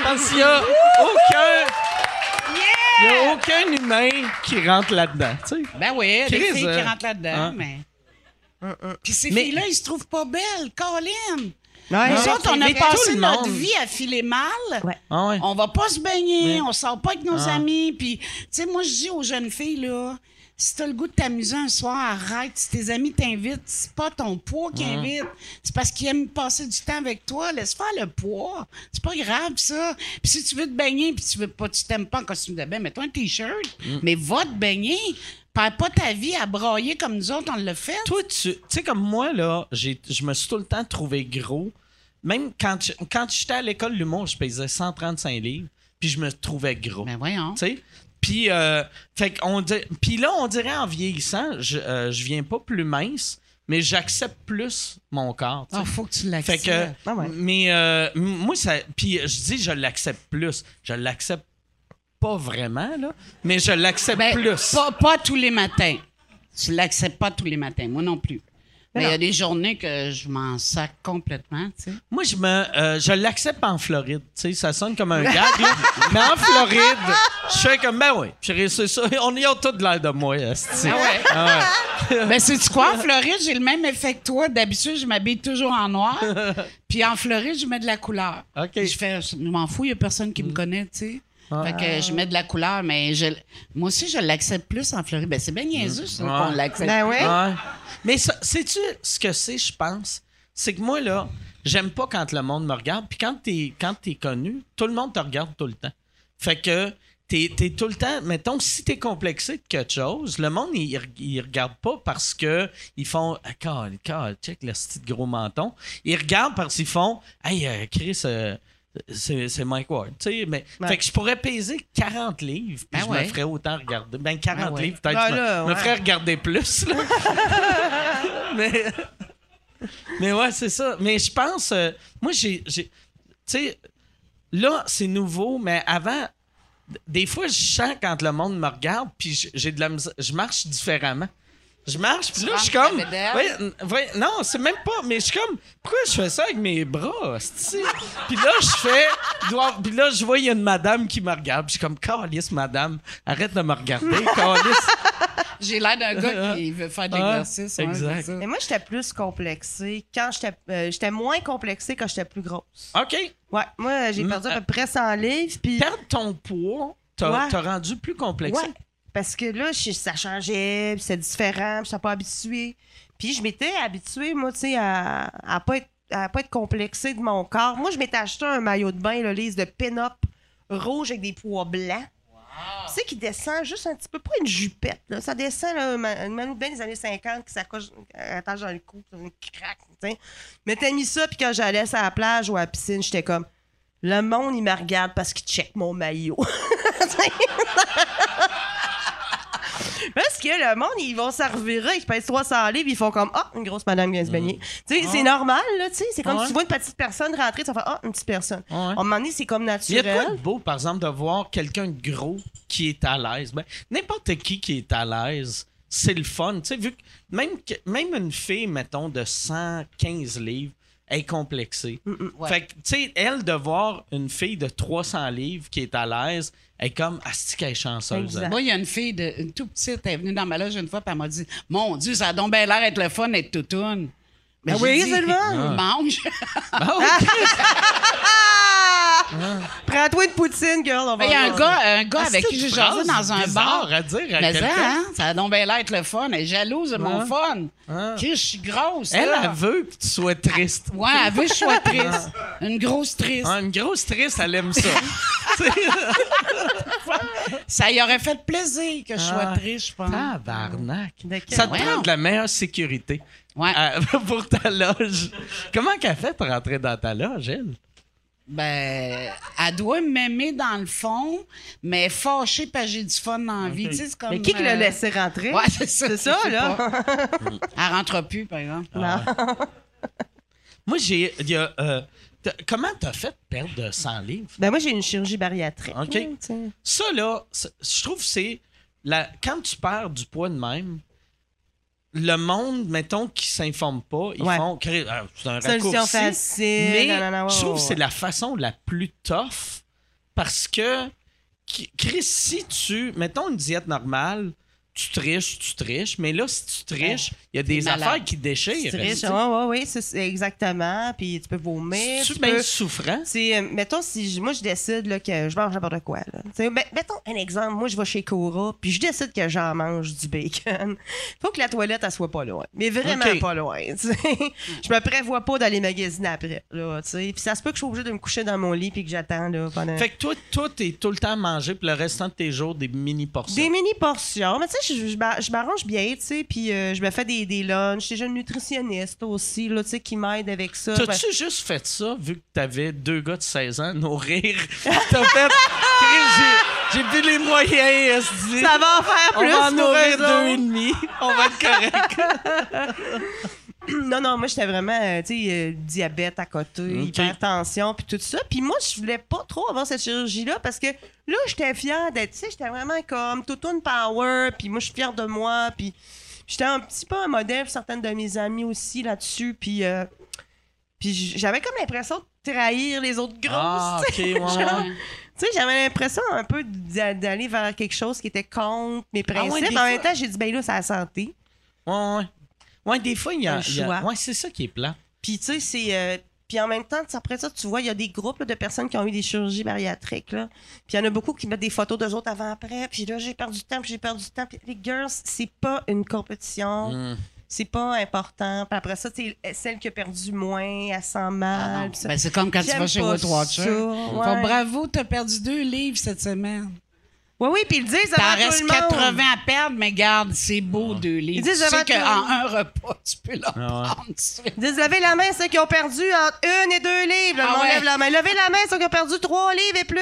[0.05, 1.66] parce qu'il n'y a aucun.
[3.01, 4.09] Il n'y a aucun humain
[4.45, 5.34] qui rentre là-dedans.
[5.49, 5.62] Tu sais.
[5.78, 7.55] Ben oui, des Chris, filles euh, qui rentrent là-dedans, hein.
[7.57, 7.78] mais.
[9.03, 11.43] Puis ces Mais- filles-là, ils se trouvent pas belles, Colin.
[11.90, 12.11] Ouais.
[12.11, 14.40] Nous autres, on a mais passé le notre monde- vie à filer mal.
[14.84, 14.97] Ouais.
[15.11, 15.38] Ah ouais.
[15.43, 17.55] On va pas se baigner, on sort pas avec nos Ah.
[17.57, 17.93] amis.
[17.93, 20.16] Puis, tu sais, moi, je dis aux jeunes filles, là,
[20.57, 22.53] si t'as le goût de t'amuser un soir, arrête.
[22.55, 24.98] Si tes amis t'invitent, c'est pas ton poids qui Ah.
[24.98, 25.24] invite.
[25.62, 27.53] C'est parce qu'ils aiment passer du temps avec toi.
[27.53, 28.68] Laisse faire le poids.
[28.92, 29.96] C'est pas grave, ça.
[30.22, 32.55] Puis si tu veux te baigner, puis tu veux pas, tu t'aimes pas en costume
[32.55, 33.50] de bain, mets-toi un T-shirt.
[33.84, 33.98] Mm.
[34.03, 34.98] Mais va te baigner.
[35.53, 37.98] Perds pas ta vie à broyer comme nous autres, on l'a fait.
[38.07, 41.70] Toi, tu sais, comme moi, là, je me suis tout le temps trouvé gros.
[42.22, 42.78] même quand
[43.11, 45.66] quand j'étais à l'école de l'humour, je pesais 135 livres,
[45.98, 47.05] puis je me trouvais gros.
[47.05, 47.53] Ben voyons.
[47.55, 47.82] Tu sais?
[48.22, 48.82] Puis, euh,
[49.14, 52.84] fait qu'on dit- puis là, on dirait en vieillissant, je, euh, je viens pas plus
[52.84, 55.68] mince, mais j'accepte plus mon corps.
[55.72, 56.64] Ah, faut que tu Fait l'acceptes.
[56.64, 57.28] que, Ah ouais.
[57.34, 58.74] mais euh, moi, ça.
[58.96, 60.64] Puis je dis, je l'accepte plus.
[60.82, 61.44] Je l'accepte
[62.20, 63.12] pas vraiment, là,
[63.44, 64.72] mais je l'accepte Ben, plus.
[64.72, 65.96] Pas, pas tous les matins.
[66.56, 67.88] Tu l'acceptes pas tous les matins.
[67.88, 68.40] Moi non plus.
[68.95, 71.93] Mais il y a des journées que je m'en sac complètement, tu sais.
[72.11, 74.20] Moi, je me, euh, je l'accepte en Floride.
[74.36, 75.68] Tu sais, ça sonne comme un gag, là.
[76.12, 76.99] mais en Floride,
[77.55, 79.03] je fais comme, ben oui, j'ai réussi ça.
[79.22, 80.88] On y a tout de l'air de moi, esti.
[80.90, 81.20] Ah ouais?
[81.30, 82.26] Ah ouais.
[82.28, 82.95] Ben, c'est-tu quoi?
[82.95, 84.49] En Floride, j'ai le même effet que toi.
[84.49, 86.22] D'habitude, je m'habille toujours en noir.
[86.88, 88.45] Puis en Floride, je mets de la couleur.
[88.55, 88.68] OK.
[88.74, 91.20] Puis Je fais, je m'en fous, il n'y a personne qui me connaît, tu sais.
[91.64, 93.26] Fait que je mets de la couleur, mais je,
[93.74, 95.28] moi aussi, je l'accepte plus en Floride.
[95.28, 96.30] Ben, c'est bien niaiseux, ça, Ouais.
[96.30, 96.88] qu'on l'accepte.
[96.88, 97.22] Ben ouais.
[97.22, 97.55] Ouais.
[98.05, 100.22] Mais sais-tu ce que c'est, je pense?
[100.55, 101.28] C'est que moi, là,
[101.64, 103.07] j'aime pas quand le monde me regarde.
[103.09, 105.92] Puis quand t'es, quand t'es connu, tout le monde te regarde tout le temps.
[106.38, 106.92] Fait que
[107.28, 108.20] t'es, tout le temps...
[108.22, 112.68] Mettons, si t'es complexé de quelque chose, le monde, il, il regarde pas parce que
[112.96, 113.38] ils font...
[113.44, 115.72] Ah, cal, cal, check le de gros menton.
[116.05, 117.20] Ils regardent parce qu'ils font...
[117.44, 118.20] Hey, euh, Chris...
[118.24, 118.57] euh,
[119.09, 120.88] c'est, c'est Mike Ward, tu sais, mais Ouais.
[120.88, 123.22] fait que je pourrais peser 40 livres puis Ben je ouais.
[123.24, 124.18] me ferais autant regarder.
[124.18, 124.82] Ben 40 Ben ouais.
[124.82, 125.76] livres, peut-être Ben je me, là, me ouais.
[125.76, 126.86] ferais regarder plus.
[126.86, 126.97] là.
[128.57, 128.84] mais,
[130.20, 130.97] mais ouais, c'est ça.
[131.01, 131.90] Mais je pense, euh,
[132.20, 132.62] moi, j'ai.
[132.66, 132.90] j'ai-
[133.47, 133.78] Tu sais,
[134.53, 136.28] là, c'est nouveau, mais avant,
[137.09, 140.32] des fois, je sens quand le monde me regarde, puis j'ai de la misère- Je
[140.32, 141.28] marche différemment.
[141.86, 142.96] Je marche, puis là, je suis comme.
[143.90, 145.02] Ouais, non, c'est même pas.
[145.04, 145.56] Mais je suis comme.
[145.82, 147.38] Pourquoi je fais ça avec mes bras?
[148.28, 149.06] Puis là, je fais.
[149.82, 151.66] Puis là, je vois, il y a une madame qui me regarde.
[151.66, 154.86] Puis je suis comme, Calice, madame, arrête de me regarder, Calice.
[155.60, 157.76] J'ai l'air d'un gars qui veut faire de l'exercice.
[157.78, 158.28] ouais, exact.
[158.28, 160.52] Mais moi, j'étais plus complexée quand j'étais.
[160.70, 162.92] euh, j'étais moins complexée quand j'étais plus grosse.
[163.00, 163.16] OK.
[163.50, 165.58] Ouais, moi, j'ai Mm, perdu à peu près 100 livres.
[165.62, 165.78] Puis.
[165.78, 167.60] Perdre ton poids, t'as Ouais.
[167.60, 168.58] rendu plus complexe.
[169.12, 172.76] Parce que là, je- ça changeait, puis c'est différent, puis je n'étais pas habituée.
[173.18, 177.14] Puis je m'étais habituée, moi, tu sais, à, à pas être à pas être complexée
[177.14, 177.76] de mon corps.
[177.78, 180.12] Moi, je m'étais acheté un maillot de bain, le lise de pin-up
[180.68, 182.04] rouge avec des pois blancs.
[182.86, 185.22] Tu sais, qui descend juste un petit peu, pas une jupette, là.
[185.22, 188.72] Ça descend, là, ma- un maillot de bain des années 50 qui s'accroche, attache dans
[188.72, 189.16] le cou, ça
[189.52, 190.18] craque, tu sais.
[190.66, 193.22] Mais t'as mis ça, puis quand j'allais sur la plage ou à la piscine, j'étais
[193.22, 193.46] comme,
[194.02, 196.36] le monde, il me regarde parce qu'il check mon maillot.
[200.14, 203.30] Parce que le monde, ils vont s'en revirer, ils pèsent 300 livres, ils font comme
[203.34, 204.58] Ah, une grosse madame vient se baigner.
[204.88, 206.06] Tu sais, c'est normal, là, tu sais.
[206.14, 208.26] C'est comme si tu vois une petite personne rentrer, tu vas faire Ah, une petite
[208.26, 208.62] personne.
[208.70, 210.38] À un moment donné, c'est comme Il y a quoi de naturel.
[210.42, 212.36] beau, par exemple, de voir quelqu'un de gros
[212.68, 213.52] qui est à l'aise.
[213.52, 216.54] Ben, N'importe qui qui est à l'aise, c'est le fun.
[216.60, 216.96] Tu sais, vu que
[217.30, 217.50] même,
[217.86, 220.72] même une fille, mettons, de 115 livres,
[221.12, 222.00] est complexée.
[222.06, 222.48] Ouais.
[222.48, 226.06] Fait que, tu sais, elle, de voir une fille de 300 livres qui est à
[226.06, 228.36] l'aise, elle est comme, asti qu'elle est chanceuse.
[228.36, 228.48] Exact.
[228.48, 230.58] Moi, il y a une fille, de, une tout petite, elle est venue dans ma
[230.58, 232.98] loge une fois, puis elle m'a dit Mon Dieu, ça a donc bien l'air d'être
[232.98, 234.08] le fun d'être toutoune.
[234.64, 235.76] Ben, Ah oui, dit, c'est le fun.
[235.76, 236.18] Mange.
[236.72, 236.98] Ah?
[239.86, 241.06] Prends-toi une poutine, girl.
[241.08, 243.32] On va Il y a un gars, un gars Ah, avec qui j'ai jasé dans
[243.32, 243.88] un bar.
[243.92, 244.74] à dire à Mais ça, quelqu'un.
[244.78, 246.28] hein, ça a donc bien l'air le fun.
[246.32, 247.26] Elle est jalouse de mon Ah.
[247.26, 247.66] fun.
[247.88, 248.14] Ah.
[248.16, 249.12] Chris, je suis grosse.
[249.12, 249.40] Elle, là.
[249.44, 250.88] elle veut que tu sois triste.
[250.94, 252.30] Ouais, elle veut que je sois triste.
[252.60, 253.46] Une grosse triste.
[253.50, 254.88] Ah, une grosse triste, elle aime ça.
[255.56, 255.70] Tu sais,
[257.66, 260.10] Ça y aurait fait plaisir que je sois triste, je pense.
[260.10, 261.12] Tabarnak.
[261.50, 263.20] Ça te prend de la meilleure sécurité
[263.54, 263.72] Ouais.
[263.76, 265.30] euh, pour ta loge.
[265.74, 267.74] Comment qu'elle fait pour rentrer dans ta loge, elle?
[268.47, 271.47] Ben, elle doit m'aimer dans le fond,
[271.82, 273.88] mais fâchée parce que j'ai du fun dans la vie.
[273.88, 275.53] Tu sais, c'est comme, Mais qui qui euh, l'a laissé rentrer?
[275.53, 276.36] Ouais, c'est ça.
[276.51, 276.76] Là?
[277.76, 278.88] Elle rentre plus, par exemple.
[278.95, 279.20] Non.
[280.86, 281.32] Moi, j'ai.
[281.38, 282.03] il y a, euh,
[282.66, 284.51] comment t'as fait perdre de 100 livres?
[284.59, 285.95] Ben moi, j'ai une chirurgie bariatrique.
[285.97, 286.18] OK.
[286.82, 287.45] Ça, là,
[287.80, 288.61] je trouve que c'est.
[289.05, 291.01] La, quand tu perds du poids de même,
[292.14, 294.56] le monde, mettons, qui s'informe pas, ils Ouais.
[294.56, 294.76] font.
[294.76, 296.16] crée- ah, C'est un Solution raccourci.
[296.16, 296.66] facile.
[296.66, 297.08] Mais
[297.48, 299.82] je trouve que c'est la façon la plus tough
[300.34, 301.08] parce que,
[301.96, 303.12] Chris, si tu.
[303.16, 304.52] Mettons une diète normale,
[304.95, 308.03] tu triches, tu triches, mais là, si tu triches, il y a des malade.
[308.09, 308.90] affaires qui déchirent.
[308.90, 311.14] Tu riches, ouais, ouais, ouais, c'est- c'est exactement.
[311.16, 312.22] Puis tu peux vomir.
[312.26, 313.22] Tu peux- souffrant?
[313.34, 316.18] Euh, mettons, si moi je décide là, que je mange n'importe quoi.
[316.32, 316.43] Là.
[316.59, 320.14] Ben, mettons un exemple, moi je vais chez Cora, puis je décide que j'en mange
[320.14, 320.97] du bacon.
[321.40, 322.64] Faut que la toilette, elle soit pas loin.
[322.74, 323.78] Mais vraiment pas loin.
[323.97, 326.64] je me prévois pas d'aller magasiner après.
[326.70, 328.90] Là, puis ça se peut que je sois obligée de me coucher dans mon lit
[328.90, 329.97] puis que j'attends pendant.
[329.97, 332.53] Fait que toi, toi, t'es tout le temps à manger, puis le restant de tes
[332.53, 333.57] jours, des mini portions.
[333.62, 334.59] Des mini portions.
[334.59, 337.10] Mais tu sais, je, je m'a- je m'arrange bien, tu sais, puis euh, je me
[337.10, 338.08] fais des, des lunchs.
[338.12, 340.94] J'ai une nutritionniste aussi, là, tu sais, qui m'aide avec ça.
[340.94, 344.56] Ben, T'as-tu juste fait ça, vu que t'avais deux gars de 16 ans nourrir?
[344.84, 345.48] T'as fait.
[346.94, 348.60] J'ai- plus les moyens, esti.
[348.60, 350.92] ça va en faire On plus va en nourrir eux deux et demi.
[351.22, 352.20] On va être correct.
[354.04, 358.18] Non, non, moi, j'étais vraiment, euh, tu sais, euh, diabète à côté, hypertension, puis tout
[358.20, 358.38] ça.
[358.48, 362.30] Puis moi, je voulais pas trop avoir cette chirurgie-là parce que là, j'étais fière d'être,
[362.32, 365.70] tu sais, j'étais vraiment comme tout une power, puis moi, je suis fière de moi,
[365.76, 365.92] puis
[366.46, 370.04] j'étais un petit peu un modèle pour certaines de mes amies aussi là-dessus, puis euh,
[371.00, 373.52] puis j'avais comme l'impression de trahir les autres grosses.
[373.56, 374.92] Ah, ok, ouais, ouais.
[375.36, 379.24] Tu sais, j'avais l'impression un peu d'a- d'aller vers quelque chose qui était contre mes
[379.28, 379.76] Ah ouais, principes.
[379.78, 381.34] en même temps, j'ai dit, ben là, c'est la santé.
[381.86, 382.24] Ouais, ouais.
[382.84, 383.56] Ouais, des fois, il y a.
[383.56, 384.00] Un il y a- choix.
[384.02, 384.96] Ouais, c'est ça qui est plat.
[385.20, 385.94] Puis, tu sais, c'est.
[385.96, 386.18] euh,
[386.48, 388.54] puis en même temps, après ça, tu vois, il y a des groupes là, de
[388.54, 390.32] personnes qui ont eu des chirurgies bariatriques.
[390.32, 390.48] Là.
[390.86, 392.88] Puis il y en a beaucoup qui mettent des photos d'eux autres avant-après.
[392.88, 394.44] Puis là, j'ai perdu du temps, puis j'ai perdu du temps.
[394.46, 396.90] Puis les girls, c'est pas une compétition.
[396.92, 397.16] Mm.
[397.48, 398.66] C'est pas important.
[398.68, 401.82] Puis après ça, tu sais, celle qui a perdu moins, elle sent Ah mal.
[401.84, 401.90] non.
[401.90, 403.62] puis ça- Ben, c'est comme quand tu J'aime vas chez pas Weight Watcher.
[403.62, 404.42] ça, Faut, ouais.
[404.42, 406.70] bravo, t'as perdu deux livres cette semaine.
[407.43, 408.90] Oui, oui, puis ils le disent T'en avant tout restes le monde.
[409.16, 411.38] 80 à perdre, mais garde, c'est beau deux livres.
[411.47, 413.88] Ils disent tu sais avant tout le qu'en un repas, tu peux leur Ah ouais.
[413.88, 414.05] prendre.
[414.09, 417.38] Ils disent levez la main ceux qui ont perdu entre une et deux livres.
[417.38, 417.68] Là, Ah ouais.
[417.74, 418.11] lève la main.
[418.11, 420.01] Levez la main ceux qui ont perdu trois livres et plus.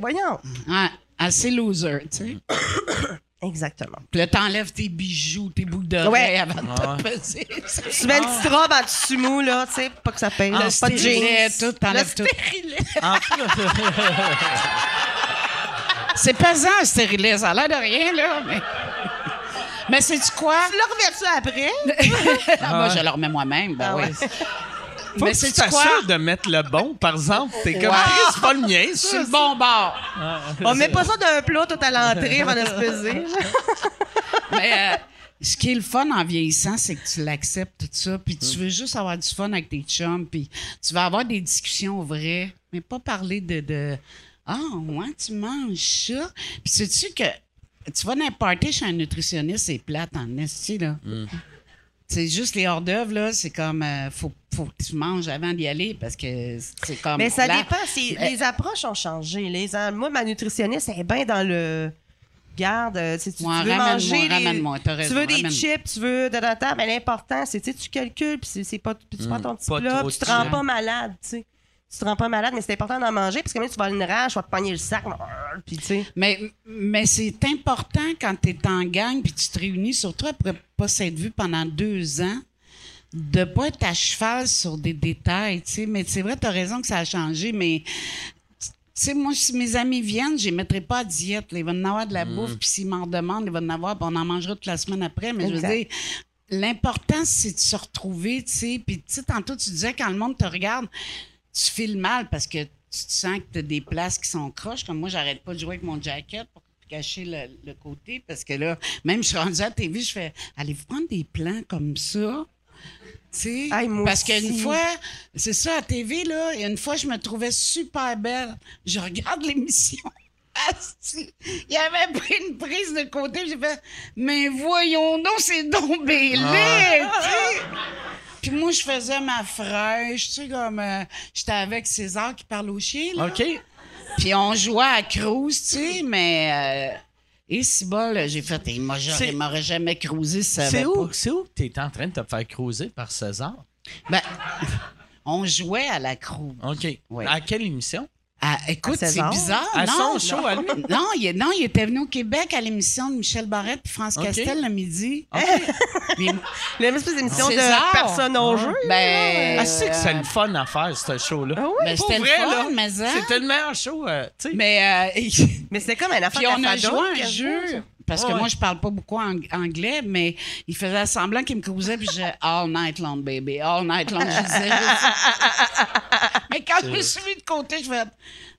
[0.00, 0.40] Voyons.
[0.68, 2.36] Ouais, assez loser, tu sais.
[3.44, 3.98] Exactement.
[4.10, 6.38] Puis là, t'enlèves tes bijoux, tes boucles d'oreilles Ouais.
[6.38, 7.46] avant de te peser.
[7.48, 10.30] Tu mets une petite robe en dessous mou, là, tu sais, pour pas que ça
[10.30, 10.52] pèse.
[10.52, 11.72] Le pas de stérilet, jeans.
[11.72, 12.30] tout, t'enlèves Le tout.
[12.36, 12.76] stérilet.
[13.02, 13.42] En plus,
[16.22, 17.36] C'est pesant, un stérilet.
[17.38, 18.60] Ça a l'air de rien, là, mais...
[19.90, 20.54] Mais c'est-tu quoi?
[20.70, 22.56] Tu l'as reverse après?
[22.60, 24.02] Ah, Moi, je le remets moi-même, ben Ah oui.
[24.04, 24.12] ouais.
[24.12, 25.82] faut Mais que tu c'est quoi?
[25.82, 27.52] t'assures de mettre le bon, par exemple.
[27.64, 27.90] T'es comme.
[27.90, 29.18] Chris, c'est pas le mien, ça.
[29.18, 29.96] le bon bord.
[30.64, 33.22] On met pas ça d'un plat tout à l'entrée avant de se peser.
[34.52, 34.96] Mais euh,
[35.40, 38.58] ce qui est le fun en vieillissant, c'est que tu l'acceptes, tout ça, puis tu
[38.58, 40.48] veux juste avoir du fun avec tes chums, puis
[40.86, 43.60] tu vas avoir des discussions vraies, mais pas parler de...
[43.60, 43.96] de
[44.60, 45.76] ah, ouais, tu manges
[46.06, 46.30] ça.
[46.64, 47.24] Puis sais-tu que
[47.92, 50.96] tu vas party chez un nutritionniste, c'est plate en esti, là.
[52.08, 53.82] C'est juste les hors-d'œuvre, là, c'est comme...
[53.82, 57.16] euh, faut, faut que tu manges avant d'y aller, parce que c'est comme...
[57.16, 57.76] Mais ça dépend.
[57.96, 59.48] Mais- Les approches ont changé.
[59.48, 61.90] Les, moi, ma nutritionniste, elle est bien dans le.
[62.54, 64.28] Garde, euh, tu, tu, Ouais, tu veux manger.
[64.28, 65.50] les- ramène-moi, t'as tu veux des ramène-moi.
[65.50, 66.28] chips, tu veux.
[66.28, 69.56] Da, da, da, mais l'important, c'est tu calcules, puis c'est- c'est pas, tu prends ton
[69.56, 71.46] petit pas plat, tu de te rends pas malade, tu sais.
[71.92, 73.78] Tu te rends pas malade, mais c'est important d'en manger, parce que même si tu
[73.78, 75.04] vas une rage, tu vas te pogner le sac,
[75.66, 76.06] puis tu sais.
[76.16, 80.54] Mais, mais c'est important quand tu es en gang puis tu te réunis, surtout après
[80.76, 82.38] pas s'être vu pendant deux ans,
[83.12, 85.60] de pas être à cheval sur des détails.
[85.60, 85.86] tu sais.
[85.86, 87.82] Mais c'est vrai, tu as raison que ça a changé, mais.
[88.94, 91.50] Tu sais, moi, si mes amis viennent, je les mettrai pas à diète.
[91.52, 91.58] là.
[91.58, 93.96] Ils vont en avoir de la bouffe, puis s'ils m'en demandent, ils vont en avoir,
[93.98, 95.32] puis on en mangera toute la semaine après.
[95.32, 95.86] Mais je veux dire,
[96.48, 98.82] l'important, c'est de se retrouver, tu sais.
[98.86, 100.86] Puis, tu sais, tantôt, tu disais, quand le monde te regarde,
[101.52, 104.50] tu files mal parce que tu te sens que tu as des places qui sont
[104.50, 104.84] croches.
[104.84, 108.44] Comme moi, j'arrête pas de jouer avec mon jacket pour cacher le, le côté parce
[108.44, 111.62] que là, même je suis rendue à la TV, je fais allez-vous prendre des plans
[111.68, 112.46] comme ça?
[113.32, 113.68] Tu sais,
[114.04, 114.84] parce qu'une fois,
[115.34, 118.54] c'est ça, à la TV, là, et une fois, je me trouvais super belle.
[118.84, 119.96] Je regarde l'émission.
[121.14, 121.32] Il
[121.70, 123.80] y avait pris une prise de côté, j'ai fait,
[124.16, 127.62] mais voyons donc, c'est donc laid, tu sais.
[128.42, 132.70] Puis moi, je faisais ma fraîche, tu sais, comme, euh, j'étais avec César qui parle
[132.70, 133.26] au chien, là.
[133.26, 133.42] OK.
[134.18, 136.92] Puis on jouait à cruise, tu sais, mais...
[136.92, 136.98] Euh,
[137.48, 141.44] et si bol, j'ai fait, il m'aurait jamais cruisé si ça C'est où, c'est où
[141.44, 143.64] que t'es en train de te faire cruiser par César?
[144.10, 144.20] Ben,
[145.24, 146.54] on jouait à la cruise.
[146.62, 146.98] OK.
[147.10, 147.26] Ouais.
[147.26, 148.08] À quelle émission?
[148.44, 150.18] Ah, écoute, c'est bizarre, À non?
[150.18, 150.66] son show à lui?
[150.88, 154.16] Non, il, non, il était venu au Québec à l'émission de Michel Barrette puis France.
[154.16, 155.26] Castel le midi.
[155.32, 155.40] OK.
[156.18, 157.86] Mais- Une espèce d'émission César.
[157.92, 158.74] de personnes au jeu.
[158.88, 161.54] ben, Ah, c'est que c'est euh, le fun à faire, ce show-là.
[161.56, 161.84] Ah oui?
[161.84, 163.10] ben, c'était le vrai, fun, là, mais hein?
[163.20, 164.54] C'était le meilleur show, euh, tu sais.
[164.56, 165.20] Mais, euh,
[165.70, 167.82] Mais c'était comme un affaire Puis on a joué un jeu.
[168.04, 168.38] Parce que Ouais.
[168.40, 170.34] moi, je parle pas beaucoup ang- anglais, mais
[170.66, 173.60] il faisait semblant qu'il me causait, puis j'ai All night long, baby.
[173.60, 174.18] All night long.
[174.20, 175.12] Je disais juste-
[176.52, 178.04] Mais quand je me suis mis de côté, je fais.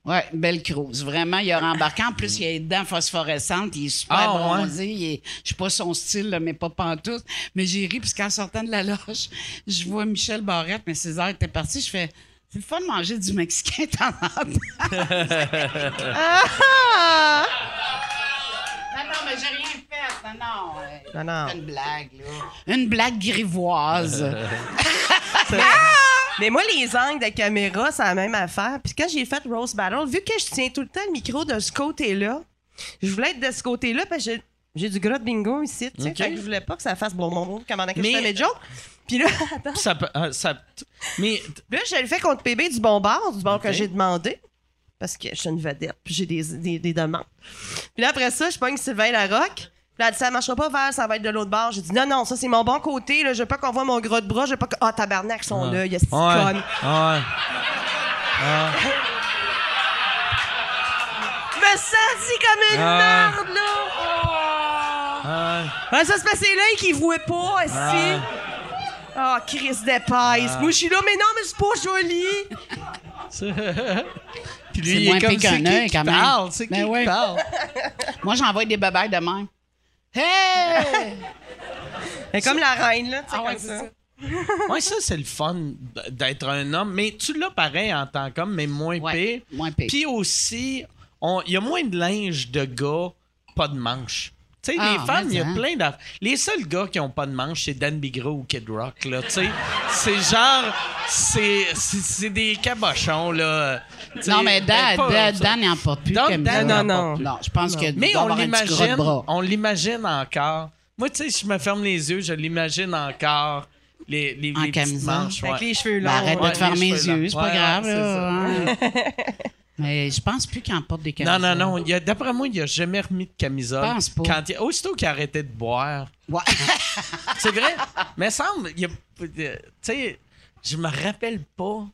[0.05, 1.03] Ouais, belle cruise.
[1.03, 2.03] Vraiment, il a rembarqué.
[2.03, 3.75] En plus, il a les dents phosphorescentes.
[3.75, 4.39] Il est super Ah, ouais.
[4.57, 4.87] bronzé.
[4.87, 7.23] Il est- Je sais pas son style, là, mais pas pantoute.
[7.55, 9.29] Mais j'ai ri, puis qu'en sortant de la loge,
[9.65, 11.79] je vois Michel Barrette, mais César était parti.
[11.79, 12.09] Je fais.
[12.49, 14.43] C'est le fun de manger du Mexicain de temps en temps.
[16.15, 17.45] Ah!
[18.95, 20.27] Non, non, mais j'ai rien fait.
[20.27, 20.81] Non, non.
[20.81, 22.73] euh, Non, une blague, là.
[22.75, 24.23] Une blague grivoise.
[26.39, 28.79] Mais moi, les angles de caméra, c'est la même affaire.
[28.83, 31.45] Puis quand j'ai fait Rose Battle, vu que je tiens tout le temps le micro
[31.45, 32.41] de ce côté-là,
[33.01, 34.31] je voulais être de ce côté-là parce que
[34.75, 36.09] J'ai du gras de bingo ici, tu sais.
[36.09, 36.17] Ok.
[36.17, 38.11] Fait que je voulais pas que ça fasse bon bon bon comme pendant que je
[38.11, 38.57] fais mes jokes.
[39.07, 39.25] Puis là,
[39.55, 39.75] attends.
[39.75, 40.59] Ça, peut- euh, ça-
[41.19, 43.63] mais Puis là, je le fais contre PB du bon bar, du bar Ok.
[43.63, 44.39] que j'ai demandé.
[44.97, 47.25] Parce que je suis une vedette, puis j'ai des, des, des demandes.
[47.93, 49.69] Puis là, après ça, je pogne Sylvain Larocque.
[50.03, 51.71] Puis là, elle dit, ça marchera pas, Val, ça va être de l'autre bar.
[51.71, 53.23] J'ai dit, non, non, ça, c'est mon bon côté.
[53.23, 53.31] Là.
[53.33, 54.45] Je veux pas qu'on voit mon gras de bras.
[54.45, 54.75] Je veux pas que.
[54.81, 55.77] Ah, tabarnak, son Ouais.
[55.77, 56.33] œil, est Ouais.
[56.33, 56.57] conne.
[56.57, 57.19] Ouais.
[61.55, 63.31] Je me sens comme une Ah.
[63.31, 63.61] merde, là.
[65.91, 68.19] Ah, ça se passait là qui voit pas, ici.
[69.15, 70.57] Ah, Chris d'épaisse.
[70.59, 72.25] Moi, je suis là, mais non, mais c'est pas joli.
[74.73, 76.15] Puis lui, C'est il moins est comme pire qu'un c'est qui œil, qui quand même.
[76.15, 77.05] parle, c'est qui Ben qui ouais.
[77.05, 77.37] parle?
[78.23, 79.45] Moi, j'envoie des babayes de même.
[80.13, 81.13] Hey!
[82.43, 83.23] Comme la reine, là.
[83.23, 83.79] tu sais, Ah ouais, comme c'est ça.
[83.79, 84.71] ça.
[84.71, 85.55] Ouais, ça, c'est le fun
[86.09, 86.93] d'être un homme.
[86.93, 89.41] Mais tu l'as pareil en tant qu'homme, mais moins Ouais, pire.
[89.51, 89.87] moins pire.
[89.87, 90.85] Puis aussi,
[91.21, 93.09] on- il y a moins de linge de gars,
[93.55, 94.33] pas de manches.
[94.65, 95.53] Tu sais, Ah, les femmes, il y a hein.
[95.53, 95.99] plein d'affaires.
[96.21, 99.21] Les seuls gars qui ont pas de manches, c'est Dan Bigro ou Kid Rock, là.
[99.23, 99.49] Tu sais,
[99.89, 100.63] c'est genre.
[101.09, 103.81] C'est c'est- c'est des cabochons, là.
[104.25, 107.17] Non, mais Dan, pas- Dan, Dan, il en porte plus Dan- comme Dan, Non, non.
[107.17, 108.95] Non, je pense que Mais on l'imagine,
[109.27, 110.69] on l'imagine encore.
[110.97, 113.67] Moi, tu sais, si je me ferme les yeux, je l'imagine encore.
[114.07, 115.13] Les, les, En les camisole.
[115.13, 115.43] manches.
[115.43, 116.09] Avec les cheveux longs.
[116.09, 117.29] Ben, arrête ouais, de te faire les yeux, longs.
[117.29, 117.83] c'est pas Ouais, grave.
[117.85, 118.91] ouais, là, c'est hein.
[119.79, 121.57] Mais je pense plus qu'il en porte des Non, camisoles.
[121.57, 121.83] non, non.
[121.85, 123.81] il a- D'après moi, il n'a jamais remis de camisole.
[123.83, 124.23] Pense pas.
[124.23, 126.07] Quand il- aussitôt qu'il a arrêté de boire.
[126.29, 126.41] Ouais.
[127.39, 127.75] C'est vrai.
[128.15, 128.71] mais semble.
[128.77, 130.19] il euh, Tu sais,
[130.63, 131.85] je me rappelle pas.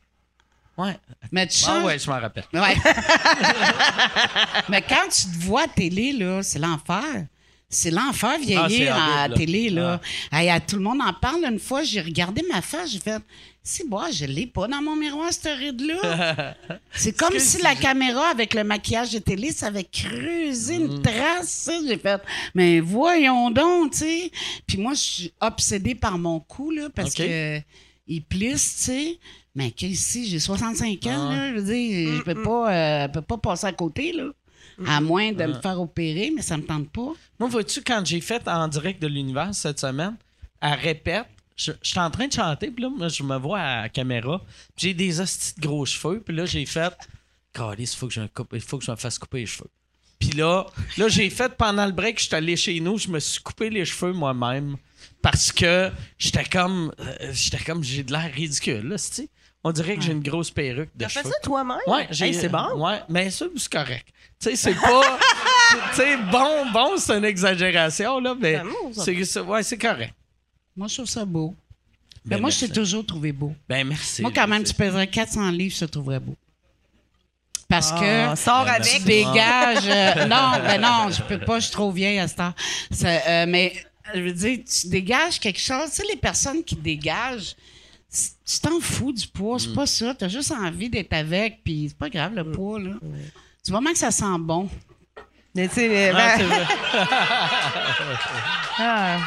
[0.76, 0.96] Ouais.
[1.32, 1.84] Mais tu Ah changes.
[1.84, 2.44] ouais, je m'en rappelle.
[2.54, 2.76] Ouais.
[4.68, 7.26] Mais quand tu te vois à télé, là, c'est l'enfer.
[7.72, 9.36] C'est l'enfer Ah, c'est vieillir horrible, à là.
[9.36, 10.00] télé, là.
[10.32, 11.44] Hey, à tout le monde en parle.
[11.48, 13.22] Une fois, j'ai regardé ma face, j'ai fait
[13.62, 16.56] Si, moi, je l'ai pas dans mon miroir, cette ride-là.
[16.92, 20.82] c'est comme si c'est- la caméra, avec le maquillage de télé, ça avait creusé Mm.
[20.82, 21.48] une trace.
[21.48, 21.72] ça.
[21.86, 22.20] J'ai fait
[22.54, 24.30] Mais voyons donc, tu sais.
[24.66, 27.18] Puis moi, je suis obsédée par mon cou, là, parce OK.
[27.26, 27.60] que
[28.08, 29.18] il plisse, tu sais.
[29.54, 31.34] Mais qu'ici, j'ai 65 ans, Ah.
[31.36, 34.24] là, je veux dire, je peux pas, euh, peux pas passer à côté, là.
[34.86, 37.12] À moins de me faire opérer, mais ça me tente pas.
[37.38, 40.16] Moi, vois-tu, quand j'ai fait en direct de l'univers cette semaine,
[40.60, 41.26] à répète,
[41.56, 43.88] je je suis en train de chanter, puis là, moi, je me vois à la
[43.88, 44.42] caméra,
[44.76, 46.92] puis j'ai des hosties de gros cheveux, puis là, j'ai fait,
[47.78, 48.20] il faut que je
[48.52, 49.70] il faut que je me fasse couper les cheveux.
[50.18, 50.66] Puis là,
[50.98, 53.70] là j'ai fait pendant le break, je suis allé chez nous, je me suis coupé
[53.70, 54.76] les cheveux moi-même
[55.22, 59.28] parce que j'étais comme, euh, j'étais comme, j'ai de l'air ridicule, là, tu
[59.62, 61.32] On dirait que j'ai une grosse perruque de T'as fait cheveux.
[61.32, 61.78] ça toi-même?
[61.86, 62.26] Ouais, j'ai.
[62.28, 62.82] Hey, c'est bon.
[62.82, 64.06] Ouais, mais ça, c'est correct.
[64.40, 65.18] Tu sais, c'est pas.
[65.90, 68.60] tu sais, bon, bon, c'est une exagération, là, mais.
[68.92, 69.04] Ça.
[69.04, 70.14] C'est, c'est- ouais, c'est correct.
[70.74, 71.54] Moi, je trouve ça beau.
[72.24, 73.54] Ben, Mais moi, je t'ai toujours trouvé beau.
[73.68, 74.22] Ben, merci.
[74.22, 76.34] moi, quand même, tu pèserais 400 livres, je te trouverais beau.
[77.68, 78.92] Parce Ah, que sors Ben, avec.
[78.92, 79.86] tu dégages.
[79.86, 82.52] euh, non, ben non, je peux pas, je suis trop vieille à ce temps.
[83.04, 83.74] Euh, mais
[84.14, 85.90] je veux dire, tu dégages quelque chose.
[85.90, 87.54] Tu sais, les personnes qui dégagent,
[88.10, 89.60] tu t'en fous du poids, Mm.
[89.60, 90.14] c'est pas ça.
[90.14, 92.94] Tu as juste envie d'être avec, puis c'est pas grave le poids, là.
[93.64, 94.68] Du moment que ça sent bon.
[95.54, 96.66] Mais tu sais, Ah, ben- c'est vrai.
[98.82, 99.18] Ah.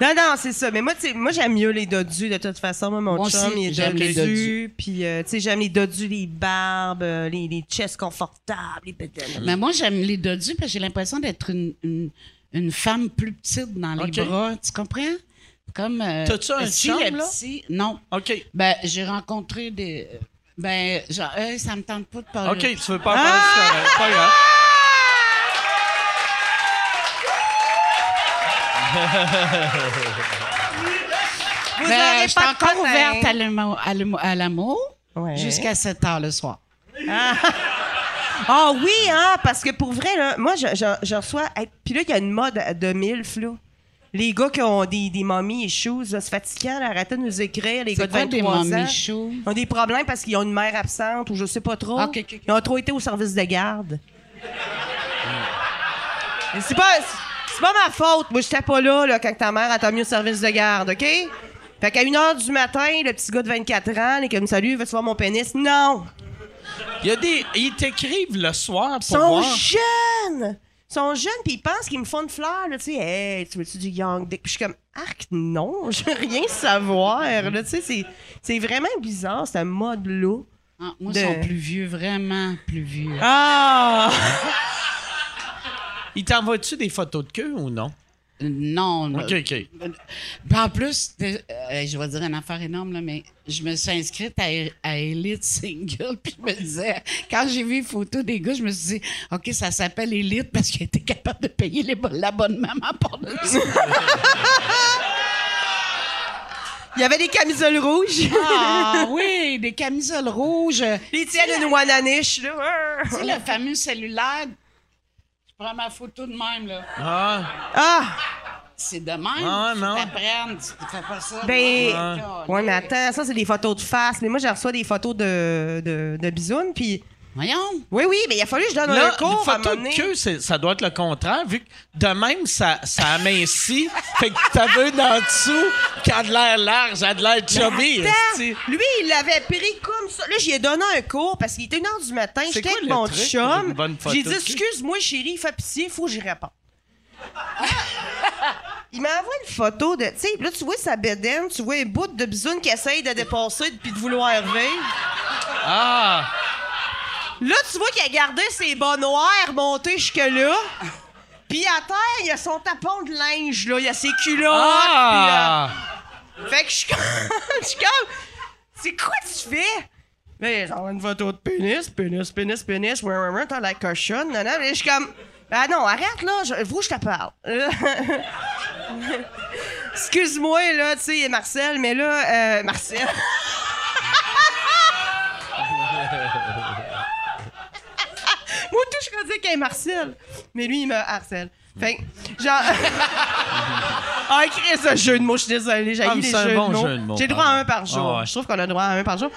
[0.00, 0.70] non, non, c'est ça.
[0.72, 2.90] Mais moi, tu sais, moi j'aime mieux les dodus de toute façon.
[2.90, 4.74] Moi, mon Moi chum, aussi, il est j'aime les dodus.
[4.76, 8.96] Puis, euh, tu sais, j'aime les dodus, les barbes, euh, les, les chests confortables, les.
[9.44, 12.10] Mais moi, j'aime les dodus parce que j'ai l'impression d'être une, une,
[12.52, 14.56] une femme plus petite dans les bras.
[14.56, 15.00] Tu comprends?
[15.74, 16.00] Comme.
[16.02, 17.24] euh, T'as-tu un si chum, le là?
[17.24, 17.98] petit- Non.
[18.10, 18.32] OK.
[18.54, 20.08] Ben, j'ai rencontré des.
[20.58, 22.50] Ben, genre, hey, ça me tente pas de parler.
[22.50, 23.90] OK, tu veux pas en parler, c'est correct.
[23.98, 24.30] Pas grave.
[31.82, 34.78] Vous Ben, je suis pas de encore ouverte à l'amour- à l'amour- à l'amour
[35.16, 35.36] Ouais.
[35.36, 36.58] jusqu'à 7 heures le soir.
[38.48, 41.44] Ah oui, hein, parce que pour vrai, là, moi, je, je, je reçois.
[41.84, 43.48] Puis là, il y a une mode de MILF, là.
[44.14, 47.40] Les gars qui ont des, des mommy issues, là, c'est fatigant, là, arrêtez de nous
[47.40, 48.86] écrire, les gars de quoi des 23 ans.
[49.08, 51.98] Ils ont des problèmes parce qu'ils ont une mère absente ou je sais pas trop.
[51.98, 52.10] Ah.
[52.14, 53.98] Ils ont trop été au service de garde.
[56.60, 56.98] C'est pas,
[57.54, 58.30] c'est pas ma faute.
[58.30, 61.06] Moi, j'étais pas là, là quand ta mère a mis au service de garde, OK?
[61.80, 64.76] Fait qu'à 1h du matin, le petit gars de 24 ans, il est comme Salut,
[64.76, 65.54] veux-tu voir mon pénis?
[65.54, 66.04] Non!
[67.02, 67.44] Il y a des.
[67.54, 69.56] Ils t'écrivent le soir Ils pour sont voir.
[69.56, 70.56] jeunes!
[70.92, 73.48] Ils sont jeunes, puis ils pensent qu'ils me font une fleur, là, tu sais, hey,
[73.48, 74.42] tu veux-tu du young dick?
[74.42, 78.04] Puis je suis comme, arc, non, je veux rien savoir, là, tu sais, c'est-
[78.42, 80.42] c'est vraiment bizarre, ce mode-là.
[80.78, 83.16] Ah, moi, De- ils sont plus vieux, vraiment plus vieux.
[83.22, 84.10] Ah!
[86.14, 87.90] Ils t'envoient-tu des photos de queue ou non?
[88.48, 89.14] Non.
[89.14, 89.66] OK, OK.
[90.48, 91.36] Puis en plus, euh,
[91.86, 94.44] je vais dire une affaire énorme, là, mais je me suis inscrite à,
[94.88, 98.62] à Elite Single, puis je me disais, quand j'ai vu les photos des gars, je
[98.62, 102.68] me suis dit, OK, ça s'appelle Elite parce qu'il était capable de payer les- l'abonnement
[103.00, 103.58] pour de ça.
[106.94, 108.28] Il y avait des camisoles rouges.
[108.38, 110.84] Ah oui, des camisoles rouges.
[111.10, 111.70] Les tiennes une
[112.42, 112.42] là.
[113.04, 114.46] Tu sais, le fameux cellulaire.
[115.62, 116.80] Je prends ma photo de même, là.
[116.98, 117.42] Ah,
[117.74, 118.02] Ah!
[118.74, 119.20] C'est de même.
[119.46, 119.94] Ah, tu non.
[119.94, 121.36] t'apprennes, tu fais pas ça.
[121.46, 124.20] Ben, Ah, ouais, mais attends, ça, c'est des photos de face.
[124.22, 127.04] Mais moi, j'ai reçu des photos de, de, de bisounes, puis...
[127.34, 127.80] Voyons.
[127.90, 129.76] Oui, oui, mais il a fallu que je donne Là, un cours à un photo
[129.76, 133.88] de queue, ça doit être le contraire, vu que de même, ça, ça amincit.
[134.18, 135.66] fait que ta veine en dessous,
[136.04, 138.02] qui a de l'air large, a de l'air chubby.
[138.68, 140.26] Lui, il l'avait pris comme ça.
[140.28, 142.42] Là, j'y ai donné un cours parce qu'il était 1h du matin.
[142.52, 143.74] J'étais avec mon chum.
[143.78, 146.50] une J'ai dit, excuse-moi, chérie, fais pitié, faut que j'y réponde.
[148.92, 150.04] il m'a envoyé une photo de.
[150.06, 153.02] Tu sais, là, tu vois sa bédaine, tu vois un bout de bisoune qui essaye
[153.02, 154.84] de dépasser puis de vouloir vivre.
[155.64, 156.26] Ah!
[157.42, 160.54] Là, tu vois qu'il a gardé ses bas noirs montés jusque-là.
[161.48, 163.78] Puis à terre, il y a son tapon de linge, là.
[163.78, 164.52] Il y a ses culottes.
[164.54, 165.70] Ah!
[166.36, 166.98] puis, euh, Fait que je suis comme.
[167.62, 168.08] je suis comme.
[168.74, 169.88] C'est quoi tu fais?
[170.38, 174.32] Mais genre une photo de pénis, pénis, pénis, pénis, ouais, ouais, ouais, t'as la cochonne,
[174.32, 174.52] non, non.
[174.60, 175.12] Mais je suis comme.
[175.50, 177.32] Ah non, arrête là, je, vous, je te parle.
[179.92, 183.06] Excuse-moi, là, tu sais, Marcel, mais là, euh, Marcel.
[188.72, 190.16] Moi, tout, je redis qu'il est Marcel.
[190.54, 191.50] Mais lui, il me harcèle.
[191.78, 192.60] Fait que, genre.
[194.30, 195.94] ah, Chris, ce jeu de mots, je suis désolée.
[195.94, 196.86] J'ai Ah, les jeux bon de mots.
[196.88, 198.14] jeu de mots, J'ai droit à un par jour.
[198.16, 198.26] Ah ouais.
[198.26, 199.30] Je trouve qu'on a droit à un par jour.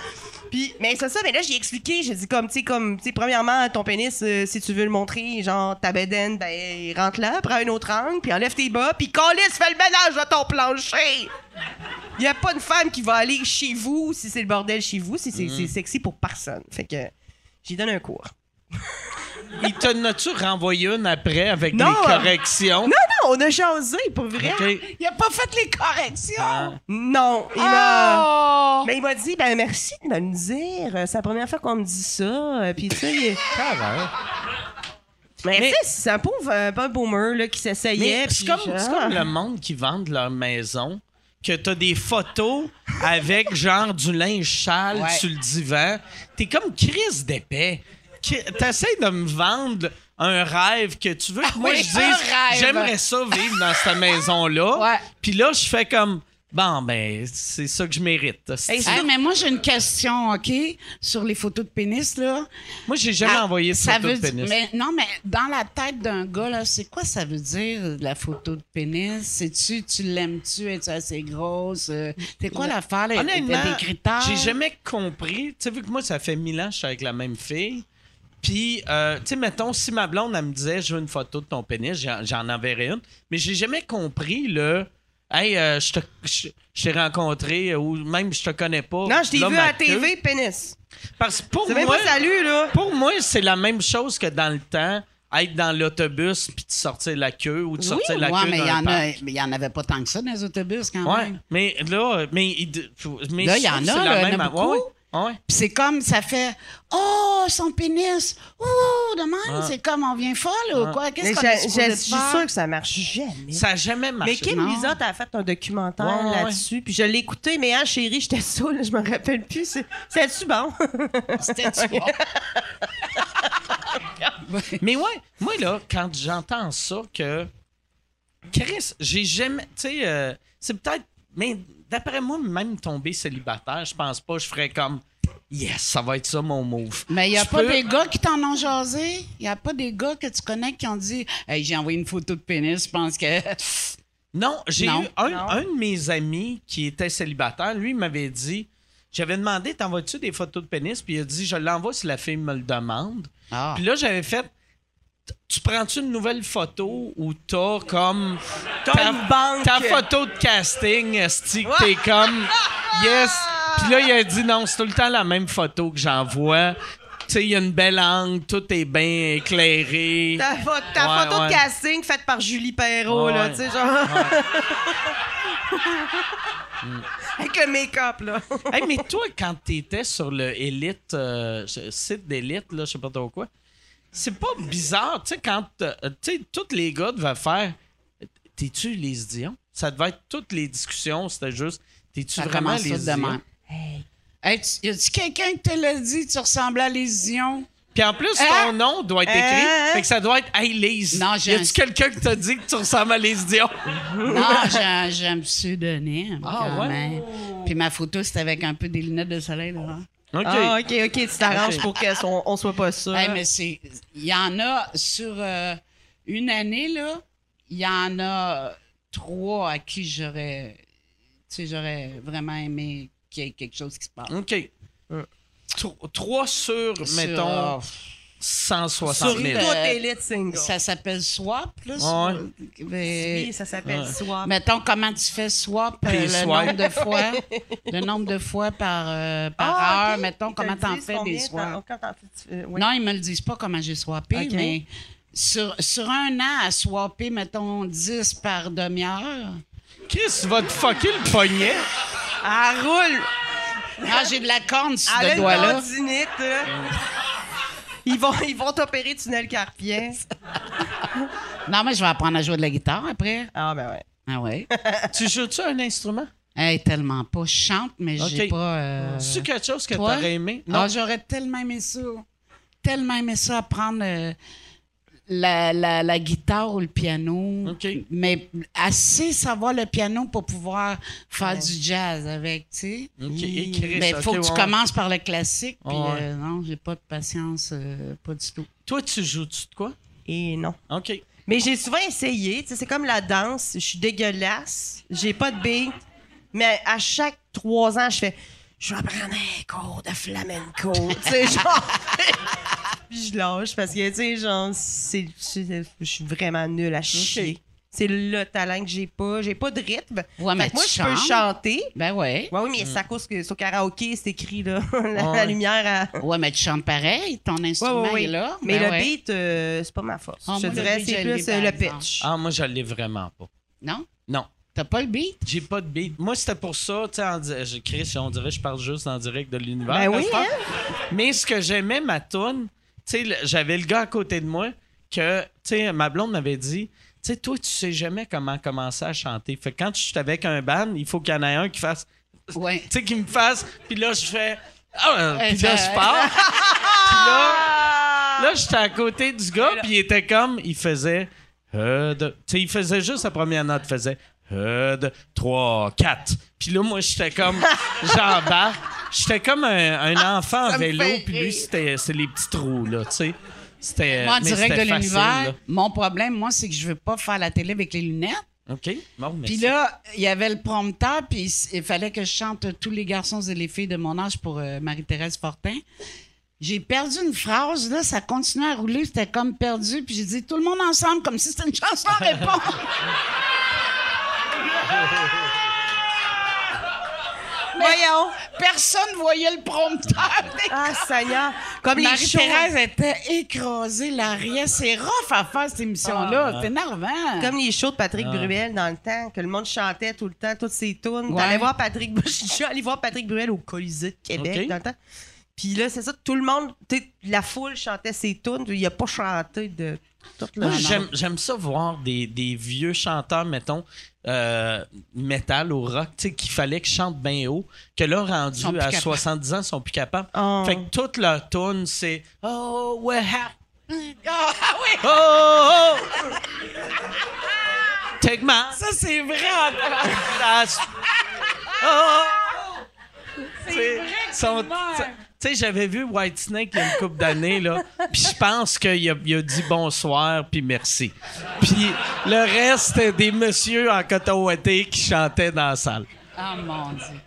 [0.52, 2.04] Puis, mais c'est ça, mais là, j'ai expliqué.
[2.04, 4.90] J'ai dit, comme, tu sais, comme, tu premièrement, ton pénis, euh, si tu veux le
[4.90, 8.94] montrer, genre, ta bédaine, ben, rentre là, prends un autre angle, puis enlève tes bas,
[8.94, 11.30] puis calisse, fais le ménage de ton plancher!
[12.20, 14.82] Il y a pas une femme qui va aller chez vous si c'est le bordel
[14.82, 15.68] chez vous, si c'est Mm.
[15.68, 16.64] sexy pour personne.
[16.72, 16.96] Fait que,
[17.64, 18.24] j'ai donné un cours.
[19.64, 21.90] Il t'en a-tu renvoyé une après avec Non.
[21.90, 22.82] les corrections?
[22.82, 22.88] Non,
[23.24, 24.54] non, on a jasé, pour vrai.
[25.00, 26.36] Il a pas fait les corrections.
[26.40, 26.72] Ah.
[26.88, 28.24] Non, il m'a.
[28.82, 28.84] Oh!
[28.86, 31.08] Mais il m'a dit, ben merci de me le dire.
[31.08, 32.24] C'est la première fois qu'on me dit ça.
[32.24, 33.38] Euh, Puis tu sais, il est-
[35.46, 38.26] mais, Mais- tu sais, c'est un pauvre, euh, un boomer là, qui s'essayait.
[38.48, 41.00] Comme, c'est comme le monde qui vend leur maison,
[41.46, 42.66] que t'as des photos
[43.04, 45.10] avec genre du linge sale Ouais.
[45.12, 45.98] sur le divan.
[46.36, 47.84] T'es comme crise d'épais.
[48.58, 52.60] T'essaies de me vendre un rêve que tu veux que moi oui, je dise rêve.
[52.60, 54.78] j'aimerais ça vivre dans cette maison-là.
[54.80, 55.00] Ouais.
[55.22, 56.22] Puis là, je fais comme
[56.54, 58.50] bon ben c'est ça que je mérite.
[58.70, 60.50] Hey, Hey, mais moi, j'ai une question, OK?
[61.02, 62.46] Sur les photos de pénis, là.
[62.88, 64.48] Moi, j'ai jamais Ah, envoyé de ça photo veut de pénis.
[64.50, 68.16] Mais, non, mais dans la tête d'un gars, là, c'est quoi ça veut dire, la
[68.16, 69.22] photo de pénis?
[69.24, 70.72] C'est-tu, tu l'aimes-tu?
[70.72, 71.90] Es-tu assez grosse?
[71.90, 73.10] Euh, C'est quoi l'affaire?
[73.10, 73.20] là?
[73.20, 74.22] Honnêtement, T'as des critères?
[74.26, 75.48] j'ai jamais compris.
[75.50, 77.36] Tu sais, vu que moi, ça fait mille ans que je suis avec la même
[77.36, 77.84] fille.
[78.46, 81.42] Puis, euh, tu sais, mettons, si ma blonde, elle me disait, je veux une photo
[81.42, 83.02] de ton pénis, j'en, enverrais une.
[83.32, 84.86] Mais j'ai jamais compris le.
[85.32, 89.08] Hey, euh, je te- je je t'ai rencontré, ou même je te connais pas.
[89.08, 89.74] Non, je t'ai vu à la.
[89.74, 90.76] TV, pénis.
[91.18, 92.68] Parce que pour même moi, pas salut, là.
[92.74, 95.02] pour moi, c'est la même chose que dans le temps,
[95.36, 98.50] être dans l'autobus puis de sortir la queue ou de Oui, sortir la ouais, queue
[98.52, 99.22] mais il dans y un en a, parc.
[99.24, 101.40] mais il y en avait pas tant que ça dans les autobus, quand Ouais, même.
[101.50, 102.56] mais là, mais,
[103.46, 104.72] Là, il y en a, c'est là, il y en a même- beaucoup.
[104.74, 104.80] ouais,
[105.24, 105.34] ouais?
[105.48, 106.56] Puis c'est comme, ça fait,
[106.92, 109.66] oh, son pénis, ouh, de même, Ah.
[109.68, 111.06] c'est comme, on vient folle ou quoi?
[111.06, 112.30] Mais Qu'est-ce qu'on est je- supposé je de suis faire?
[112.32, 113.52] sûre que ça marche jamais.
[113.52, 114.38] Ça n'a jamais marché.
[114.42, 114.74] Mais Kim non.
[114.74, 118.20] Lizotte a fait un documentaire Ouais, ouais, là-dessus, puis je l'ai écouté, mais hein, chérie,
[118.22, 119.66] j'étais saoule, je me rappelle plus.
[119.66, 120.72] C'est- C'est-tu bon?
[121.40, 122.00] C'était-tu bon?
[124.82, 127.46] Mais ouais, moi là, quand j'entends ça que
[128.52, 131.04] Chris, j'ai jamais, tu sais, euh, c'est peut-être,
[131.36, 131.58] mais
[131.90, 135.00] d'après moi, même tomber célibataire, je pense pas, je ferais comme
[135.52, 137.06] yes, ça va être ça mon move.
[137.10, 139.26] Mais il n'y a Je pas peux- des gars qui t'en ont jasé?
[139.40, 141.98] Il n'y a pas des gars que tu connais qui ont dit Hey, j'ai envoyé
[141.98, 143.26] une photo de pénis, je pense que.
[144.34, 145.02] Non, j'ai Non.
[145.04, 145.50] eu un, Non.
[145.50, 148.68] un de mes amis qui était célibataire, lui il m'avait dit,
[149.10, 151.02] j'avais demandé, t'envoies-tu des photos de pénis?
[151.02, 153.28] Puis il a dit, je l'envoie si la fille me le demande.
[153.50, 153.72] Ah.
[153.78, 154.46] Puis là, j'avais fait.
[155.48, 158.38] Tu prends-tu une nouvelle photo ou t'as comme.
[158.84, 159.64] ta, une banque.
[159.64, 162.46] ta photo de casting, esti, que t'es comme.
[163.04, 163.32] Yes!
[163.78, 166.76] Puis là, il a dit non, c'est tout le temps la même photo que j'envoie.
[167.28, 170.36] Tu sais, il y a une belle angle, tout est bien éclairé.
[170.38, 171.48] Ta, pho- ta Ouais, photo ouais.
[171.48, 173.50] de casting faite par Julie Perrault, Ouais, là, ouais.
[173.52, 174.08] tu sais, genre.
[177.40, 178.40] Avec le make-up, là.
[178.72, 183.10] Hey, mais toi, quand t'étais sur le Elite, euh, site d'Elite, là, je sais pas
[183.10, 183.48] trop quoi,
[184.18, 187.74] c'est pas bizarre, tu sais, quand, euh, tu sais, tous les gars devaient faire,
[188.56, 189.58] T'es-tu Lise Dion?
[189.74, 191.82] Ça devait être toutes les discussions, c'était juste,
[192.14, 193.18] t'es-tu vraiment Lise Dion?
[193.18, 193.42] même.
[194.42, 197.66] Hey, tu- y a-tu quelqu'un qui te l'a dit, tu ressemblais à les Dion?
[197.94, 198.68] Puis en plus, Hein?
[198.68, 199.42] ton nom doit être écrit.
[199.42, 199.90] Hein?
[199.94, 201.20] Fait que ça doit être Hey Lise.
[201.20, 203.68] Non, j'ai y a-tu un- quelqu'un qui t'a dit que tu ressembles à Lise Dion?
[204.18, 206.40] Non, j'ai un, j'ai un pseudonyme.
[206.46, 207.22] Ah, quand ouais?
[207.66, 209.72] Puis ma photo, c'était avec un peu des lunettes de soleil.
[209.74, 210.00] Là.
[210.36, 210.44] OK.
[210.48, 213.16] Ah, OK, OK, tu t'arranges pour qu'on on soit pas sûr.
[213.16, 213.80] Hey, mais c'est.
[214.14, 215.76] Il y en a sur euh,
[216.26, 217.22] une année, là,
[217.70, 218.74] il y en a
[219.12, 220.78] trois à qui j'aurais.
[221.50, 224.30] Tu sais, j'aurais vraiment aimé qu'il y ait quelque chose qui se passe.
[224.32, 224.70] OK.
[225.78, 227.80] Tro- Trois sur, Sur, mettons, euh,
[228.48, 229.60] 160 Sur 000.
[229.60, 230.56] toutes Euh, les lit singles.
[230.58, 231.96] Ça s'appelle swap, là.
[231.96, 232.00] Ouais.
[232.00, 232.48] sur-
[232.88, 234.14] mais- Oui, ça s'appelle Ouais.
[234.14, 234.46] Swap.
[234.46, 236.46] Mettons comment tu fais swap euh, le swipe.
[236.46, 237.22] nombre de fois,
[237.92, 240.18] le nombre de fois par, euh, par Ah, heure.
[240.20, 241.84] Mettons Ils comment le t'en fais des swaps.
[242.52, 242.80] euh, oui.
[242.80, 244.84] Non, ils me le disent pas comment j'ai swappé, mais
[245.34, 249.54] sur, sur un an, à swapper, mettons, 10 par demi-heure.
[250.08, 251.74] Chris, tu vas te fucker le poignet.
[252.44, 253.22] Elle roule.
[254.08, 255.74] Ah, j'ai de la corne sur Elle a une doigt-là.
[255.74, 256.60] tendinite, là.
[258.06, 260.12] Ils vont, ils vont t'opérer tunnel carpien.
[261.68, 263.48] Non, mais je vais apprendre à jouer de la guitare après.
[263.54, 264.04] Ah, ben ouais.
[264.28, 264.68] Ah ouais.
[265.16, 266.28] tu joues-tu un instrument?
[266.56, 267.44] hey, tellement pas.
[267.46, 268.50] Je chante, mais j'ai Ok.
[268.50, 268.76] pas...
[268.78, 270.64] euh, C'est quelque chose que t'aurais aimé?
[270.72, 272.00] Ah, j'aurais tellement aimé ça.
[272.84, 274.34] Tellement aimé ça, apprendre euh,
[275.28, 277.70] la, la, la guitare ou le piano.
[277.72, 277.88] OK.
[278.12, 280.98] Mais assez savoir le piano pour pouvoir
[281.30, 283.10] faire du jazz avec, tu sais.
[283.20, 284.58] Mais il faut que tu ouais.
[284.60, 285.78] commences par le classique.
[285.86, 286.18] Puis Ouais.
[286.22, 288.66] euh, non, j'ai pas de patience, euh, pas du tout.
[288.86, 289.92] Toi, tu joues-tu de quoi?
[290.28, 290.74] Et non.
[290.90, 291.12] OK.
[291.48, 292.64] Mais j'ai souvent essayé.
[292.64, 293.72] Tu sais, c'est comme la danse.
[293.76, 295.04] Je suis dégueulasse.
[295.10, 295.94] J'ai pas de beat.
[296.54, 298.36] Mais à chaque trois ans, je fais
[298.78, 300.92] je vais prendre un cours de flamenco.
[301.24, 301.88] tu sais, genre.
[303.10, 307.58] Puis je lâche parce que, tu sais, genre, c'est, je suis vraiment nulle à chier.
[307.92, 309.42] C'est le talent que j'ai pas.
[309.42, 310.22] J'ai pas de rythme.
[310.38, 311.82] Ouais, Fait mais que moi, je peux chanter.
[311.96, 312.50] Ben ouais.
[312.52, 314.82] Ouais, oui, mais c'est à cause que sur karaoké, c'est écrit, là.
[314.92, 315.38] la, Ouais.
[315.38, 316.20] la lumière à.
[316.20, 317.40] Ouais, mais tu chantes pareil.
[317.40, 318.24] Ton instrument ouais, ouais.
[318.26, 318.58] est là.
[318.64, 320.44] Mais Ben le beat, euh, c'est pas ma force.
[320.46, 321.96] Ah, je moi, dirais, c'est je l'ai, plus euh, le exemple.
[322.00, 322.20] pitch.
[322.22, 323.48] Ah, moi, je l'ai vraiment pas.
[323.82, 324.06] Non?
[324.28, 324.44] Non.
[324.74, 325.38] T'as pas le beat?
[325.48, 326.20] J'ai pas de beat.
[326.20, 328.78] Moi, c'était pour ça, tu sais, en di- je- Chris, on dirait que je parle
[328.78, 329.96] juste en direct de l'univers.
[329.96, 330.44] Ben oui, hein?
[331.14, 332.68] Mais ce que j'aimais, ma toune,
[333.10, 334.70] tu sais, j'avais le gars à côté de moi
[335.12, 339.06] que, tu sais, ma blonde m'avait dit, tu sais, toi, tu sais jamais comment commencer
[339.06, 339.56] à chanter.
[339.62, 341.70] Fait que quand je suis avec un band, il faut qu'il y en ait un
[341.70, 342.06] qui fasse,
[342.56, 342.80] Ouais.
[342.82, 344.58] tu sais, qui me fasse, puis là, je fais,
[344.94, 346.30] ah, Ouais, puis là, je pars.
[347.08, 351.28] Puis là, là j'étais à côté du gars, puis il était comme, il faisait,
[351.74, 354.18] euh, de- tu sais, il faisait juste la première note, il faisait,
[354.52, 356.34] euh, de, trois, quatre.
[356.60, 357.60] Puis là, moi, j'étais comme,
[358.04, 358.80] j'embarque.
[359.12, 363.12] J'étais comme un, un enfant en vélo, puis lui, c'était les petits trous, là, tu
[363.12, 363.34] sais.
[363.80, 364.26] C'était.
[364.26, 367.52] Moi, en direct de l'univers, mon problème, moi, c'est que je veux pas faire la
[367.52, 368.36] télé avec les lunettes.
[368.70, 368.90] OK.
[369.20, 369.40] Bon.
[369.44, 373.06] Puis là, il y avait le prompteur, puis il fallait que je chante tous les
[373.06, 375.76] garçons et les filles de mon âge pour euh, Marie-Thérèse Fortin.
[376.60, 380.44] J'ai perdu une phrase, là, ça continuait à rouler, c'était comme perdu, puis j'ai dit
[380.44, 382.80] tout le monde ensemble, comme si c'était une chanson à répondre.
[387.78, 388.32] Voyons!
[388.60, 390.32] Personne voyait le prompteur.
[390.72, 391.52] Ah, Seigneur!
[391.82, 392.40] Comme les shows.
[392.40, 394.68] Marie-Thérèse était écrasée, la riait.
[394.68, 396.60] C'est rough à faire cette émission-là.
[396.62, 397.42] C'est énervant.
[397.42, 398.36] Comme les shows de Patrick Ah.
[398.38, 401.28] Bruel dans le temps, que le monde chantait tout le temps, toutes ses tunes.
[401.34, 401.42] Ouais.
[401.42, 404.68] T'allais voir Patrick Je suis allé voir Patrick Bruel au Colisée de Québec Ok.
[404.68, 404.96] dans le temps.
[405.56, 406.74] Puis là, c'est ça, tout le monde,
[407.24, 409.98] la foule chantait ses tunes, il a pas chanté de
[410.38, 413.86] toute la Moi, j'aime, j'aime ça voir des, des vieux chanteurs, mettons,
[414.28, 414.84] euh,
[415.14, 417.66] metal ou rock, tu sais, qu'il fallait qu'ils chantent bien haut,
[417.96, 418.96] que là, rendus à capables.
[418.96, 420.28] 70 ans, ils sont plus capables.
[420.36, 420.64] Oh.
[420.66, 424.16] Fait que toute leur tune, c'est Oh, we're happy.
[424.28, 426.36] Ah oui, Oh, oh, oh.
[428.20, 428.74] Take my.
[428.74, 429.38] ça c'est vrai.
[431.84, 432.24] Oh, oh.
[433.68, 434.66] C'est vrai que sont-.
[435.46, 437.84] Tu sais, j'avais vu Whitesnake il y a une couple d'années, là.
[438.12, 441.14] Puis je pense qu'il a, il a dit bonsoir, puis merci.
[441.62, 441.88] Puis
[442.26, 446.06] le reste, des messieurs en coton qui chantaient dans la salle.
[446.36, 447.20] Ah mon Dieu.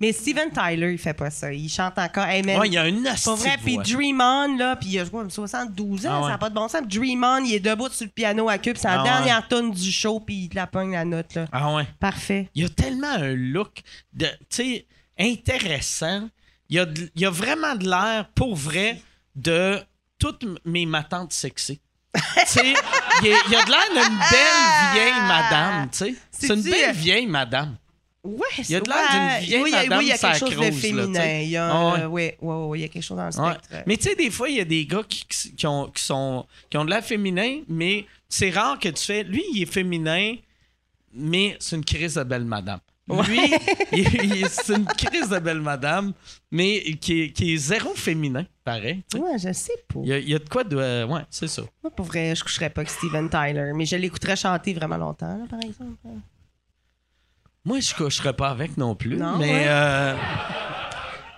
[0.00, 1.52] Mais Steven Tyler, il fait pas ça.
[1.52, 2.24] Il chante encore.
[2.24, 5.04] Hey, Ouais, il y a une Pas vrai, puis Dream On, là, puis il a
[5.04, 6.22] joué comme 72 ans, Ah ouais.
[6.24, 6.82] ça n'a pas de bon sens.
[6.86, 9.70] Dream On, il est debout sur le piano à puis c'est la Ah dernière tune
[9.70, 11.46] du show, puis il te la pogne la note, là.
[11.52, 11.86] Ah ouais.
[11.98, 12.50] Parfait.
[12.54, 13.82] Il y a tellement un look
[14.12, 14.86] de, tu sais,
[15.18, 16.28] intéressant.
[16.68, 19.00] Il y, a de- il y a vraiment de l'air, pour vrai,
[19.34, 19.78] de
[20.18, 21.80] toutes mes matantes sexy.
[22.14, 26.14] il y a, il y a de l'air d'une belle vieille madame, tu sais.
[26.30, 27.76] C'est une C'est-tu, euh, belle vieille madame.
[28.24, 30.08] Ouais, Il y a de l'air d'une vieille oui, il y a- madame oui, il
[30.08, 31.38] y a quelque chose de féminin.
[31.42, 32.30] Il y a, Ah euh,
[32.74, 33.52] il y a quelque chose dans le Ouais.
[33.54, 33.84] spectre.
[33.86, 35.24] Mais tu sais, des fois, il y a des gars qui,
[35.56, 39.22] qui, ont, qui, sont, qui ont de l'air féminin, mais c'est rare que tu fais.
[39.22, 40.34] Lui, il est féminin,
[41.12, 42.80] mais c'est une crise de belle madame.
[43.08, 43.54] Lui,
[44.50, 46.12] c'est une crise de belle madame,
[46.50, 49.04] mais qui est, qui est zéro féminin, pareil.
[49.10, 49.22] tu sais.
[49.22, 50.00] Ouais, je sais pas.
[50.02, 50.76] Il y, a, il y a de quoi de.
[50.76, 51.62] euh, ouais, c'est ça.
[51.84, 55.38] Moi, pour vrai, je coucherais pas avec Steven Tyler, mais je l'écouterais chanter vraiment longtemps,
[55.38, 55.94] là, par exemple.
[57.64, 59.50] Moi, je coucherais pas avec non plus, Non, mais.
[59.52, 59.64] ouais.
[59.68, 60.16] euh,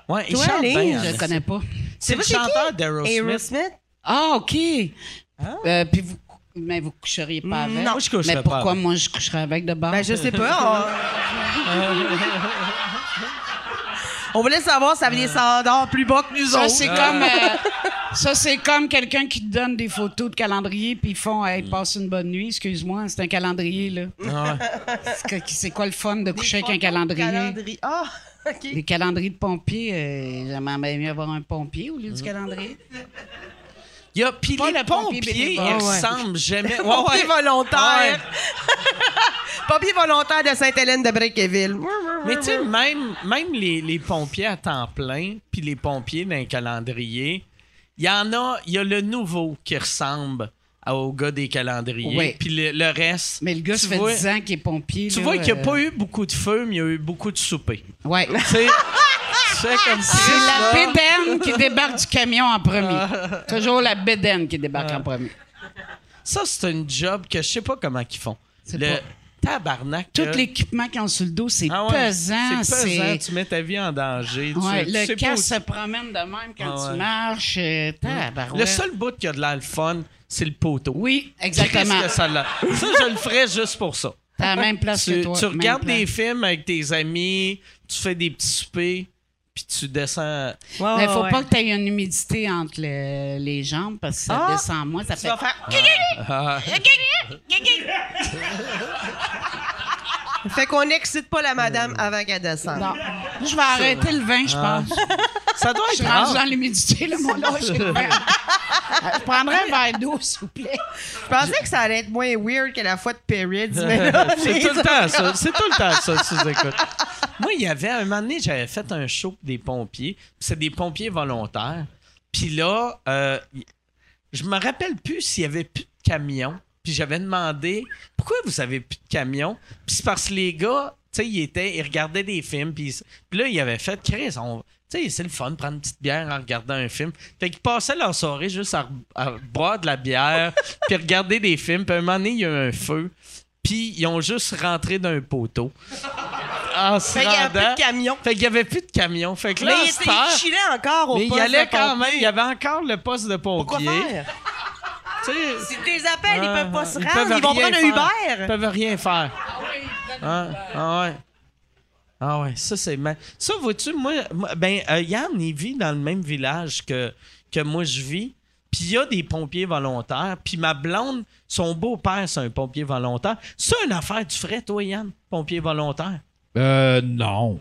[0.08, 0.74] ouais, il Toi, chante Lise?
[0.74, 1.02] bien.
[1.04, 1.16] Je hein.
[1.18, 1.60] connais pas.
[1.98, 2.40] C'est le pas c'est qui?
[2.40, 3.12] chanteur d'Aerosmith.
[3.12, 3.72] Aerosmith?
[4.02, 4.56] Ah, OK.
[5.66, 6.16] Euh, puis vous,
[6.60, 7.76] mais vous coucheriez pas avec?
[7.78, 7.90] Non.
[7.92, 8.82] Moi, je coucherais mais pas pourquoi avec.
[8.82, 9.92] moi je coucherais avec de base?
[9.92, 10.88] Ben, je sais pas.
[14.34, 16.70] On, on voulait savoir si ça avait des standards plus bas que nous Ça, autres.
[16.70, 17.28] c'est comme, euh,
[18.14, 21.62] ça, c'est comme quelqu'un qui te donne des photos de calendrier, puis ils font hey,
[21.62, 24.02] passe une bonne nuit, excuse-moi, c'est un calendrier, là.
[24.30, 24.98] Ah ouais.
[25.28, 27.24] C'est C'est quoi le fun de coucher avec un calendrier?
[27.24, 27.78] calendrier.
[27.82, 28.04] Ah,
[28.48, 28.68] OK.
[28.74, 32.76] Les calendriers de pompiers, euh, j'aimerais bien mieux avoir un pompier au lieu du calendrier.
[34.14, 35.66] Il y a, puis Pas les le pompier pompiers, ils bénévole.
[35.66, 35.72] Ouais.
[35.96, 36.68] ressemblent jamais.
[36.80, 37.26] Ouais, Pompier ouais.
[37.36, 38.20] volontaire.
[39.68, 41.76] Pompier volontaire de Sainte-Hélène de Brequeville.
[42.26, 46.44] Mais tu sais, même, même les, les pompiers à temps plein, puis les pompiers d'un
[46.46, 47.44] calendrier,
[47.98, 50.50] il y en a, il y a le nouveau qui ressemble
[50.90, 52.34] au gars des calendriers, Oui.
[52.38, 53.42] puis le, le reste.
[53.42, 55.08] Mais le gars, tu ça fait vois- 10 ans qu'il est pompier.
[55.10, 56.80] Tu là, vois qu'il n'y a euh, pas eu beaucoup de feu, mais il y
[56.80, 57.84] a eu beaucoup de souper.
[58.04, 58.26] Ouais.
[59.60, 60.02] Tu tu comme.
[60.02, 63.06] C'est la bédaine qui débarque du camion en premier.
[63.48, 65.30] Toujours la bédaine qui débarque en premier.
[66.24, 68.36] Ça, c'est un job que je sais pas comment ils font.
[68.64, 69.00] C'est Le pas-
[69.40, 70.08] tabarnak.
[70.12, 72.62] Tout l'équipement qu'ils ont sur le dos, c'est Ah ouais, pesant.
[72.62, 73.16] C'est pesant.
[73.18, 74.52] Tu mets ta vie en danger.
[74.52, 76.92] Tu- Ouais, tu le où casque se promène de même quand Ah ouais.
[76.92, 77.56] tu marches.
[77.58, 78.60] euh, tabarouette.
[78.60, 80.92] Le seul bout qui a de fun, c'est le poteau.
[80.96, 82.02] Oui, exactement.
[82.02, 84.12] Que ça, ça, je le ferais juste pour ça.
[84.36, 85.36] T'as la même place Tu, que toi.
[85.38, 89.06] tu regardes des films avec tes amis, tu fais des petits soupers,
[89.64, 90.52] puis tu descends.
[90.80, 94.22] Mais il faut pas que tu aies une humidité entre le- les jambes parce que
[94.24, 94.52] ça Ah!
[94.52, 95.04] descend moins.
[95.04, 95.28] Ça Tu fait.
[95.28, 95.54] vas faire.
[96.28, 96.58] Ah,
[100.50, 102.78] Fait qu'on n'excite pas la madame avant qu'elle descende.
[102.80, 102.94] Non.
[103.44, 104.82] Je vais arrêter le vin, je Ah.
[104.88, 104.96] pense.
[105.56, 106.32] ça doit Je être rare.
[106.32, 108.08] dans l'humidité, mon le vin.
[109.14, 110.78] Je prendrais un verre d'eau, s'il vous plaît.
[111.24, 114.26] Je pensais que ça allait être moins weird que la fois de Perrids, mais là,
[114.38, 115.34] C'est tout le temps ça.
[115.34, 116.76] C'est tout le temps ça, si vous écoutez.
[117.40, 120.16] Moi, il y avait un moment donné, j'avais fait un show des pompiers.
[120.40, 121.86] C'est des pompiers volontaires.
[122.32, 123.38] Puis là, euh,
[124.32, 126.58] je me rappelle plus s'il y avait plus de camions.
[126.82, 127.84] Puis j'avais demandé
[128.16, 129.56] pourquoi vous avez plus de camions?
[129.86, 132.72] Puis c'est parce que les gars, tu sais, ils étaient, ils regardaient des films.
[132.72, 132.94] Puis
[133.32, 134.30] là, ils avaient fait, Chris.
[134.90, 137.12] Tu sais, c'est le fun de prendre une petite bière en regardant un film.
[137.38, 140.52] Fait qu'ils passaient leur soirée juste à, à boire de la bière,
[140.88, 141.84] puis regarder des films.
[141.84, 143.10] Puis un moment donné, il y a eu un feu.
[143.68, 145.70] Puis ils ont juste rentré d'un poteau.
[146.76, 148.16] En se Fait qu'il y a plus de camion.
[148.22, 149.34] Fait qu'il y avait plus de camion.
[149.36, 151.66] Fait que là, Mais il, cette il chillait encore au mais il y poste allait
[151.66, 151.98] de quand pompier.
[152.06, 152.12] même.
[152.14, 154.02] Il y avait encore le poste de Pourquoi pompier.
[154.08, 154.26] faire?
[155.24, 157.14] Si tu les appelles, ils Ah, peuvent pas se ils rendre.
[157.14, 157.82] peuvent Ils vont prendre un faire.
[158.28, 158.46] Ils Uber.
[158.46, 159.30] peuvent rien faire.
[160.22, 161.14] Ah, ah ouais.
[162.20, 163.16] Ah ouais, ça c'est mal.
[163.38, 167.12] Ça, vois-tu, moi, moi- ben, euh, Yann, il vit dans le même village que,
[167.52, 168.34] que moi je vis.
[168.70, 170.36] Puis il y a des pompiers volontaires.
[170.44, 173.36] Puis ma blonde, son beau-père, c'est un pompier volontaire.
[173.56, 176.20] C'est une affaire, tu ferais, toi, Yann, pompier volontaire?
[176.56, 177.60] Euh, non.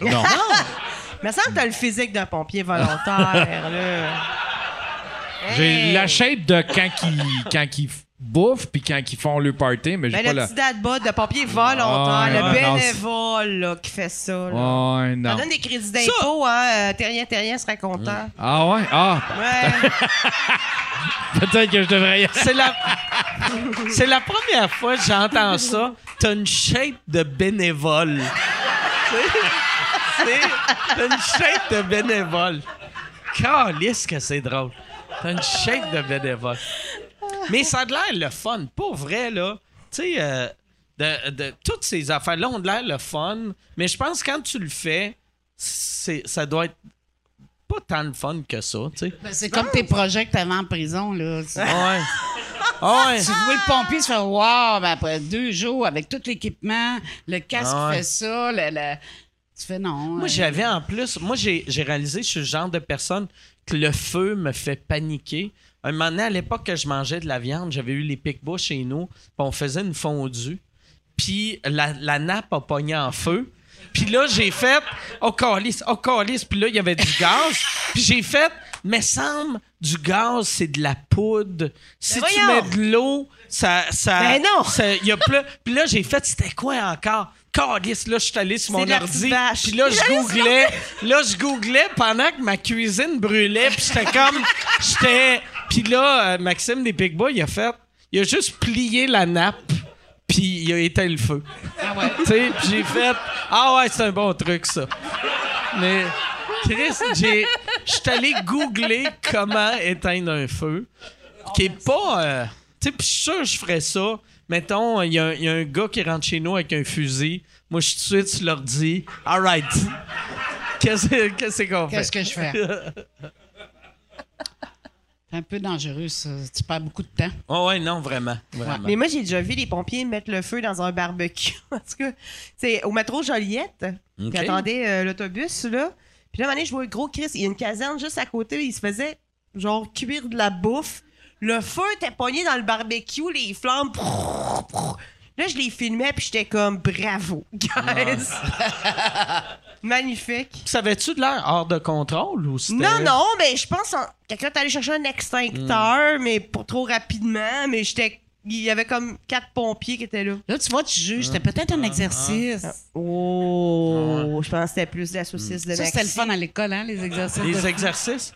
[0.00, 0.22] Non.
[1.22, 4.22] Mais ça que t'as le physique d'un pompier volontaire, là.
[5.56, 5.92] J'ai Hey!
[5.92, 7.90] la shape de quand ils, quand ils
[8.24, 10.46] bouffent puis quand ils font le party, mais j'ai Ben, pas le la.
[10.46, 14.32] petit dad de pompier volontaire, Ouais, le ouais, non, bénévole là, qui fait ça.
[14.32, 14.46] Là.
[14.48, 15.34] Ouais, Ça non.
[15.36, 16.64] donne des crédits d'impôt, hein.
[16.74, 18.30] euh, Terrien, Terrien serait content.
[18.38, 18.82] Ah ouais?
[18.90, 19.90] Ah, Ouais.
[21.40, 22.32] peut-être que je devrais y aller.
[22.34, 22.74] C'est la...
[23.90, 25.92] c'est la première fois que j'entends ça.
[26.18, 28.20] T'as une shape de bénévole.
[30.96, 32.60] T'as une shape de bénévole.
[33.36, 34.70] Calisse que c'est drôle.
[35.22, 36.56] T'as une shape de bénévole.
[37.50, 38.66] Mais ça a de l'air le fun.
[38.74, 39.58] Pour vrai, là.
[39.90, 40.48] Tu sais, euh,
[40.98, 43.38] de, de- toutes ces affaires-là ont de l'air le fun.
[43.76, 45.16] Mais je pense que quand tu le fais,
[45.56, 46.76] c'est, ça doit être
[47.68, 49.12] pas tant le fun que ça, tu sais.
[49.22, 51.42] Ben, c'est comme tes projets que t'avais en prison, là.
[51.42, 52.00] Tu Ouais.
[52.82, 53.18] Ouais.
[53.24, 57.38] tu vois le pompier se faire Wow, ben après deux jours avec tout l'équipement, le
[57.38, 57.96] casque ouais.
[57.98, 58.96] fait ça, le, le-
[59.58, 59.92] tu fais non.
[60.16, 63.28] Moi, euh, j'avais en plus, moi, j'ai j'ai réalisé, je suis le genre de personne
[63.64, 65.52] que le feu me fait paniquer.
[65.84, 68.40] Un moment donné, à l'époque que je mangeais de la viande, j'avais eu les pique
[68.56, 70.58] chez nous, puis on faisait une fondue,
[71.16, 73.50] puis la, la nappe a pogné en feu.
[73.92, 74.82] Puis là, j'ai fait
[75.20, 77.54] oh calice, oh calice, puis là, il y avait du gaz.
[77.92, 78.50] Puis j'ai fait,
[78.82, 81.70] mais semble, du gaz, c'est de la poudre.
[82.00, 82.62] Si Ben tu voyons.
[82.62, 83.84] mets de l'eau, ça.
[83.90, 84.64] ça Ben non.
[84.64, 87.32] ça- y a plus- Puis là, j'ai fait, c'était quoi encore?
[87.52, 89.30] Calice, là, je suis allé sur mon ordi.
[89.62, 90.66] Puis là, je googlais.
[91.02, 93.68] là, je googlais pendant que ma cuisine brûlait.
[93.70, 94.42] Puis j'étais comme.
[94.80, 95.40] J'étais.
[95.70, 97.74] Puis là, euh, Maxime des Big Boys, il a fait.
[98.12, 99.72] Il a juste plié la nappe.
[100.26, 101.42] Puis il a éteint le feu.
[101.82, 102.10] Ah ouais.
[102.18, 103.14] Tu sais, j'ai fait.
[103.50, 104.86] Ah ouais, c'est un bon truc, ça.
[105.78, 106.04] Mais.
[106.62, 107.44] Chris, j'ai.
[107.84, 110.86] J'étais allé googler comment éteindre un feu.
[111.54, 112.22] Qui est pas.
[112.24, 112.44] euh,
[112.80, 114.18] tu sais, puis je suis sûr que je ferais ça.
[114.48, 116.72] Mettons, il y, a un- il y a un gars qui rentre chez nous avec
[116.72, 117.42] un fusil.
[117.70, 119.04] Moi, je suis tout de suite sur l'ordi.
[119.26, 119.64] Alright.
[120.80, 121.96] Qu'est-ce qu'est-ce qu'on fait?
[121.96, 122.52] Qu'est-ce que je fais?
[125.34, 126.30] C'est un peu dangereux, ça.
[126.54, 127.30] Tu perds beaucoup de temps.
[127.48, 128.36] Oh ouais, non, vraiment.
[128.52, 128.86] vraiment.
[128.86, 131.54] Mais moi, j'ai déjà vu les pompiers mettre le feu dans un barbecue.
[131.72, 132.12] En tout cas,
[132.56, 133.84] c'est au métro Joliette.
[134.16, 135.90] Puis attendait euh, l'autobus, là.
[136.30, 137.26] Puis là, un moment donné, je vois le gros Chris.
[137.34, 138.64] Il y a une caserne juste à côté.
[138.64, 139.18] Il se faisait,
[139.56, 141.02] genre, cuire de la bouffe.
[141.40, 143.90] Le feu était pogné dans le barbecue, les flammes.
[143.90, 144.96] prrr, prrr.
[145.36, 147.68] Là, je les filmais, puis j'étais comme, bravo, guys.
[149.84, 150.62] Magnifique.
[150.64, 152.82] Savais-tu de l'air hors de contrôle ou c'était.
[152.82, 154.00] Non, non, mais je pense en...
[154.26, 157.68] quelqu'un est allé chercher un extincteur, mais pas trop rapidement.
[157.68, 158.20] Mais j'étais.
[158.46, 160.34] Il y avait comme quatre pompiers qui étaient là.
[160.48, 161.26] Là, tu vois, tu juges.
[161.26, 162.66] C'était peut-être un exercice.
[162.94, 166.36] Oh, je pense que c'était plus de la saucisse de Ça, c'était le fun à
[166.36, 167.42] l'école, hein, les exercices.
[167.42, 167.66] Les de...
[167.66, 168.32] exercices?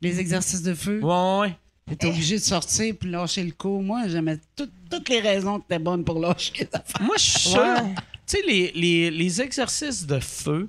[0.00, 1.00] les exercices de feu.
[1.02, 1.56] Ouais, ouais.
[1.88, 3.80] T'étais obligé de sortir puis lâcher le coup.
[3.80, 7.02] Moi, j'aimais tout- toutes les raisons que t'étais bonne pour lâcher les affaires.
[7.02, 7.60] Moi, je suis sûr.
[7.60, 7.94] Ouais.
[8.26, 10.68] Tu sais, les, les, les exercices de feu,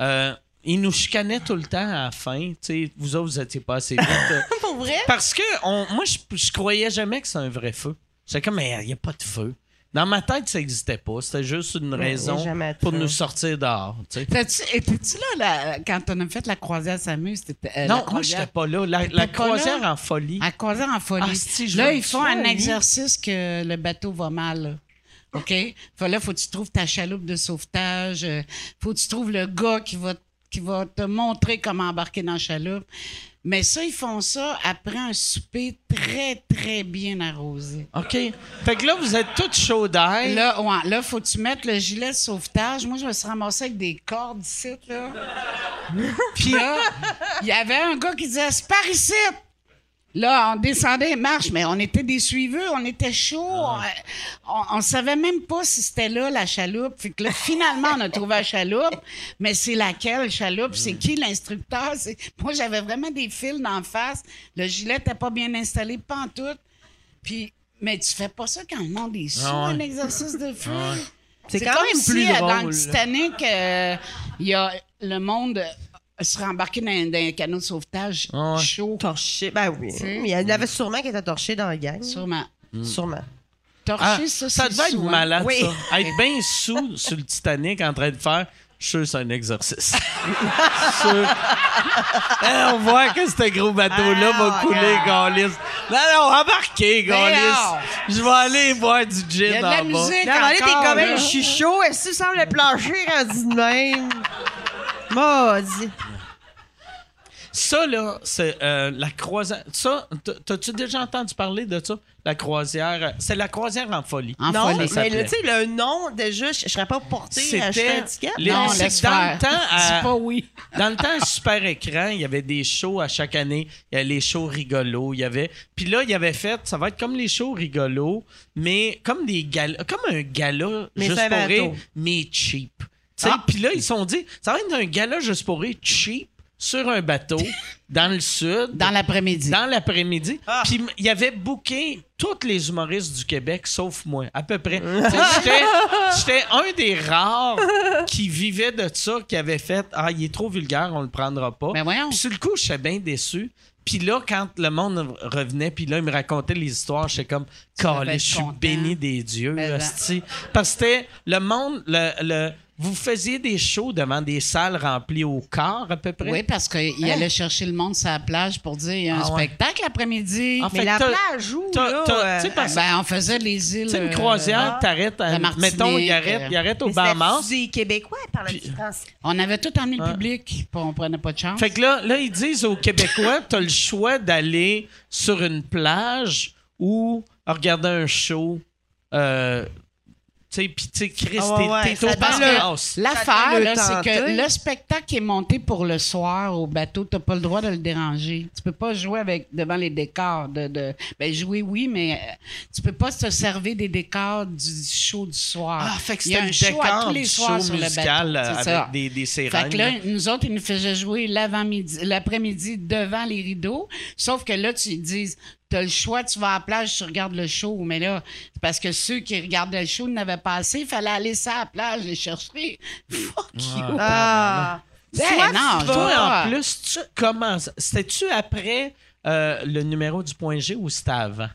[0.00, 0.34] euh,
[0.64, 2.50] ils nous chicanaient tout le temps à la fin.
[2.50, 4.08] Tu sais, vous autres, vous étiez pas assez vite.
[4.30, 4.94] euh, Pour vrai?
[5.06, 7.96] Parce que on- moi, je, je croyais jamais que c'est un vrai feu.
[8.26, 9.54] J'étais comme, mais il n'y a pas de feu.
[9.92, 11.20] Dans ma tête, ça n'existait pas.
[11.20, 12.42] C'était juste une raison
[12.80, 13.98] pour nous sortir dehors.
[14.08, 14.26] tu sais.
[14.26, 15.44] T'as-tu- Étais-tu là,
[15.74, 17.36] là, quand on a fait la croisière Samus?
[17.46, 18.86] C'était, euh, la non, moi, croisière- j'étais pas là.
[18.86, 19.92] La, la croisière là?
[19.92, 20.38] en folie.
[20.40, 21.26] À croisière en folie.
[21.28, 24.78] Ah, je là, ils font un exercice que le bateau va mal.
[25.34, 25.52] OK?
[25.96, 28.24] Faut, là, faut que tu trouves ta chaloupe de sauvetage.
[28.24, 28.42] euh,
[28.80, 30.14] Faut que tu trouves le gars qui va,
[30.50, 32.84] qui va te montrer comment embarquer dans la chaloupe.
[33.44, 37.88] Mais ça, ils font ça après un souper très, très bien arrosé.
[37.92, 38.12] OK?
[38.12, 40.32] Fait que là, vous êtes toutes chauds d'air.
[40.32, 42.86] Là, ouais, là, faut que tu mettes le gilet de sauvetage.
[42.86, 45.10] Moi, je me suis ramassée avec des cordes ici, là.
[46.36, 46.76] Puis là,
[47.42, 49.12] il y avait un gars qui disait «C'est par ici!»
[50.14, 53.40] Là, on descendait les marches, mais on était des suiveux, on était chaud.
[54.46, 56.94] On, on savait même pas si c'était là, la chaloupe.
[57.00, 58.94] Fait que là, finalement, on a trouvé la chaloupe.
[59.40, 60.74] Mais c'est laquelle chaloupe?
[60.74, 61.94] C'est qui l'instructeur?
[61.96, 64.22] C'est- Moi, j'avais vraiment des fils d'en face.
[64.54, 66.56] Le gilet n'était pas bien installé, pas en tout.
[67.22, 69.72] Puis, mais tu fais pas ça quand le monde est sous, Ah ouais.
[69.74, 70.70] un exercice de feu.
[71.48, 72.70] C'est quand même si, plus euh, Dans drôle.
[72.70, 73.96] le Titanic, euh,
[74.38, 75.62] il y a le monde
[76.20, 78.60] euh, serait embarqué dans, dans un canot de sauvetage Ah ouais.
[78.62, 79.50] chaud, Torché.
[79.50, 79.92] Ben oui.
[80.02, 82.02] Mais il y en avait sûrement qui étaient torchés dans la gang.
[82.02, 82.44] sûrement.
[82.82, 83.22] Sûrement.
[83.84, 85.10] Torché, Ah, ça, ça c'est devait être sous, hein.
[85.10, 85.60] malade, Oui.
[85.90, 85.98] ça.
[85.98, 88.46] Être bien sous sur le Titanic en train de faire.
[88.78, 89.92] Je suis sûr que c'est un exercice.
[91.02, 91.26] Sûr.
[92.42, 95.34] Eh, on voit que ce gros bateau-là va Ah, couler, regarde.
[95.34, 95.52] Gaulis.
[95.90, 97.24] Non, non, embarquez, Ben non.
[97.28, 97.78] Gaulis.
[98.08, 99.84] Je vais aller boire du Il y gin a de en la bas.
[99.84, 100.94] musique Là, allez, t'es encore, quand là.
[100.96, 101.80] même, je suis chaud.
[101.84, 104.08] Est-ce que tu sembles le plancher rendu de même?
[105.14, 105.90] Maudit.
[107.54, 109.62] Ça, là, c'est euh, la croisière.
[109.72, 110.08] Ça,
[110.46, 111.98] t'as-tu déjà entendu parler de ça?
[112.24, 112.98] La croisière.
[113.02, 114.34] euh, C'est la croisière en folie.
[114.38, 114.88] En non, folie.
[114.94, 118.30] mais tu sais, le nom, déjà, je je serais pas porté à acheter un ticket.
[118.38, 120.48] les- Non, c'est laisse dans le temps, à- Dis pas oui.
[120.78, 123.68] Dans le temps, à super écran, il y avait des shows à chaque année.
[123.90, 125.12] Il y avait les shows rigolos.
[125.12, 125.50] Il y avait.
[125.76, 126.58] Puis là, il avait fait.
[126.64, 128.24] Ça va être comme les shows rigolos,
[128.56, 132.72] mais comme des galas, comme un gala Mais juste c'est pour rire, mais cheap.
[133.22, 133.44] Tu sais, Ah.
[133.46, 136.28] Puis là, ils se sont dit, ça va être un gala juste pour rire cheap
[136.58, 137.38] sur un bateau
[137.90, 138.70] dans le sud.
[138.74, 139.50] Dans l'après-midi.
[139.50, 140.40] Dans l'après-midi.
[140.46, 140.62] Ah.
[140.64, 144.80] Puis il avait booké tous les humoristes du Québec, sauf moi, à peu près.
[146.16, 147.58] J'étais un des rares
[148.06, 151.56] qui vivait de ça, qui avait fait Ah, il est trop vulgaire, on le prendra
[151.56, 151.72] pas.
[151.72, 152.08] Ben voyons.
[152.10, 153.50] Puis sur le coup, j'étais bien déçu.
[153.84, 157.46] Puis là, quand le monde revenait, puis là, il me racontait les histoires, j'étais comme,
[157.80, 160.22] je suis béni des dieux, Mais asti.
[160.52, 162.52] Parce que c'était le monde, le, le-
[162.82, 166.30] vous faisiez des shows devant des salles remplies au quart, à peu près?
[166.30, 169.16] Oui, parce qu'il allait chercher le monde sur la plage pour dire il y a
[169.16, 169.44] un Ah ouais.
[169.44, 170.60] spectacle l'après-midi.
[170.62, 172.02] En Mais fait, la plage où, t'as- là?
[172.04, 173.84] t'as- euh, tu sais, parce- Ben, on faisait les îles.
[173.86, 176.82] Tu sais, une euh, croisière, t'arrêtes, à- la Martinique, mettons, il arrête, euh, il arrête
[176.82, 177.48] au Bahamas.
[177.72, 178.44] québécois par.
[179.24, 181.60] On avait tout emmené le public, puis on prenait pas de chance.
[181.60, 186.54] Fait que là, là, ils disent aux Québécois, t'as le choix d'aller sur une plage
[186.78, 188.58] ou regarder un show.
[189.14, 189.66] euh,
[190.52, 192.10] sais, puis tu sais, Chris, Ah ouais, ouais, t'es- au
[192.96, 197.18] L'affaire, là, c'est que le spectacle qui est monté pour le soir au bateau, t'as
[197.18, 198.48] pas le droit de le déranger.
[198.54, 200.48] Tu peux pas jouer avec devant les décors.
[200.48, 202.32] De, de- ben, jouer, oui, mais euh,
[202.74, 205.88] tu peux pas te servir des décors du show du soir.
[205.94, 207.80] Ah, fait que c'était un le show à tous les du soirs show sur le
[207.80, 208.00] bateau.
[208.36, 208.88] euh, C'est avec ça.
[208.92, 213.40] des, des Fait que là, nous autres, ils nous faisaient jouer l'avant-midi, l'après-midi devant les
[213.42, 213.88] rideaux.
[214.16, 214.96] Sauf que là, tu
[215.72, 217.78] dis, t'as le choix, tu vas à la plage, tu regardes le show.
[217.84, 218.22] Mais là,
[218.52, 220.80] c'est parce que ceux qui regardaient le show n'avaient pas assez.
[220.80, 222.78] Il fallait aller ça à la plage les chercher.
[223.10, 223.96] Fuck you.
[223.98, 224.82] Ah.
[225.14, 227.70] Ben Soit non, tu toi, en plus, tu commences.
[227.76, 228.94] C'était-tu après
[229.26, 231.50] euh, le numéro du point G ou c'était avant?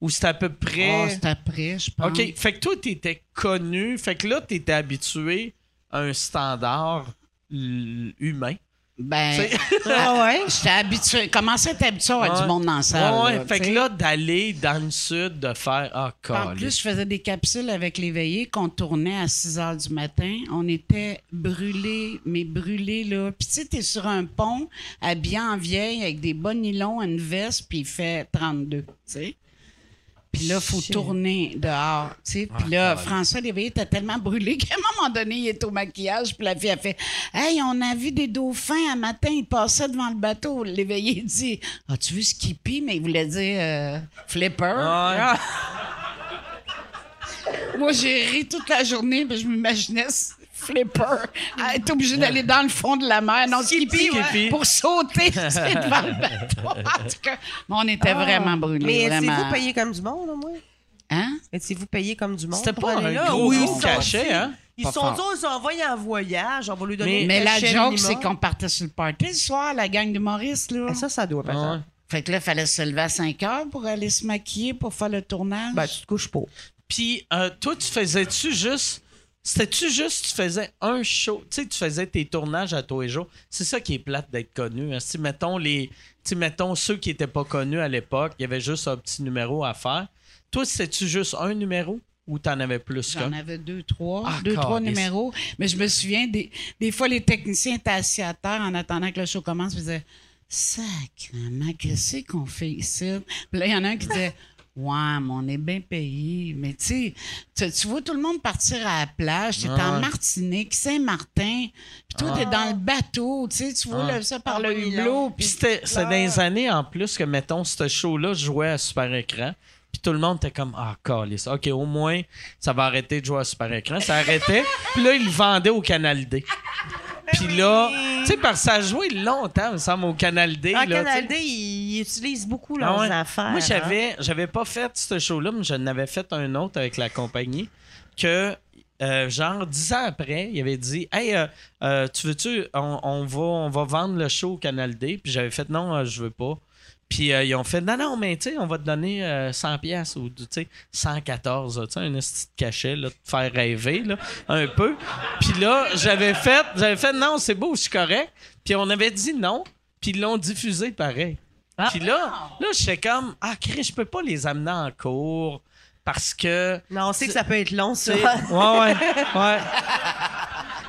[0.00, 0.90] Ou c'était à peu près?
[0.92, 2.06] Oh, c'est après, je pense.
[2.06, 2.34] OK.
[2.36, 3.98] Fait que toi, t'étais connu.
[3.98, 5.54] Fait que là, t'étais habitué
[5.90, 7.06] à un standard
[7.50, 8.54] humain.
[8.98, 9.58] Ben, Tu sais?
[9.96, 10.40] Ah ouais?
[10.48, 11.28] j'étais habitué.
[11.28, 12.40] Commençais à être habitué à avoir Ouais.
[12.42, 13.14] du monde dans la salle.
[13.24, 15.90] Ouais, là, fait que là, d'aller dans le sud, de faire.
[15.94, 19.76] Ah, En plus, je faisais des capsules avec les veillées qu'on tournait à 6 heures
[19.76, 20.34] du matin.
[20.50, 23.30] On était brûlés, mais brûlés, là.
[23.30, 24.68] Puis tu sais, t'es sur un pont,
[25.00, 29.36] habillé en vieille, avec des bas nylons, une veste, puis il fait 32, tu sais.
[30.30, 32.48] Puis là, il faut tourner dehors, tu sais.
[32.58, 36.36] Puis là, François Léveillé était tellement brûlé qu'à un moment donné, il est au maquillage,
[36.36, 36.96] puis la fille a fait
[37.34, 41.60] «Hey, on a vu des dauphins un matin, ils passaient devant le bateau.» Léveillé dit
[41.88, 44.74] «As-tu vu Skippy?» Mais il voulait dire euh, Flipper.
[44.76, 45.38] Ouais.
[47.78, 50.08] Moi, j'ai ri toute la journée, mais je m'imaginais
[50.58, 51.26] flipper
[51.74, 53.46] être obligé d'aller dans le fond de la mer.
[53.48, 54.48] Non, Skippy, ouais, Skippy.
[54.48, 56.68] pour sauter devant le bateau.
[56.68, 57.36] En tout cas,
[57.68, 58.84] mais on était vraiment brûlés.
[58.84, 59.32] Mais vraiment.
[59.32, 60.58] étiez-vous payé comme du monde, au moins?
[61.10, 61.38] Hein?
[61.52, 62.58] Étiez-vous payé comme du monde?
[62.62, 63.24] C'était pas un là?
[63.30, 64.52] gros, Ou ils gros cachet, hein?
[64.76, 65.14] Ils Pas sont fort.
[65.14, 68.14] dit, on s'est envoyé en voyage, on va lui donner Mais le la joke, c'est
[68.16, 70.86] qu'on partait sur le party le soir, la gang d'humoristes, là.
[70.90, 71.82] Ah, Ça, ça doit pas être.
[72.10, 74.94] Fait que là, il fallait se lever à 5 heures pour aller se maquiller pour
[74.94, 75.74] faire le tournage.
[75.74, 76.40] Ben, tu te couches pas.
[76.86, 79.02] Puis, euh, toi, tu faisais-tu juste.
[79.48, 83.08] C'était-tu juste, tu faisais un show, tu sais, tu faisais tes tournages à tous les
[83.08, 83.28] jours.
[83.48, 84.94] C'est ça qui est plate d'être connu.
[84.94, 85.00] Hein.
[85.00, 85.88] Si, mettons, les,
[86.22, 89.22] sais, mettons, ceux qui n'étaient pas connus à l'époque, il y avait juste un petit
[89.22, 90.06] numéro à faire.
[90.50, 94.52] Toi, c'était-tu juste un numéro ou t'en avais plus J'en avais deux, trois, Ah, deux,
[94.52, 95.32] trois numéros.
[95.58, 99.10] Mais je me souviens, des, des fois, les techniciens étaient assis à terre en attendant
[99.10, 99.72] que le show commence.
[99.72, 100.04] Ils disaient
[100.50, 103.12] Sacrement, qu'est-ce qu'on fait ici?
[103.50, 104.34] Puis là, il y en a un qui disait
[104.78, 106.54] Ouais, mais on est bien payé.
[106.56, 107.12] Mais tu
[107.56, 109.58] sais, tu- vois tout le monde partir à la plage.
[109.62, 110.00] T'es en Ouais.
[110.00, 111.66] Martinique, Saint-Martin.
[112.08, 113.48] Puis toi, t'es dans le bateau.
[113.50, 115.30] Tu sais, tu vois le- ça par le Ah oui, hublot.
[115.30, 119.52] Puis c'est dans les années en plus que, mettons, ce show-là jouait à super écran.
[119.90, 121.46] Puis tout le monde était comme, ah, calice.
[121.48, 122.20] OK, au moins,
[122.60, 123.98] ça va arrêter de jouer à super écran.
[124.00, 124.62] Ça arrêtait.
[124.94, 126.44] Puis là, ils le vendaient au Canal D.
[127.32, 127.90] Puis là,
[128.20, 130.72] tu sais, parce que ça a joué longtemps, il me semble, au Canal D.
[130.72, 130.86] Tu sais.
[130.86, 133.10] Canal D, ils utilisent beaucoup leurs Ah ouais.
[133.10, 133.50] affaires.
[133.50, 133.64] Moi, hein.
[133.66, 137.68] j'avais, j'avais pas fait ce show-là, mais j'en avais fait un autre avec la compagnie
[138.16, 138.54] que,
[139.00, 141.46] euh, genre, dix ans après, il avait dit Hey, euh,
[141.84, 145.20] euh, tu veux-tu, on, on va, on va vendre le show au Canal D.
[145.22, 146.58] Puis j'avais fait Non, je veux pas.
[147.08, 149.52] Puis euh, ils ont fait Non, non, mais tu sais, on va te donner euh,
[149.52, 153.52] 100 pièces ou tu sais, 114, tu sais, un petit cachet, là, de te faire
[153.52, 154.16] rêver, là,
[154.48, 154.94] un peu.
[155.40, 158.30] Puis là, j'avais fait, j'avais fait Non, c'est beau, je suis correct.
[158.64, 159.64] Puis on avait dit non,
[160.00, 161.38] puis ils l'ont diffusé pareil.
[161.90, 165.62] Puis là, là, j'étais comme, ah, Chris, je peux pas les amener en cours
[166.04, 166.80] parce que.
[166.90, 168.14] Non, on sait que ça peut être long, ça.
[168.14, 168.96] Ouais, ouais,
[169.34, 169.58] ouais.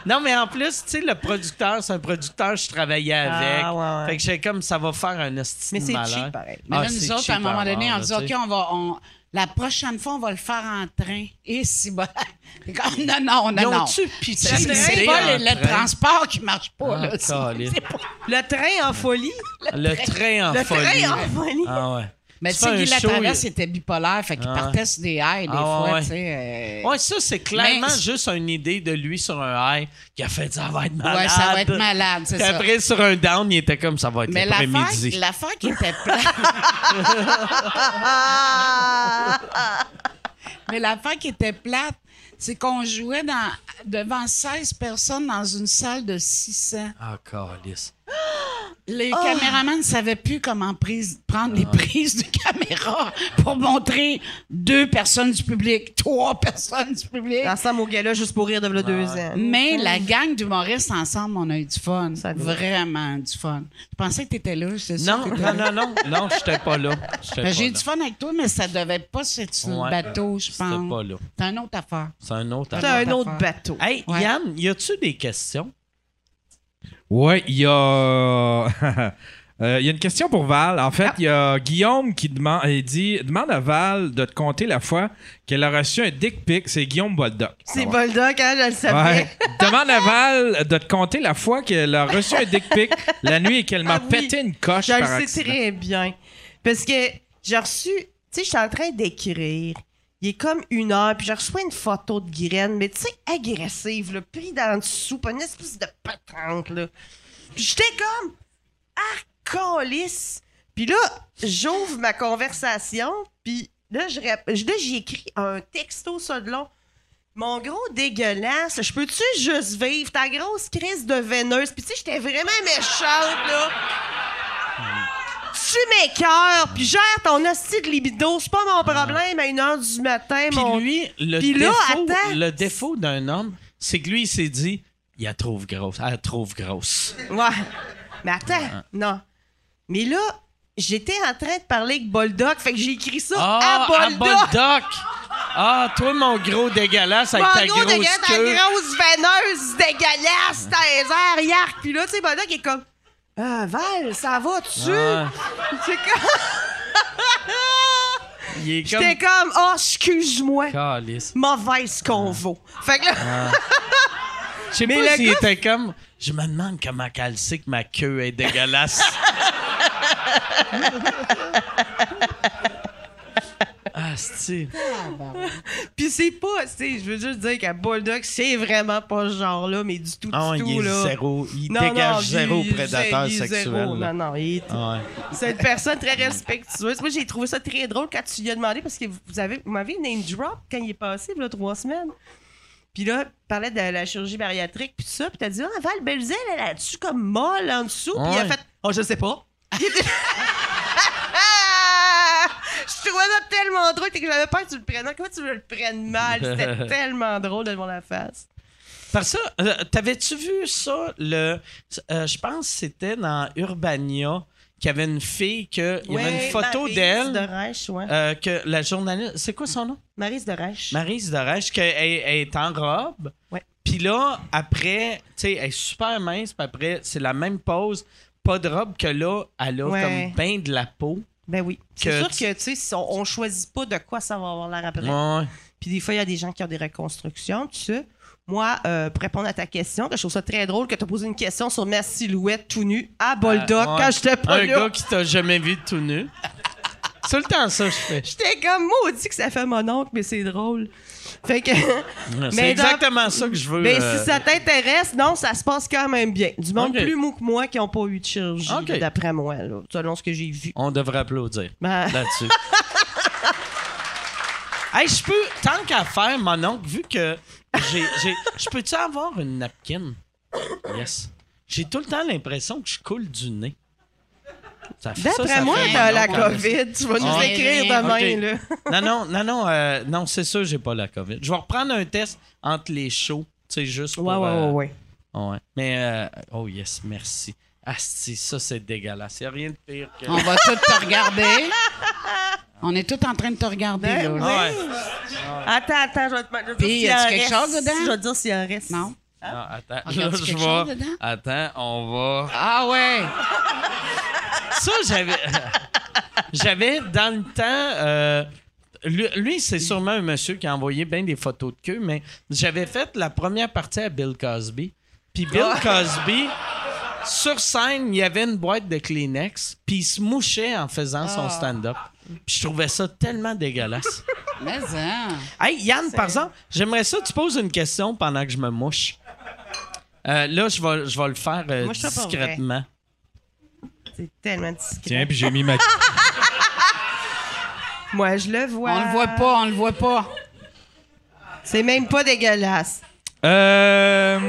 [0.06, 3.62] Non, mais en plus, tu sais, le producteur, c'est un producteur, je travaillais avec.
[3.64, 4.06] Ah, ouais, ouais.
[4.12, 6.60] Fait que j'étais comme, ça va faire un esti Mais c'est cheap, pareil.
[6.70, 8.48] Mais Ah, là, c'est nous autres, cheap à un moment donné, on dit OK, on
[8.48, 8.68] va.
[8.72, 8.98] on-
[9.32, 11.26] la prochaine fois, on va le faire en train.
[11.46, 12.08] Et si bon.
[12.68, 13.86] Non, non, non, non.
[13.86, 16.98] C'est pas le, le transport qui marche pas.
[16.98, 17.10] Ah, là.
[17.10, 17.98] Pas-
[18.28, 19.32] Le train en folie?
[19.74, 20.82] Le train en Le folie.
[21.02, 21.66] train en folie?
[21.68, 22.06] Ah ouais.
[22.42, 24.54] Mais Tu sais, Guy il- était bipolaire, fait qu'il Ah.
[24.56, 26.02] partait sur des highs des Ah, fois, ouais.
[26.02, 26.82] tu sais.
[26.86, 30.24] euh, Ouais, ça, c'est clairement Mais- juste une idée de lui sur un high qui
[30.24, 31.18] a fait ça va être malade.
[31.18, 32.56] Ouais, ça va être malade, c'est ça.
[32.56, 35.12] après, sur un down, il était comme ça va être Mais l'après-midi.
[35.20, 36.26] l'affaire qui était plate.
[40.72, 41.96] Mais l'affaire qui était plate,
[42.38, 43.52] c'est qu'on jouait dans,
[43.86, 46.92] devant 16 personnes dans une salle de 600.
[47.00, 47.94] Ah, calice.
[48.88, 49.22] Les Ah.
[49.24, 53.14] caméramans ne savaient plus comment prise- prendre les prises de caméra
[53.44, 54.20] pour montrer
[54.50, 57.46] deux personnes du public, trois personnes du public.
[57.46, 59.34] Ensemble au gala juste pour rire de là deux ans.
[59.38, 62.14] Mais la gang d'humoristes ensemble, on a eu du fun.
[62.16, 62.34] Ça.
[62.34, 63.64] Vraiment du fun.
[63.92, 65.18] Je pensais que tu étais là, c'est ça?
[65.18, 65.54] Non, non, là?
[65.54, 66.96] non, non, non, j'étais pas là.
[67.36, 69.86] Ben, J'ai eu du fun avec toi, mais ça devait pas être sur Ouais.
[69.86, 70.90] le bateau, je pense.
[70.90, 71.16] pas là.
[71.38, 72.10] C'est une autre affaire.
[72.18, 73.08] C'est un autre C'est affaire.
[73.08, 73.78] un autre bateau.
[73.80, 74.24] Hey, Ouais.
[74.24, 75.72] Yann, y a-tu des questions?
[77.10, 78.68] Ouais, il y a.
[79.62, 80.80] Euh, Il y a une question pour Val.
[80.80, 84.34] En fait, il y a Guillaume qui demande, il dit, demande à Val de te
[84.34, 85.10] compter la fois
[85.46, 86.70] qu'elle a reçu un dick pic.
[86.70, 87.50] C'est Guillaume Boldoc.
[87.66, 88.08] C'est Ah ouais.
[88.08, 89.20] Boldoc, hein, je le savais.
[89.20, 89.28] Ouais.
[89.60, 92.90] Demande à Val de te compter la fois qu'elle a reçu un dick pic
[93.22, 94.10] la nuit et qu'elle m'a Ah oui.
[94.22, 95.50] pété une coche Je le sais accident.
[95.52, 96.14] très bien.
[96.64, 96.94] Parce que
[97.44, 99.76] j'ai reçu, tu sais, je suis en train d'écrire.
[100.22, 103.14] Il est comme une heure, puis je reçois une photo de graine, mais tu sais,
[103.26, 106.88] agressive, là, pris dans le pas une espèce de patente, là.
[107.56, 108.36] Puis j'étais comme,
[108.98, 110.42] ah, calice.
[110.76, 110.98] Puis là,
[111.42, 113.12] j'ouvre ma conversation,
[113.44, 114.08] puis là,
[114.96, 116.68] écrit un texto ça de long.
[117.36, 121.72] Mon gros dégueulasse, je peux-tu juste vivre ta grosse crise de veineuse?
[121.72, 123.70] Puis tu sais, j'étais vraiment méchante, là.
[125.72, 130.02] Tu m'écœures, puis gère ton hostie de libido, c'est pas mon problème à 1h du
[130.02, 130.78] matin, Puis mon...
[130.80, 132.30] lui, le Puis là, défaut, attends.
[132.36, 134.82] le défaut d'un homme, c'est que lui, il s'est dit,
[135.18, 137.16] il la trouve grosse, elle la trouve grosse.
[137.30, 137.50] Ouais.
[138.24, 139.20] Mais attends, non.
[139.88, 140.20] Mais là,
[140.78, 144.18] j'étais en train de parler avec Boldoc, fait que j'ai écrit ça Ah, à Boldoc.
[144.20, 144.84] Boldoc!
[145.56, 148.54] Ah, toi, mon gros dégueulasse avec Mon ta gros grosse dégueulasse, ta queue.
[148.56, 151.76] grosse veineuse dégueulasse, airs, yark.
[151.82, 152.84] Puis là, tu sais, Boldoc est comme,
[153.40, 154.92] ah, Val, ça va-tu?
[154.92, 155.30] Ah,
[155.86, 156.30] C'est comme...
[158.64, 159.50] il est J'étais comme...
[159.50, 160.72] comme, oh, excuse-moi.
[160.72, 161.34] Calice.
[161.36, 162.58] Mauvaise convo.
[162.82, 163.14] Fait que là,
[164.72, 165.94] Je sais pas s'il était comme...
[166.20, 169.02] Je me demande comment qu'elle sait que ma queue est dégueulasse.
[174.20, 174.68] ah, c'est...
[175.96, 179.38] Puis c'est pas, tu sais, je veux juste dire qu'à Bulldog, c'est vraiment pas ce
[179.38, 181.04] genre-là, mais du tout, Ah, du il tout, est là.
[181.04, 181.48] zéro.
[181.56, 183.64] Il Non, dégage non, zéro il- prédateur il est sexuel.
[183.64, 183.96] zéro.
[183.96, 185.00] Non, non, il est- Ah ouais.
[185.34, 187.00] c'est une personne très respectueuse.
[187.02, 189.62] Moi, j'ai trouvé ça très drôle quand tu lui as demandé, parce que vous avez,
[189.66, 192.10] vous m'avez name drop quand il est passé, il y a trois semaines.
[192.94, 195.80] Puis là, il parlait de la chirurgie bariatrique, puis tout ça, puis t'as dit, ah,
[195.82, 198.14] Val Belzile, elle a-tu comme molle en dessous?
[198.14, 199.46] Puis il a fait, oh, je sais pas.
[203.10, 205.14] Trouvais ça tellement drôle que j'avais peur que tu le prennes.
[205.18, 206.40] Comment tu veux le prennes mal?
[206.42, 208.48] C'était tellement drôle de voir la face.
[209.12, 211.14] Par ça, euh, t'avais-tu vu ça?
[211.18, 211.60] Le,
[212.12, 214.44] euh, je pense que c'était dans Urbania
[214.80, 217.90] qu'il y avait une fille que il y avait une photo Maryse de d'elle Reich,
[217.90, 218.06] ouais.
[218.10, 219.98] euh, que la journaliste, c'est quoi son nom?
[220.16, 220.94] Maryse de Reich.
[220.94, 223.32] Maryse de Reich, qu'elle elle est en robe.
[223.52, 223.64] Ouais.
[223.84, 226.54] Puis là, après, tu sais, elle est super mince.
[226.54, 228.06] Puis après, c'est la même pose,
[228.44, 230.02] pas de robe que là, elle a Ouais.
[230.02, 231.20] comme ben de la peau.
[231.50, 231.80] Ben oui.
[231.96, 234.52] C'est sûr tu- que, tu sais, si on, on choisit pas de quoi ça va
[234.52, 235.02] avoir l'air après.
[235.10, 235.48] Ouais.
[235.80, 238.08] Puis des fois, il y a des gens qui ont des reconstructions, tu sais.
[238.48, 241.04] Moi, euh, pour répondre à ta question, que je trouve ça très drôle que tu
[241.04, 244.02] as posé une question sur ma silhouette tout nu à Boldoc Euh, ouais.
[244.02, 246.28] quand j'étais pas Un gars qui t'a jamais vu tout nu.
[247.28, 248.22] C'est tout le temps ça que je fais.
[248.24, 250.90] J'étais comme maudit que ça fait mon oncle, mais c'est drôle.
[251.46, 251.72] Fait que.
[252.32, 253.82] C'est Mais dans- exactement ça que je veux.
[253.84, 256.52] Ben, euh, si ça t'intéresse, non, ça se passe quand même bien.
[256.58, 259.82] Du monde plus mou que moi qui n'ont pas eu de chirurgie, d'après moi, là,
[259.92, 260.72] selon ce que j'ai vu.
[260.76, 262.50] On devrait applaudir Ben, là-dessus.
[264.94, 267.36] hey, je peux, tant qu'à faire, mon oncle, vu que
[267.92, 268.04] j'ai.
[268.22, 270.14] j'ai- Je peux-tu avoir une napkin?
[270.98, 271.30] Yes.
[271.68, 273.76] J'ai tout le temps l'impression que je coule du nez.
[275.00, 276.28] Ça fait- ça, d'après moi, t'as la.
[276.28, 276.92] COVID.
[276.94, 277.46] Tu vas nous Ah.
[277.46, 278.58] écrire demain, là.
[279.02, 281.40] Non, non, non, non, euh, non, c'est sûr, j'ai pas la COVID.
[281.42, 284.26] Je vais reprendre un test entre les shows, tu sais, juste pour.
[284.26, 284.92] Ouais, ouais, euh, ouais,
[285.34, 285.42] ouais.
[285.52, 285.58] ouais.
[285.78, 287.54] Mais, euh, oh yes, merci.
[287.86, 289.40] Asti, ça, c'est dégueulasse.
[289.40, 290.30] Y a rien de pire que.
[290.30, 291.70] On va tout te regarder.
[292.82, 294.46] On est tous en train de te regarder, Ben là.
[294.46, 294.76] Ouais.
[295.66, 297.54] Attends, attends, je vais te te Puis, y en quelque reste.
[297.54, 297.92] chose dedans?
[298.06, 298.90] Je vais te dire s'il en reste.
[298.92, 299.14] Non?
[299.42, 300.02] Non, attends.
[300.06, 300.58] On regarde-tu je
[300.94, 301.06] vais-?
[301.20, 302.50] Attends, on va.
[302.54, 303.22] Ah ouais!
[304.80, 305.38] Ça, j'avais.
[306.54, 307.64] j'avais dans le temps.
[307.98, 308.44] euh,
[309.04, 312.22] lui, lui, c'est sûrement un monsieur qui a envoyé bien des photos de queue, mais
[312.50, 314.94] j'avais fait la première partie à Bill Cosby.
[315.34, 316.48] Puis Bill Cosby,
[317.26, 321.28] sur scène, il y avait une boîte de Kleenex, puis il se mouchait en faisant
[321.28, 321.98] son stand-up.
[322.46, 324.24] Puis je trouvais ça tellement dégueulasse.
[324.62, 325.30] Mais hein.
[325.60, 328.70] Hey, Yann, par exemple, j'aimerais ça que tu poses une question pendant que je me
[328.70, 329.18] mouche.
[330.28, 332.84] Euh, là, je vais, je vais le faire euh, discrètement.
[334.20, 335.00] C'est tellement discret.
[335.06, 335.78] Tiens, puis j'ai mis ma.
[338.14, 338.92] Moi, je le vois.
[338.92, 340.30] On le voit pas, on le voit pas.
[341.64, 343.02] C'est même pas dégueulasse.
[343.46, 344.40] Euh,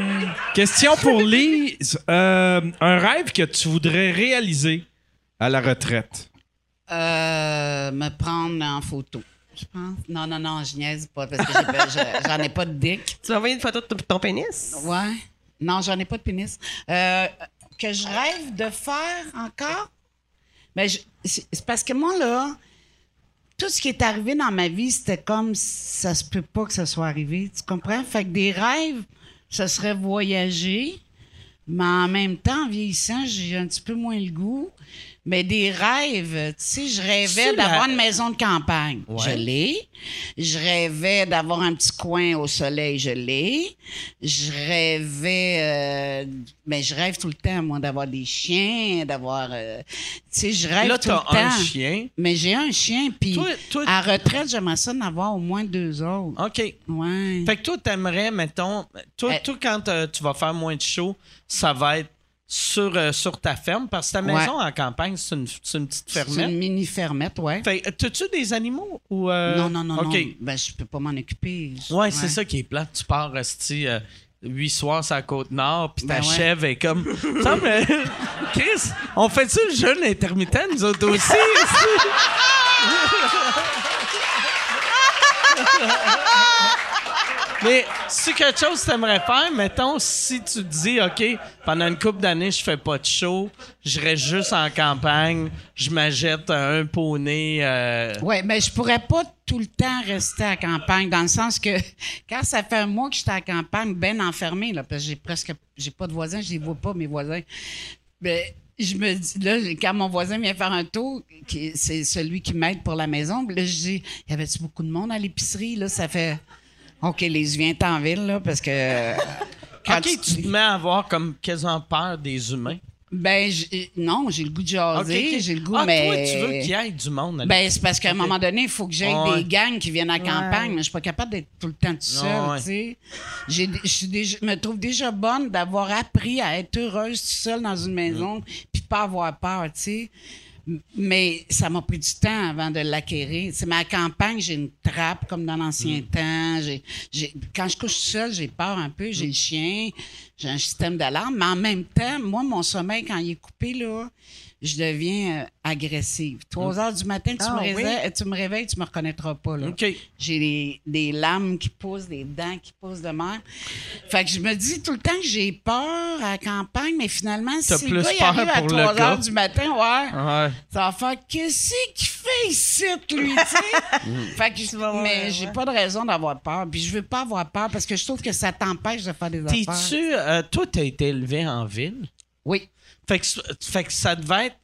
[0.55, 2.01] question pour Lise.
[2.09, 4.85] Euh, un rêve que tu voudrais réaliser
[5.39, 6.31] à la retraite?
[6.91, 9.23] Euh, me prendre en photo.
[9.55, 9.99] Je pense.
[10.09, 11.53] Non, non, non, je niaise pas parce que
[12.27, 13.21] j'en ai pas de dick.
[13.23, 14.75] Tu m'as envoyé une photo de ton pénis?
[14.83, 15.15] Ouais.
[15.61, 16.59] Non, j'en ai pas de pénis.
[17.81, 19.91] Que je rêve de faire encore?
[20.77, 22.57] Mais je- c'est parce que moi, là,
[23.59, 26.73] tout ce qui est arrivé dans ma vie, c'était comme ça se peut pas que
[26.73, 27.51] ça soit arrivé.
[27.57, 28.05] Tu comprends?
[28.05, 29.03] Fait que des rêves,
[29.49, 31.01] ce serait voyager
[31.67, 34.71] Mais en même temps, en vieillissant, j'ai un petit peu moins le goût.
[35.27, 39.03] Mais des rêves, tu sais, je rêvais d'avoir la- une maison de campagne.
[39.07, 39.19] Ouais.
[39.23, 39.89] Je l'ai.
[40.39, 42.99] Je rêvais d'avoir un petit coin au soleil.
[42.99, 43.77] Je l'ai.
[44.23, 45.59] Je rêvais...
[45.61, 46.25] euh,
[46.67, 49.51] mais je rêve tout le temps, moi, d'avoir des chiens, d'avoir...
[49.53, 49.83] euh,
[50.33, 51.63] tu sais, je rêve Là, tout le t'as un temps.
[51.65, 52.07] chien.
[52.17, 53.37] Mais j'ai un chien, puis
[53.71, 56.43] Toi- à retraite, j'aimerais ça en avoir au moins deux autres.
[56.47, 56.75] OK.
[56.89, 57.43] Ouais.
[57.45, 58.87] Fait que toi, t'aimerais, mettons,
[59.19, 61.15] toi, Euh, toi quand euh, tu vas faire moins de shows,
[61.47, 62.11] ça va être
[62.53, 64.33] sur, euh, sur ta ferme, parce que ta Ouais.
[64.35, 66.51] maison en campagne, c'est une, c'est une petite C'est fermette.
[66.51, 67.63] une mini fermette, ouais.
[67.63, 69.31] Fait que, t'as-tu des animaux ou.
[69.31, 70.11] euh, Non, non, non, non.
[70.41, 71.75] Ben, je peux pas m'en occuper.
[71.91, 72.89] Ouais, c'est ça qui est plate.
[72.93, 74.01] Tu pars rester euh,
[74.43, 76.37] huit soirs sur la côte nord, puis ta Ben ouais.
[76.37, 77.05] chèvre est comme.
[77.41, 81.33] Ça me- Chris, on fait-tu le jeûne intermittent, nous autres aussi?
[87.63, 91.23] Mais si quelque chose t'aimerais faire, mettons, si tu te dis, OK,
[91.65, 93.51] pendant une couple d'années, je fais pas de show,
[93.85, 97.59] je reste juste en campagne, je m'achète un poney.
[97.61, 101.59] euh, Ouais, mais je pourrais pas tout le temps rester à campagne, dans le sens
[101.59, 101.77] que
[102.29, 105.17] quand ça fait un mois que j'étais à campagne, ben enfermée, là, parce que j'ai
[105.17, 107.41] presque, j'ai pas de voisins, je les vois pas, mes voisins.
[108.23, 108.41] Ben,
[108.79, 111.23] je me dis, là, quand mon voisin vient faire un tour,
[111.75, 114.91] c'est celui qui m'aide pour la maison, puis là, je dis, y avait-tu beaucoup de
[114.91, 116.39] monde à l'épicerie, là, ça fait,
[117.03, 119.13] OK, les viens en ville, là, parce que...
[119.87, 122.79] quand OK, tu te mets à avoir comme quasiment peur des humains.
[123.13, 125.41] Ben, j'ai- non, j'ai le goût de jaser, OK, OK.
[125.41, 126.07] j'ai le goût, ah, mais...
[126.07, 127.45] toi, tu veux qu'il y ait du monde.
[127.49, 129.43] Ben, c'est parce qu'à un moment donné, il faut que j'aille Ouais.
[129.43, 131.73] des gangs qui viennent à la campagne, mais je suis pas capable d'être tout le
[131.73, 132.59] temps tout seul, Ouais.
[132.59, 132.99] tu sais.
[133.49, 137.95] J'ai- Je me trouve déjà bonne d'avoir appris à être heureuse tout seul dans une
[137.95, 140.11] maison, puis pas avoir peur, tu sais.
[140.97, 143.53] Mais ça m'a pris du temps avant de l'acquérir.
[143.55, 146.61] C'est ma campagne, j'ai une trappe comme dans l'ancien temps.
[146.63, 149.11] J'ai, j'ai- quand je couche seule, j'ai peur un peu.
[149.13, 149.91] J'ai le chien,
[150.37, 151.37] j'ai un système d'alarme.
[151.39, 154.11] Mais en même temps, moi, mon sommeil, quand il est coupé, là,
[154.63, 156.41] je deviens euh, agressive.
[156.51, 157.67] Trois heures du matin, tu, Ah, me oui?
[157.83, 159.57] réveilles, tu me réveilles, tu me reconnaîtras pas.
[159.57, 159.69] Là.
[160.19, 163.41] J'ai des, des lames qui poussent, des dents qui poussent de mer.
[164.11, 167.09] Fait que je me dis tout le temps que j'ai peur à la campagne, mais
[167.09, 169.11] finalement, T'as si plus le gars il arrive à pour le 3 gars.
[169.13, 170.51] heures du matin, ouais, Ouais.
[170.73, 173.33] ça va faire qu'est-ce qu'il fait ici, lui,
[174.37, 176.67] fait que je- mais j'ai pas de raison d'avoir peur.
[176.71, 179.31] Puis je veux pas avoir peur parce que je trouve que ça t'empêche de faire
[179.31, 179.65] des affaires.
[179.89, 180.13] T'es-tu.
[180.15, 182.07] euh, toi, t'as été élevé en ville?
[182.45, 182.69] Oui.
[183.11, 183.27] Fait que,
[183.61, 184.57] fait que ça devait être.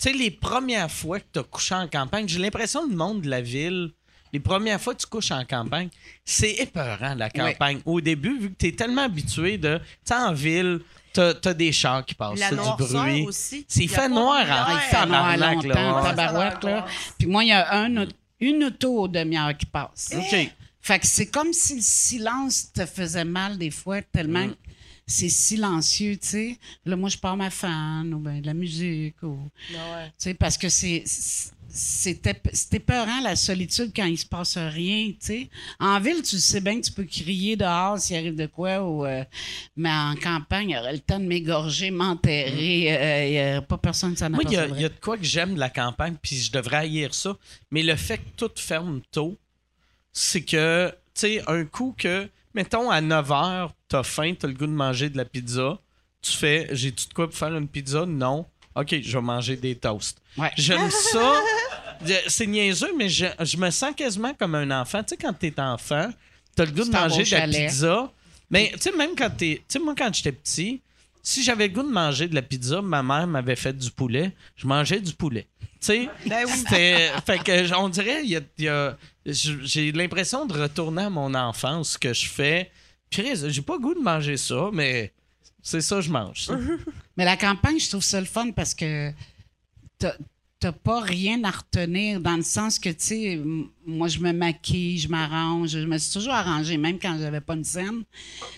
[0.00, 3.22] Tu sais, les premières fois que t'as couché en campagne, j'ai l'impression que le monde
[3.22, 3.90] de la ville,
[4.32, 5.88] les premières fois que tu couches en campagne,
[6.24, 7.80] c'est épeurant, la campagne.
[7.84, 9.78] Au début, vu que t'es tellement habitué de.
[9.78, 10.80] Tu sais, en ville,
[11.12, 13.22] t'as as des chars qui passent, c'est du bruit.
[13.26, 13.66] aussi.
[13.68, 16.86] C'est Il fait noir en Il fait noir longtemps, tabarouette, là.
[17.18, 18.08] Puis moi, il y a un, au-
[18.38, 20.12] une auto aux demi-heures qui passe.
[20.16, 20.52] OK.
[20.80, 24.54] Fait que c'est comme si le silence te faisait mal des fois, tellement Mm.
[25.10, 26.58] C'est silencieux, tu sais.
[26.84, 29.38] Là, moi, je pars ma fan ou ben de la musique ou...
[29.70, 29.74] Tu
[30.18, 31.02] sais, parce que c'est...
[31.70, 35.48] C'était c'était peurant, la solitude, quand il se passe rien, tu sais.
[35.78, 39.04] En ville, tu sais bien que tu peux crier dehors s'il arrive de quoi, ou,
[39.04, 39.22] euh,
[39.76, 43.66] mais en campagne, il y aurait le temps de m'égorger, m'enterrer, euh, il n'y aurait
[43.66, 44.32] pas personne qui s'en Mm.
[44.32, 46.36] Moi, il y, a- il y a de quoi que j'aime de la campagne, puis
[46.36, 47.36] je devrais haïr ça.
[47.70, 49.36] Mais le fait que tout ferme tôt,
[50.12, 52.28] c'est que, tu sais, un coup que,
[52.58, 55.78] mettons, à 9 h, t'as faim, t'as le goût de manger de la pizza,
[56.20, 58.04] tu fais, j'ai-tu de quoi pour faire une pizza?
[58.04, 58.46] Non.
[58.74, 60.18] OK, je vais manger des toasts.
[60.36, 60.50] Ouais.
[60.56, 61.34] J'aime ça.
[62.26, 65.04] C'est niaiseux, mais je, je me sens quasiment comme un enfant.
[65.04, 66.10] Tu sais, quand t'es enfant,
[66.56, 68.12] t'as le goût de manger de la pizza.
[68.50, 69.58] Mais tu sais, même quand t'es.
[69.58, 70.80] Tu sais, moi, quand j'étais petit,
[71.22, 74.32] si j'avais le goût de manger de la pizza, ma mère m'avait fait du poulet,
[74.56, 75.46] je mangeais du poulet.
[75.80, 76.52] Tu sais, Ben oui.
[76.56, 77.10] c'était.
[77.24, 81.32] Fait que, on dirait, il y a- y a- j'ai l'impression de retourner à mon
[81.34, 82.70] enfance, ce que je fais.
[83.10, 85.12] Puis, j'ai pas le goût de manger ça, mais
[85.62, 86.42] c'est ça que je mange.
[86.46, 86.56] ça.
[87.16, 89.10] Mais la campagne, je trouve ça le fun parce que
[89.98, 90.14] t'as
[90.60, 93.40] t'as pas rien à retenir dans le sens que, tu sais,
[93.86, 97.54] moi, je me maquille, je m'arrange, je me suis toujours arrangée, même quand j'avais pas
[97.54, 98.02] une scène.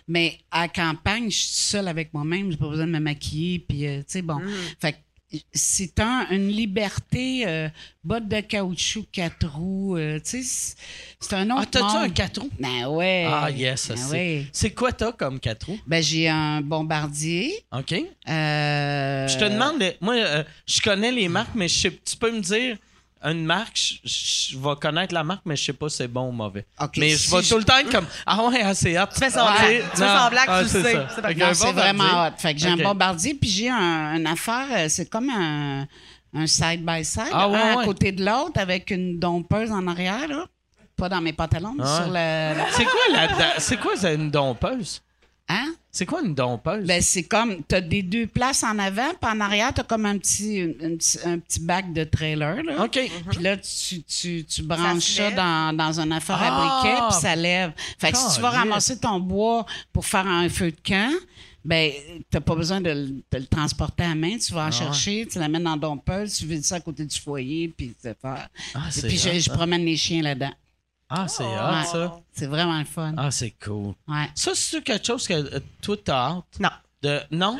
[0.08, 3.58] Mais à la campagne, je suis seule avec moi-même, j'ai pas besoin de me maquiller,
[3.58, 4.40] puis, euh, tu sais, bon.
[4.80, 4.98] Fait que
[5.52, 7.68] c'est un, une liberté, euh,
[8.02, 10.74] bottes de caoutchouc, quatre roues, euh, tu sais,
[11.20, 12.50] c'est- un autre Ah, t'as-tu un 4 roues?
[12.58, 13.26] Ben ouais.
[13.28, 14.10] Ah, yes, ça Ben c'est.
[14.12, 14.46] ouais.
[14.52, 15.78] C'est quoi t'as comme 4 roues?
[15.86, 17.52] Ben j'ai un bombardier.
[17.72, 17.92] OK.
[18.28, 22.32] Euh, Je te demande, moi, euh, je connais les marques, mais je sais- tu peux
[22.32, 22.76] me dire
[23.22, 26.28] une marque, je, je vais connaître la marque, mais je sais pas si c'est bon
[26.28, 26.64] ou mauvais.
[26.96, 29.06] Mais je vais tout le temps être comme Ah ouais, ah, c'est hot.
[29.12, 29.54] Tu fais semblant.
[29.56, 31.54] Tu fais semblant que tu sais.
[31.54, 32.30] C'est vraiment hot.
[32.38, 35.86] Fait que j'ai un bombardier, puis j'ai un, une affaire, euh, c'est comme un,
[36.34, 37.82] un side-by-side, Ah, ouais, un ouais.
[37.82, 40.46] à côté de l'autre, avec une dompeuse en arrière, là.
[40.96, 42.72] Pas dans mes pantalons, mais Ah sur le...
[42.72, 45.02] C'est quoi la, c'est quoi une dompeuse?
[45.52, 45.74] Hein?
[45.90, 46.86] C'est quoi une dompeuse?
[46.86, 50.16] Ben, c'est comme, t'as des deux places en avant, puis en arrière, t'as comme un
[50.18, 52.84] petit, un, un petit, un petit bac de trailer, là.
[52.84, 53.00] OK.
[53.30, 56.80] Puis là, tu, tu, tu branches ça, dans, dans un affaire à Ah!
[56.82, 57.72] briquet, puis ça lève.
[57.98, 61.12] Fait que si tu vas ramasser ton bois pour faire un feu de camp,
[61.64, 61.90] ben,
[62.30, 64.38] t'as pas besoin de, le- de le transporter à main.
[64.38, 67.68] Tu vas en chercher, tu l'amènes dans dompeuse, tu vides ça à côté du foyer,
[67.76, 68.48] puis tu faire.
[68.74, 69.52] Ah, puis je, je ça.
[69.54, 70.52] promène les chiens là-dedans.
[71.10, 71.84] Ah, c'est hot, Ouais.
[71.84, 72.20] ça.
[72.32, 73.14] C'est vraiment le fun.
[73.16, 73.94] Ah, c'est cool.
[74.08, 74.28] Ouais.
[74.34, 76.44] Ça, c'est quelque chose que euh, toi, t'as hâte?
[76.60, 76.70] Non.
[77.02, 77.20] De...
[77.30, 77.58] Non?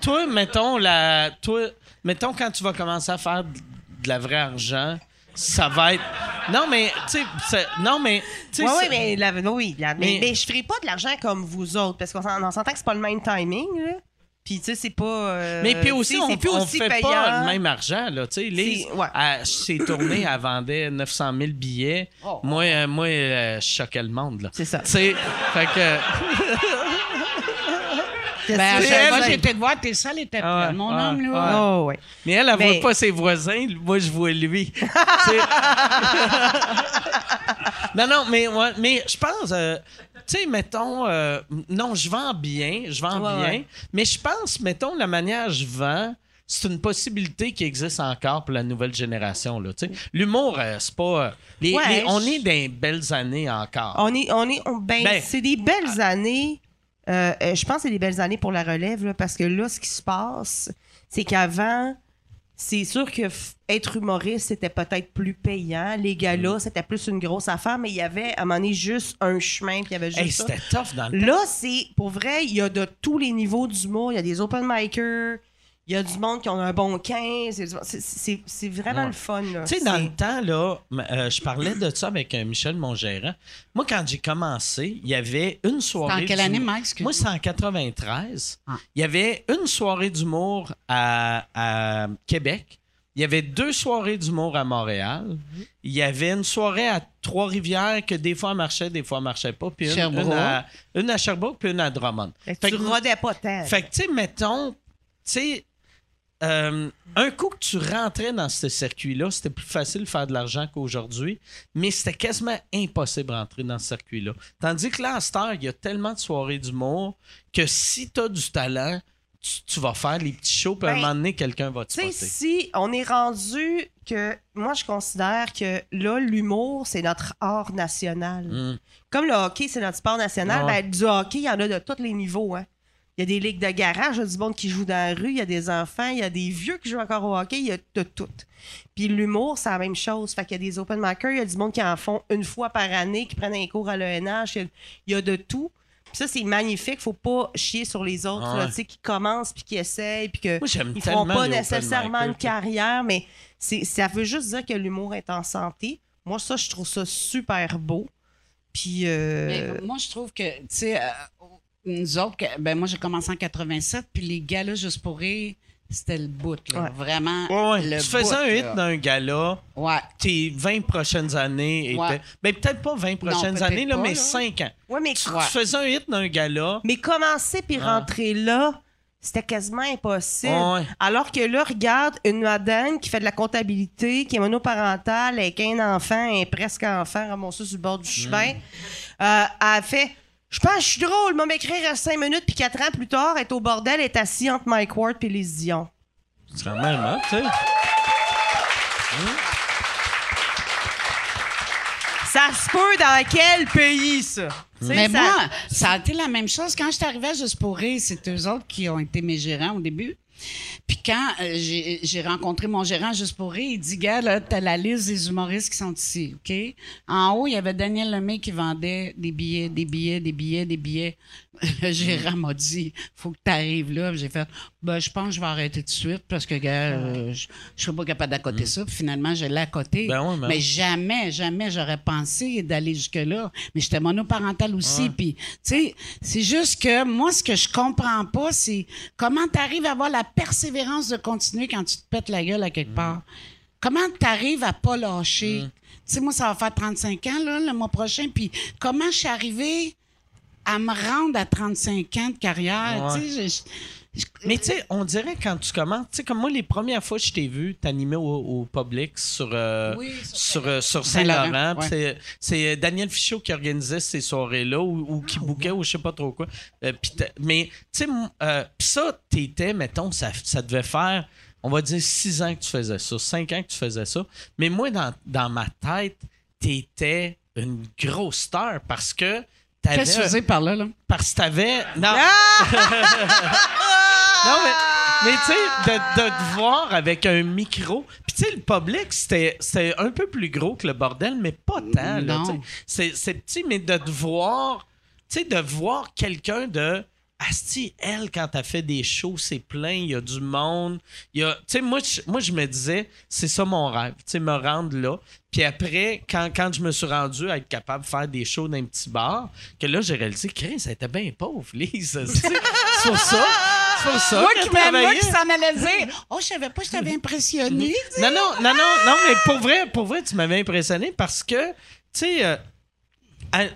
[0.00, 1.30] toi, mettons, la...
[1.42, 1.60] toi,
[2.04, 4.98] mettons, quand tu vas commencer à faire de la vraie argent,
[5.34, 6.04] ça va être.
[6.52, 7.18] Non, mais, tu
[7.48, 8.22] sais, non, mais.
[8.52, 10.86] tu sais, Oui, oui, mais, la, oui, la- mais, Mais- mais je ferai pas de
[10.86, 13.66] l'argent comme vous autres, parce qu'on s'en- on s'entend que c'est pas le même timing,
[13.78, 13.96] là.
[14.46, 15.04] Puis, tu sais, c'est pas.
[15.04, 17.08] euh, Mais puis aussi, on, plus on aussi fait payant.
[17.10, 18.28] pas le même argent, là.
[18.28, 19.84] Tu sais, Lise, C'est- ouais.
[19.84, 22.08] tournées, elle vendait 900 000 billets.
[22.44, 24.50] Moi, euh, moi euh, je choquais le monde, là.
[24.52, 24.78] C'est ça.
[24.78, 25.16] Tu sais,
[25.52, 25.96] fait que...
[28.48, 31.32] Ben, que à chaque fois, j'étais de voir, t'es et t'es Ah Mon ah homme,
[31.32, 31.52] là.
[31.60, 31.98] Oh, ouais.
[32.24, 33.66] Mais elle, elle Mais- voit pas ses voisins.
[33.82, 34.70] Moi, je vois lui.
[34.72, 35.38] Tu sais.
[37.96, 39.52] non, non, mais, ouais, mais je pense...
[40.26, 41.06] tu sais, mettons...
[41.06, 43.48] euh, non, je vends bien, je vends Ouais, bien.
[43.58, 43.64] ouais.
[43.92, 46.14] Mais je pense, mettons, la manière je vends...
[46.48, 49.58] C'est une possibilité qui existe encore pour la nouvelle génération.
[49.58, 49.70] là.
[50.12, 51.24] L'humour, euh, c'est pas.
[51.26, 51.30] euh,
[51.60, 53.96] les- Ouais, les- on est dans les belles années encore.
[53.98, 56.60] On est, on est, on- ben, Ben- c'est des belles années.
[57.08, 59.42] Euh, euh, je pense que c'est des belles années pour la relève, là, parce que
[59.42, 60.70] là, ce qui se passe,
[61.08, 61.96] c'est qu'avant,
[62.56, 63.22] c'est sûr que
[63.68, 65.96] être humoriste, c'était peut-être plus payant.
[65.98, 66.18] Les Mm.
[66.18, 69.16] gars-là, c'était plus une grosse affaire, mais il y avait, à un moment donné, juste
[69.20, 71.18] un chemin, puis il y avait juste Hey, c'était tough dans le.
[71.18, 74.12] Là, c'est pour vrai, il y a de tous les niveaux d'humour.
[74.12, 75.38] Il y a des open micers,
[75.88, 77.58] il y a du monde qui ont un bon 15.
[77.58, 79.06] il y a du- c'est- C'est c'est vraiment Ouais.
[79.06, 79.42] le fun.
[79.42, 79.64] là.
[79.64, 80.78] Tu sais, dans le temps, là,
[81.10, 83.34] euh, je parlais de ça avec euh, Michel, mon gérant.
[83.74, 86.24] Moi, quand j'ai commencé, il y avait une soirée.
[86.24, 87.00] en quelle année, Mike?
[87.00, 88.58] Moi, c'est en 93.
[88.66, 88.76] Ah.
[88.94, 92.78] Il y avait une soirée d'humour à, à Québec.
[93.14, 95.38] Il y avait deux soirées d'humour à Montréal.
[95.82, 99.70] Il y avait une soirée à Trois-Rivières que des fois marchait, des fois marchait pas.
[99.70, 100.26] Puis une, Sherbrooke.
[100.26, 102.32] une à, une à Sherbrooke, puis une à Drummond.
[102.40, 103.64] Fait que Fait tu que- rodais pas tant.
[103.64, 104.76] Fait que, tu sais, mettons, tu
[105.24, 105.64] sais,
[106.42, 110.32] euh, un coup que tu rentrais dans ce circuit-là, c'était plus facile de faire de
[110.34, 111.40] l'argent qu'aujourd'hui,
[111.74, 114.32] mais c'était quasiment impossible de rentrer dans ce circuit-là.
[114.60, 117.16] Tandis que là, à cette heure, il y a tellement de soirées d'humour
[117.52, 119.00] que si tu as du talent,
[119.40, 121.84] tu, tu vas faire les petits shows, puis à un Ben, moment donné, quelqu'un va
[121.84, 122.10] te spotter.
[122.12, 124.36] si on est rendu que.
[124.54, 128.44] Moi, je considère que là, l'humour, c'est notre art national.
[128.46, 128.78] Mm.
[129.10, 130.82] Comme le hockey, c'est notre sport national, Ouais.
[130.82, 132.56] ben, du hockey, il y en a de tous les niveaux.
[132.56, 132.66] Hein.
[133.18, 134.94] Il y a des ligues de garage, il y a du monde qui joue dans
[134.94, 137.24] la rue, il y a des enfants, il y a des vieux qui jouent encore
[137.24, 138.28] au hockey, il y a de tout.
[138.94, 140.34] Puis l'humour, c'est la même chose.
[140.34, 142.20] Fait qu'il y a des open micers, il y a du monde qui en font
[142.28, 144.68] une fois par année, qui prennent un cours à l'ENH, il
[145.06, 145.70] y a- de tout.
[146.04, 147.00] Puis ça, c'est magnifique.
[147.00, 148.66] Faut pas chier sur les autres, Ah ouais.
[148.66, 152.18] tu sais, qui commencent puis qui essayent, puis que Moi, j'aime ils feront pas nécessairement
[152.20, 153.24] micers, une carrière, mais
[153.58, 156.00] c'est, ça veut juste dire que l'humour est en santé.
[156.26, 158.06] Moi, ça, je trouve ça super beau.
[158.74, 161.08] Puis, euh, Mais moi, je trouve que, tu sais, euh,
[161.86, 165.54] nous autres, ben moi, j'ai commencé en 87, puis les gars-là, juste pour rire,
[165.88, 166.82] c'était le bout, là.
[166.82, 166.90] Ouais.
[166.96, 167.46] Vraiment.
[167.48, 167.82] Ouais, ouais.
[167.96, 168.74] le tu faisais bout, un hit là.
[168.74, 169.98] d'un gala, Ouais.
[170.18, 172.00] tes 20 prochaines années étaient.
[172.00, 172.20] Ouais.
[172.42, 174.14] Ben, peut-être pas 20 prochaines années, là, pas, mais là.
[174.16, 174.70] 5 ans.
[174.88, 175.42] ouais, mais, Tu, Ouais.
[175.44, 176.80] tu faisais un hit d'un gala.
[176.84, 177.98] mais commencer puis Ah.
[178.00, 178.80] rentrer là,
[179.20, 180.52] c'était quasiment impossible.
[180.52, 180.82] Ouais.
[181.00, 185.58] Alors que là, regarde une madame qui fait de la comptabilité, qui est monoparentale, avec
[185.60, 188.52] un enfant, un presque enfant ramassé sur le bord du chemin.
[189.22, 189.44] Euh,
[189.76, 190.10] elle fait
[190.48, 193.08] Je pense que je suis drôle, m'a m'écrire à 5 minutes, puis 4 ans plus
[193.08, 195.88] tard, est au bordel, est assise entre Mike Ward et les Dion.
[196.54, 197.42] C'est quand même hot, tu sais.
[202.32, 204.48] Ça se peut dans quel pays, ça?
[204.82, 205.34] Mais ça- moi,
[205.70, 206.76] ça a été la même chose.
[206.76, 209.38] Quand je suis arrivée à Juste pour rire, c'est eux autres qui ont été mes
[209.38, 210.16] gérants au début.
[210.86, 214.40] Puis quand euh, j'ai j'ai rencontré mon gérant Juste pour rire, il dit, gars, là,
[214.40, 216.54] t'as la liste des humoristes qui sont ici, OK?
[217.08, 220.66] En haut, il y avait Daniel Lemay qui vendait des billets, des billets, des billets,
[220.66, 221.16] des billets.
[221.82, 224.14] Gérant m'a dit, faut que t'arrives là.
[224.14, 224.48] J'ai fait,
[224.82, 227.48] ben, je pense que je vais arrêter tout de suite parce que, gars, euh, je
[227.76, 228.84] je serais pas capable d'accoter ça.
[228.84, 230.06] Puis finalement, je l'ai accoté.
[230.06, 233.52] Ben ouais, ben mais jamais, jamais j'aurais pensé d'aller jusque-là.
[233.74, 235.10] Mais j'étais monoparentale aussi.
[235.10, 239.58] Puis, tu sais, c'est juste que moi, ce que je comprends pas, c'est comment tu
[239.58, 242.94] arrives à avoir la persévérance de continuer quand tu te pètes la gueule à quelque
[242.94, 243.22] part?
[243.80, 245.64] Comment tu arrives à pas lâcher?
[246.06, 248.26] Tu sais, moi, ça va faire 35 ans, là, le mois prochain.
[248.32, 249.96] Puis, comment je suis arrivée
[250.66, 253.12] à me rendre à 35 ans de carrière?
[253.14, 253.20] Ouais.
[253.20, 253.48] Tu sais,
[254.14, 257.04] je- Mais tu sais, on dirait quand tu commences, tu sais, comme moi, les premières
[257.04, 260.80] fois que je t'ai vu t'animer au, au public sur, euh, Oui, sur sur, euh,
[260.80, 262.16] sur Saint-Laurent, ouais.
[262.40, 265.98] c'est- euh, Daniel Fichot qui organisait ces soirées-là ou, ou qui bouquait ou je sais
[265.98, 266.46] pas trop quoi.
[266.82, 266.92] Euh,
[267.38, 268.08] mais tu sais,
[268.42, 271.28] euh, puis ça, t'étais, mettons, ça, ça devait faire,
[271.62, 274.24] on va dire, six ans que tu faisais ça, cinq ans que tu faisais ça.
[274.56, 276.16] Mais moi, dans, dans ma tête,
[276.58, 279.42] t'étais une grosse star parce que
[279.86, 279.96] t'avais...
[279.98, 280.86] Qu'est-ce que tu dire par là, là?
[281.08, 281.78] Parce que t'avais...
[281.96, 282.12] Non,
[284.44, 284.72] non, mais,
[285.24, 285.54] mais tu sais,
[285.86, 285.92] de,
[286.22, 288.04] de te voir avec un micro.
[288.26, 291.80] Puis tu sais, le public, c'était un peu plus gros que le bordel, mais pas
[291.94, 292.60] tant.
[292.86, 294.86] c'est petit, mais de te voir,
[295.28, 297.04] tu sais, de voir quelqu'un de.
[297.38, 301.00] Asti, elle, quand elle fait des shows, c'est plein, il y a du monde.
[301.34, 304.14] Il y a, tu sais, moi, je- moi, je me disais, c'est ça mon rêve,
[304.18, 305.18] tu sais, me rendre là.
[305.50, 308.68] Puis après, quand, quand je me suis rendu à être capable de faire des shows
[308.68, 312.18] dans un petit bar, que là, j'ai réalisé, Chris, elle était bien pauvre, Lise.
[312.26, 313.44] C'est pour ça.
[314.02, 314.40] C'est pour ça.
[314.40, 315.20] Moi qui, m'a- moi travaillait.
[315.20, 315.74] qui s'en allait
[316.06, 317.94] dire, oh, je savais pas que je t'avais impressionné.
[318.18, 321.68] Non, non, non, non, non, mais pour vrai, pour vrai, tu m'avais impressionné parce que,
[321.70, 321.74] tu
[322.14, 322.56] sais, euh,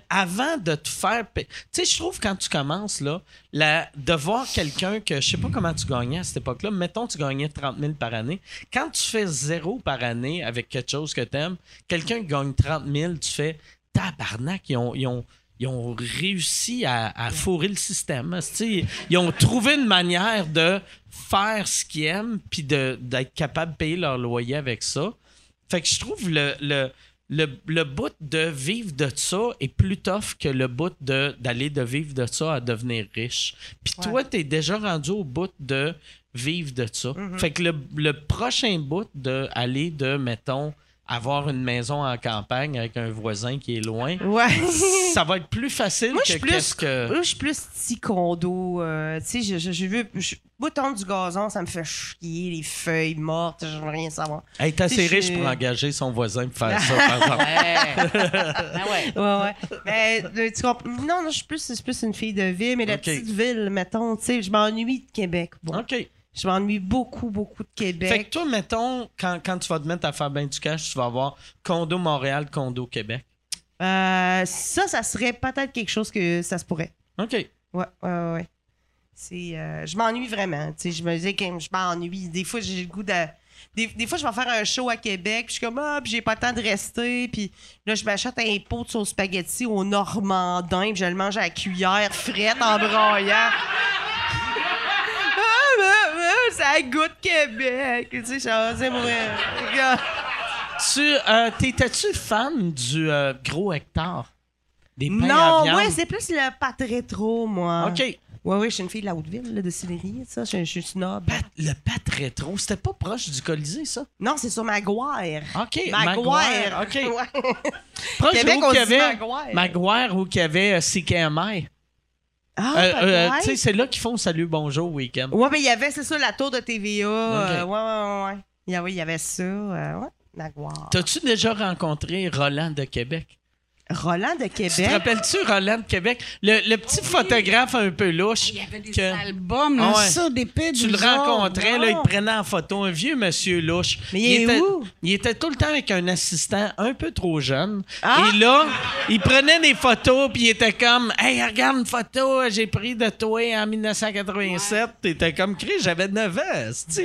[0.09, 1.25] avant de te faire.
[1.35, 3.21] Tu sais, je trouve quand tu commences, là,
[3.53, 7.07] la, de voir quelqu'un que je sais pas comment tu gagnais à cette époque-là, mettons
[7.07, 8.41] tu gagnais 30 000 par année.
[8.71, 11.57] Quand tu fais zéro par année avec quelque chose que tu aimes,
[11.87, 13.59] quelqu'un qui gagne 30 000, tu fais
[13.93, 14.95] tabarnak, ils ont.
[14.95, 15.25] Ils ont
[15.61, 18.39] ils ont réussi à, à fourrer le système.
[19.11, 20.81] Ils ont trouvé une manière de
[21.11, 25.13] faire ce qu'ils aiment puis d'être capable de payer leur loyer avec ça.
[25.69, 26.91] Fait que je trouve le, le,
[27.31, 31.69] le, le bout de vivre de ça est plus tough que le bout de- d'aller
[31.69, 33.55] de, vivre de ça à devenir riche.
[33.83, 35.93] Puis toi, t'es déjà rendu au bout de
[36.35, 37.13] vivre de ça.
[37.37, 40.73] Fait que le, le prochain bout de aller de, mettons,
[41.07, 44.47] avoir une maison en campagne avec un voisin qui est loin, Ouais.
[45.13, 47.07] ça va être plus facile Moi, que je suis plus, qu'est-ce que...
[47.09, 48.81] moi, je suis plus petit condo.
[48.81, 50.07] euh, tu sais, je, je, je veux.
[50.15, 54.43] Je, bouton du gazon, ça me fait chier, les feuilles mortes, je veux rien savoir.
[54.59, 57.43] Hey, t'es assez riche pour engager son voisin pour faire ça, par exemple.
[57.47, 59.13] Ah ouais.
[59.15, 59.79] Ouais, ouais.
[59.85, 62.43] Mais, euh, tu comprends- Non, non, je suis plus, je suis plus une fille de
[62.43, 65.51] ville, mais la petite ville, mettons, tu sais, je m'ennuie de Québec.
[65.63, 65.79] Bon.
[65.79, 66.07] OK.
[66.33, 68.09] Je m'ennuie beaucoup, beaucoup de Québec.
[68.09, 70.91] Fait que toi, mettons, quand, quand tu vas te mettre à faire ben du cash,
[70.91, 73.25] tu vas avoir condo Montréal, condo Québec.
[73.81, 76.93] Euh, ça, ça serait peut-être quelque chose que ça se pourrait.
[77.17, 77.33] OK.
[77.33, 78.47] Ouais, ouais, ouais, ouais.
[79.13, 80.71] C'est, euh, je m'ennuie vraiment.
[80.71, 82.29] Tu sais, je me dis que je m'ennuie.
[82.29, 83.13] Des fois, j'ai le goût de.
[83.75, 85.99] Des, des fois, je vais faire un show à Québec, puis je suis comme, ah,
[86.01, 87.51] puis j'ai pas le temps de rester, puis
[87.85, 91.41] là, je m'achète un pot de sauce spaghetti au Normandin, puis je le mange à
[91.41, 93.51] la cuillère frette en broyant.
[96.57, 98.07] ça goûte Québec.
[98.11, 99.29] Tu sais, c'est vrai.
[100.93, 104.31] Tu, euh, t'étais-tu fan du euh, gros hectare?
[104.97, 105.77] Des pains à Non, viande?
[105.77, 107.87] ouais, c'est plus le pâte rétro, moi.
[107.89, 108.17] OK.
[108.43, 110.43] Ouais, ouais, je suis une fille de la Haute-Ville, là, de Sillery, ça.
[110.45, 111.23] Je, je suis snob.
[111.27, 114.03] Pat- le pat rétro, c'était pas proche du Colisée, ça?
[114.19, 115.43] Non, c'est sur Maguire.
[115.55, 115.79] OK.
[115.91, 116.81] Maguire.
[116.81, 116.95] OK.
[117.11, 117.71] Ouais.
[118.17, 119.53] Proche Québec, où on qu'il y avait Maguire.
[119.53, 121.67] Maguire ou qu'il y avait euh, CKMI.
[122.57, 125.29] Ah, Euh, euh, tu sais, c'est là qu'ils font Salut Bonjour week-end.
[125.31, 127.07] Ouais, mais il y avait, c'est ça, la tour de TVA.
[127.07, 128.43] euh, ouais, ouais, ouais.
[128.67, 129.43] Il y avait, ça.
[129.43, 130.07] euh, ouais.
[130.91, 133.39] T'as-tu déjà rencontré Roland de Québec?
[133.93, 134.91] Roland de Tu te Québec.
[134.91, 136.19] rappelles-tu Roland de Québec?
[136.41, 138.49] Le, le petit photographe un peu louche.
[138.49, 140.07] Il y avait des que- albums, là, Ah ouais.
[140.07, 143.61] ça, des pets Tu le rencontrais, là, il te prenait en photo, un vieux monsieur
[143.61, 143.97] louche.
[144.13, 144.83] Mais il est était, où?
[145.03, 147.83] il était tout le temps avec un assistant un peu trop jeune.
[148.01, 148.25] Ah!
[148.33, 148.65] Et là,
[149.09, 153.09] il prenait des photos, puis il était comme Hey, regarde une photo, j'ai pris de
[153.09, 154.89] toi en 1987.
[155.01, 156.41] T'étais comme Chris, j'avais 9 ans.
[156.87, 157.01] tu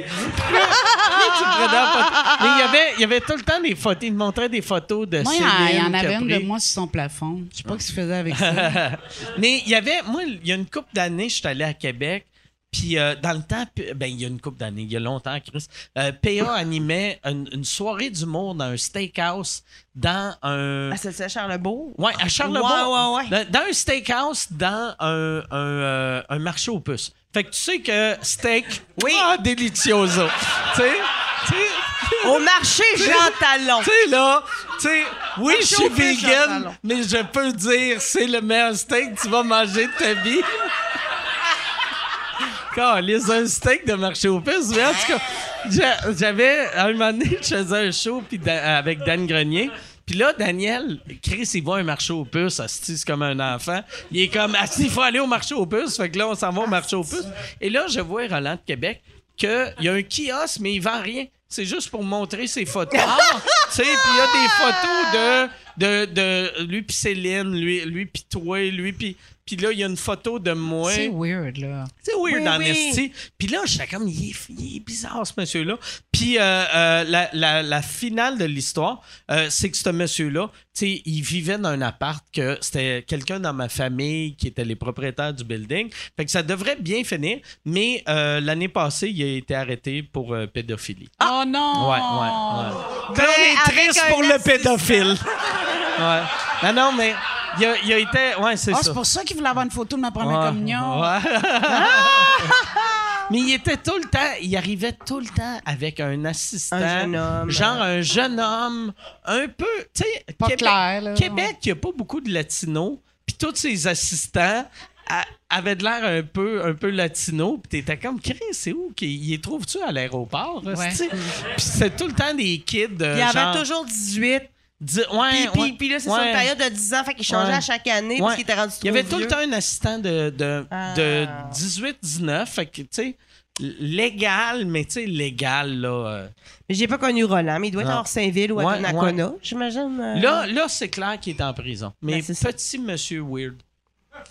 [1.45, 2.15] prenais en photo?
[2.41, 4.03] Mais il y avait, il y avait tout le temps des photos.
[4.03, 5.53] Il me montrait des photos de Moi, il y Céline.
[5.57, 7.45] en- il y en qui a avait une de moi plafond.
[7.51, 8.99] Je sais pas ce qu'il faisait avec ça.
[9.39, 11.75] Mais il y avait, moi, il y a une couple d'années, je suis allé à
[11.75, 12.27] Québec.
[12.73, 15.01] Puis euh, dans le temps, ben il y a une couple d'années, il y a
[15.01, 15.67] longtemps, Chris,
[15.97, 19.63] euh, PA animait une, une soirée d'humour dans un steakhouse
[19.95, 20.91] dans un.
[20.93, 21.95] Ah, c'est ça, Charlebourg?
[21.99, 22.69] Ouais, à Charlebourg.
[22.69, 23.45] Ouais, ouais, ouais.
[23.47, 27.13] Dans, dans un steakhouse, dans un, un, euh, un marché aux puces.
[27.33, 28.67] Fait que tu sais que steak.
[29.03, 29.13] Oui.
[29.23, 30.27] Ah, delicioso.
[30.75, 30.93] tu sais,
[31.47, 31.86] tu sais.
[32.27, 33.81] Au marché Jean Talon.
[33.83, 34.43] Tu sais, là,
[34.81, 35.03] tu sais,
[35.39, 39.43] oui, je suis vegan, mais je peux dire, c'est le meilleur steak que tu vas
[39.43, 40.41] manger de ta vie.
[42.75, 45.19] Quand les un steak de marché aux puces, mais en tout cas,
[45.71, 49.71] j'a- j'avais, à un moment donné, je faisais un show da- avec Dan Grenier.
[50.05, 53.83] Puis là, Daniel, Chris, il voit un marché aux puces, c'est comme un enfant.
[54.13, 55.97] Il est comme, il faut aller au marché aux puces.
[55.97, 57.27] Fait que là, on s'en va au marché aux puces.
[57.61, 59.03] Et là, je vois Roland de Québec
[59.37, 61.25] qu'il y a un kiosque, mais il vend rien.
[61.49, 63.01] C'est juste pour montrer ses photos.
[63.01, 65.49] tu sais, puis il y a des photos de,
[65.79, 69.17] de, de lui puis Céline, lui, lui puis toi, lui puis...
[69.47, 70.91] Puis là, il y a une photo de moi.
[70.91, 71.85] C'est weird, là.
[72.03, 73.13] C'est weird Oui, en oui.
[73.39, 75.79] Puis là, j'étais comme, il est, il est bizarre, ce monsieur-là.
[76.11, 80.81] Puis euh, euh, la, la- la finale de l'histoire, euh, c'est que ce monsieur-là, tu
[80.97, 84.75] sais, il vivait dans un appart que c'était quelqu'un dans ma famille qui était les
[84.75, 85.91] propriétaires du building.
[86.17, 91.09] Fait que ça devrait bien finir, mais l'année passée, il a été arrêté pour pédophilie.
[91.23, 91.89] Oh non!
[91.89, 93.17] Ouais, ouais, ouais.
[93.17, 95.15] Ben, on est triste pour le pédophile.
[95.99, 96.23] ouais.
[96.65, 97.15] Non, non, mais
[97.59, 98.35] il a, il a été...
[98.41, 98.83] Ouais, c'est Ah, ça.
[98.85, 100.47] c'est pour ça qu'il voulait avoir une photo de ma première Ouais.
[100.47, 101.01] communion.
[101.01, 101.19] Ouais.
[103.31, 106.77] Mais il était tout le temps, il arrivait tout le temps avec un assistant.
[106.77, 107.51] Un jeune homme.
[107.51, 108.93] Genre un jeune homme,
[109.25, 111.15] un peu, tu sais, Pas Québec, clair, là.
[111.15, 114.65] Québec, il n'y a pas beaucoup de latinos, puis tous ses assistants
[115.09, 118.93] a- avaient de l'air un peu, un peu latino, puis t'étais comme, Chris, c'est où?
[118.95, 120.63] qu'il- Il les trouve-tu à l'aéroport?
[120.65, 120.75] Ouais.
[120.89, 121.09] Puis
[121.59, 122.87] c'était tout le temps des kids.
[123.01, 124.43] euh, Il y avait toujours 18.
[124.81, 126.15] Dix- ouais, Puis, puis, ouais, puis là, c'est ouais.
[126.17, 127.57] sur une période de 10 ans, fait qu'il changeait Ouais.
[127.57, 128.21] à chaque année Ouais.
[128.21, 130.67] parce qu'il était rendu trop Il y avait tout le temps un assistant de, de,
[130.71, 130.95] Ah.
[130.95, 132.47] de 18-19.
[132.49, 133.17] Fait que, tu sais,
[133.81, 135.89] légal, mais tu sais, légal, là.
[135.89, 136.29] euh.
[136.69, 137.97] Mais j'ai pas connu Roland, mais il doit être Non.
[137.97, 139.99] à Orsainville ou à Ouais, Donnacona, j'imagine.
[140.01, 140.21] euh.
[140.21, 141.93] Là, là c'est clair qu'il est en prison.
[142.03, 143.55] Mais Ben, petit monsieur weird.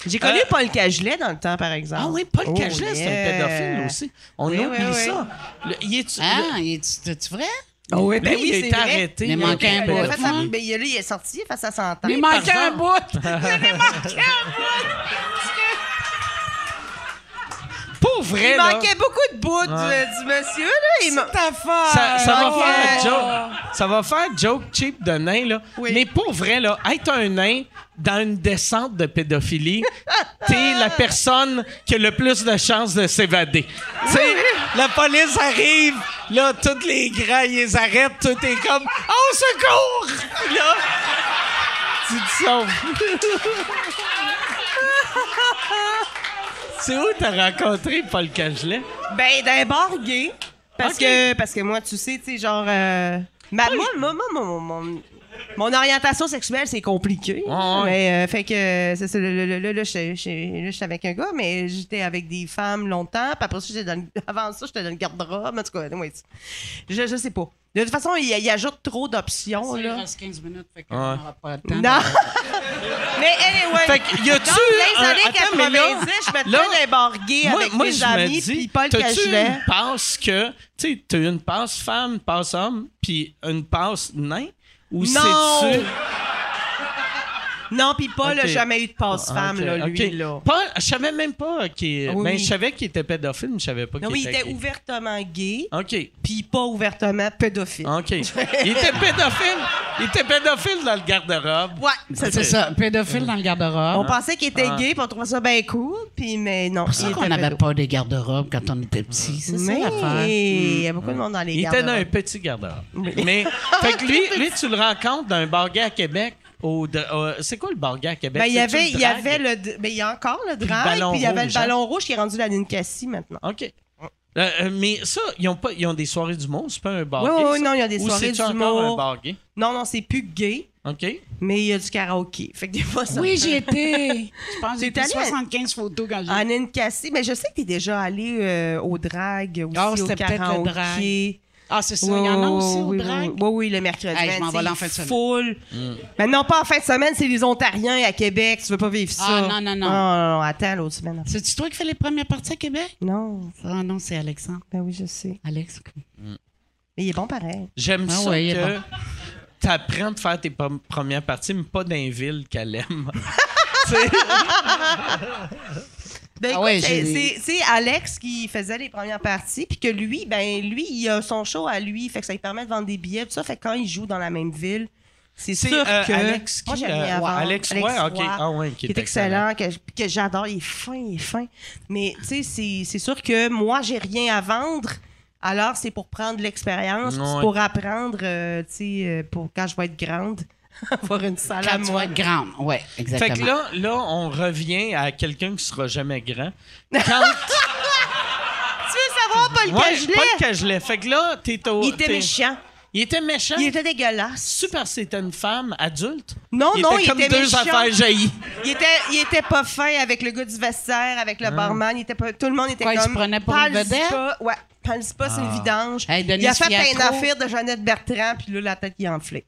[0.06, 2.02] J'ai connu Euh, Paul Cagelet dans le temps, par exemple.
[2.06, 4.12] Ah oui, Paul Oh, Cagelet, c'est un pédophile aussi.
[4.38, 5.06] On Oui, oublie oui, oui.
[5.06, 5.28] ça.
[5.66, 7.46] Le- il est, Ah, il est- c'est-tu vrai?
[7.92, 9.28] Ah oui, lui, il a été arrêté.
[9.28, 10.12] Il a manquait un Il bout.
[10.12, 11.98] fait ben, il a- là, il est sorti face à 100 ans.
[12.10, 12.78] Il manquait un exemple.
[12.78, 13.20] bout!
[18.14, 20.06] Pour vrai, Il là, manquait beaucoup de bouts du, Ouais.
[20.20, 21.06] du monsieur, là.
[21.06, 21.92] Il ma- Ta femme!
[21.94, 23.52] ça, ça va faire joke.
[23.74, 25.62] Ça va faire joke cheap de nain, là.
[25.78, 25.92] Oui.
[25.94, 27.64] Mais pour vrai, là, être un nain
[27.98, 29.84] dans une descente de pédophilie,
[30.48, 33.66] t'es la personne qui a le plus de chances de s'évader.
[34.08, 34.36] Tu sais,
[34.76, 35.96] la police arrive,
[36.30, 40.08] là, tous les grands, ils les arrêtent, tout est comme «Oh, secours!»
[40.56, 40.76] Là,
[42.08, 42.68] tu te sauves.
[46.86, 48.82] C'est où t'as rencontré Paul Cagelet?
[49.18, 50.32] Ben, d'un bar gay.
[50.78, 52.66] Parce, que, parce que moi, tu sais, tu sais, genre.
[52.68, 53.18] euh,
[53.52, 55.02] ma- moi, moi, moi, mon, mon-
[55.58, 57.44] mon orientation sexuelle, c'est compliqué.
[57.46, 57.84] Ouais, ouais.
[57.86, 58.54] Mais, euh, fait que,
[58.98, 59.20] c'est ça.
[59.20, 62.28] Là, là, là, là, là, j'étais j'étais- là, j'étais avec un gars, mais j'étais avec
[62.28, 63.30] des femmes longtemps.
[63.32, 65.58] Puis après ça, j'étais dans, le- avant ça, j'étais dans le garde-robe.
[65.58, 66.14] En tout cas, ouais,
[66.90, 67.50] je, je sais pas.
[67.74, 69.98] De toute façon, il, il ajoute trop d'options, Il là.
[69.98, 71.18] reste 15 minutes, fait qu'on Ouais.
[71.18, 71.76] n'aura pas le temps.
[71.76, 72.00] Non!
[73.20, 73.86] mais anyway.
[73.86, 76.60] Fait que, y a-tu Dans les un- années attends, mais 90, là- je me là-
[76.60, 79.48] tenais gay avec mes je me amis, dis, puis Paul t'as-tu Cagelet.
[79.48, 84.12] une passe que, tu sais, t'as une passe femme, une passe homme, puis une passe
[84.14, 84.46] nain?
[84.96, 85.82] Ou c'est-tu...
[87.72, 90.40] Non, puis Paul n'a jamais eu de passe-femme, Ok, là, lui, là.
[90.44, 92.10] Paul, je savais même pas qu'il...
[92.12, 92.38] Oui, ben, oui.
[92.40, 94.50] je savais qu'il était pédophile, mais je savais pas Non, qu'il oui, il était était
[94.50, 94.54] gay.
[94.56, 97.88] ouvertement gay, OK, puis pas ouvertement pédophile.
[97.88, 98.10] OK.
[98.12, 99.58] il était pédophile.
[100.00, 101.80] Il était pédophile dans le garde-robe.
[101.82, 103.98] Ouais, C'est c'est ça, pédophile dans le garde-robe.
[104.00, 104.76] On pensait qu'il était Ah.
[104.78, 106.86] gay, puis on trouvait ça bien cool, puis mais non.
[106.92, 109.40] C'est qu'on était n'avait pas des garde-robes quand on était petit.
[109.40, 110.28] C'est ça l'affaire.
[110.28, 112.08] il y a beaucoup de monde dans les Il était dans un garde-robes.
[112.12, 113.10] petit garde-robe.
[113.24, 113.46] Mais,
[113.82, 116.36] fait que lui, lui, tu le rencontres dans un bar gay à Québec.
[116.64, 118.42] Au, au- c'est quoi le bar gay à Québec?
[118.42, 121.00] Ben, il y avait, il y avait le, ben, il y a encore le drag,
[121.12, 123.40] puis il y avait rouge, le ballon rouge qui est rendu la Ninkasi maintenant.
[123.44, 123.72] OK.
[124.38, 126.90] Euh, euh, mais ça, ils ont, pas, ils ont des soirées du monde, c'est pas
[126.92, 127.46] un bar Oui, gay.
[127.54, 128.82] oui, non, il y a des Ou soirées d'humour.
[128.82, 129.34] un bar gay?
[129.56, 131.06] Non, non, c'est plus gay, OK.
[131.40, 132.52] mais il y a du karaoké.
[132.54, 133.22] Fait que des fois, ça.
[133.22, 134.26] Oui, j'y étais.
[134.56, 136.32] Je pense que j'ai T'es pris allé à- 75 photos quand j'ai...
[136.32, 139.96] En Ninkasi, mais je sais que t'es déjà allé euh, au drag aussi, Ah, au
[139.96, 141.40] c'était peut-être le karaoké.
[141.70, 142.06] Ah, c'est ça.
[142.08, 143.30] Oui, Il y en a oui, aussi au oui, drag.
[143.30, 144.16] Oui, oui, oui, le mercredi.
[144.18, 145.08] Hey, je m'en vais c'est là en fin de semaine.
[145.08, 145.58] Full.
[146.20, 148.62] Mais non, pas en fin de semaine, c'est les Ontariens à Québec.
[148.64, 149.24] Tu veux pas vivre ça?
[149.28, 149.88] Ah, non, non, non.
[149.90, 151.24] Non, non, non, attends l'autre semaine.
[151.26, 152.98] C'est-tu toi qui fais les premières parties à Québec?
[153.02, 154.60] Non, Ah non, c'est Alexandre.
[154.72, 155.40] ben oui, je sais.
[155.44, 155.80] Alex.
[156.98, 157.68] Mais il est bon pareil.
[157.76, 158.82] J'aime Ah ça ouais, que bon.
[159.60, 160.50] t'apprends de faire tes
[160.88, 163.12] premières parties, mais pas dans les villes qu'elle aime.
[166.42, 170.86] Ben, Ah ouais, c'est- Alex qui faisait les premières parties, puis que lui, ben lui,
[170.90, 173.26] il a son show à lui, fait que ça lui permet de vendre des billets,
[173.26, 173.44] tout ça.
[173.44, 174.90] Fait que quand il joue dans la même ville,
[175.34, 176.70] c'est sûr euh, que Alex qui...
[176.70, 177.28] moi j'aime euh, ouais, vendre.
[177.28, 177.82] Alex, ouais.
[177.82, 178.36] Roy.
[178.38, 179.64] Ah ouais, qui qui est excellent, que,
[179.96, 180.48] que j'adore.
[180.48, 181.46] Il est fin, il est fin.
[181.90, 184.90] Mais tu sais, c'est- sûr que moi, j'ai rien à vendre.
[185.42, 189.86] Alors, c'est pour prendre l'expérience, pour apprendre, euh, tu sais, euh, pour quand je vais
[189.86, 190.42] être grande,
[190.92, 192.02] avoir une salle à tu moi.
[192.02, 192.50] vas être grande.
[192.60, 193.36] Ouais, exactement.
[193.36, 196.52] Fait que là, là, on revient à quelqu'un qui sera jamais grand.
[196.94, 197.00] Quand...
[198.92, 200.14] Tu veux savoir, Paul ouais, Cagelet?
[200.14, 200.80] Paul Cagelet.
[200.80, 201.82] Fait que là, t'es au...
[201.84, 202.58] Il était méchant.
[202.94, 203.56] Il était méchant.
[203.60, 204.42] Il était dégueulasse.
[204.42, 206.36] Super, c'était une femme adulte.
[206.52, 207.58] Non, il non, était il comme était deux méchant.
[207.58, 208.32] affaires jaillies.
[208.64, 211.98] Il était, il était pas fin avec le gars du vestiaire, avec le barman.
[211.98, 213.10] Il était pas, tout le monde était Quoi, il comme.
[213.10, 214.10] se prenait pour une vedette?
[214.10, 214.38] pas.
[214.40, 216.06] Ouais, Palsy pas, c'est une vidange.
[216.08, 217.16] Hey, il a fait une Fiatro.
[217.16, 219.46] affaire de Jeannette Bertrand, puis là, la tête qui enflait.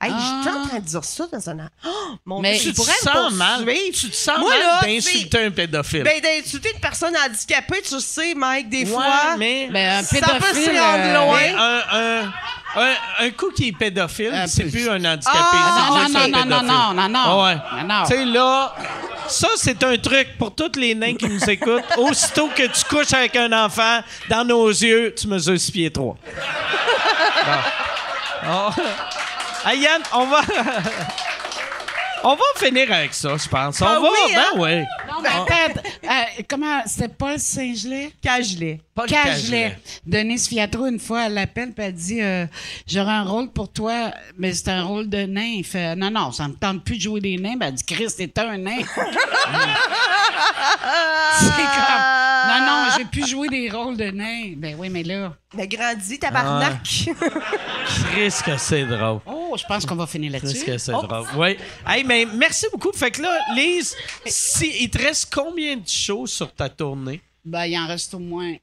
[0.00, 0.18] Hey, Ah.
[0.44, 1.56] j'étais en train de dire ça dans un.
[1.86, 1.88] Oh,
[2.26, 3.64] mon Mais Dieu, Tu te sens mal.
[3.94, 6.02] Tu te sens Moi, mal d'insulter un pédophile.
[6.02, 9.36] Ben, d'insulter une personne handicapée, tu sais, Mike, des Ouais, fois.
[9.38, 10.64] mais, Ben, un ça peut pédophile.
[10.64, 11.38] se rendre euh, loin.
[11.38, 12.32] mais un, un,
[12.82, 12.94] un,
[13.26, 15.38] un coup qui est pédophile, c'est plus un handicapé.
[15.38, 17.82] Ah, non, non, non, non, non, non, non, Ah ouais.
[17.82, 18.02] non, non.
[18.06, 18.74] Tu sais, là,
[19.28, 21.82] ça, c'est un truc pour tous les nains qui nous écoutent.
[21.96, 26.16] Aussitôt que tu couches avec un enfant, dans nos yeux, tu mesures 6 pieds 3.
[27.46, 27.52] Bon.
[28.48, 28.70] Oh.
[29.66, 30.40] Hey, Yann, on va...
[32.24, 33.80] on va finir avec ça, je pense.
[33.82, 34.10] On Ah va...
[34.10, 34.42] oui, hein?
[34.54, 34.84] Ben oui.
[35.16, 38.12] Non, mais attends, euh, comment, c'était Paul Saint-Gelais?
[38.20, 38.80] Cagelé.
[38.94, 39.32] Paul Cagelet.
[39.32, 39.78] Cagelet.
[40.06, 42.46] Denise Fiatro, une fois, elle l'appelle puis elle dit euh,
[42.86, 45.54] J'aurai un rôle pour toi, mais c'est un rôle de nain.
[45.56, 47.56] Il fait Non, non, ça me tente plus de jouer des nains.
[47.56, 48.78] Ben, elle dit Christ, t'es un nain.
[51.38, 52.04] c'est comme
[52.48, 54.54] Non, non, j'ai plus joué des rôles de nain.
[54.56, 55.32] Ben oui, mais là.
[55.54, 56.82] Mais grandi, tabarnak.
[56.84, 59.20] Chris que c'est drôle.
[59.26, 60.64] Oh, je pense qu'on va finir Chris là-dessus.
[60.64, 61.26] que c'est drôle.
[61.36, 61.56] Oui.
[61.86, 62.92] Hey, mais merci beaucoup.
[62.92, 63.94] Fait que là, Lise,
[64.26, 67.20] si, il te reste combien de shows sur ta tournée?
[67.44, 68.54] Ben, il en reste au moins.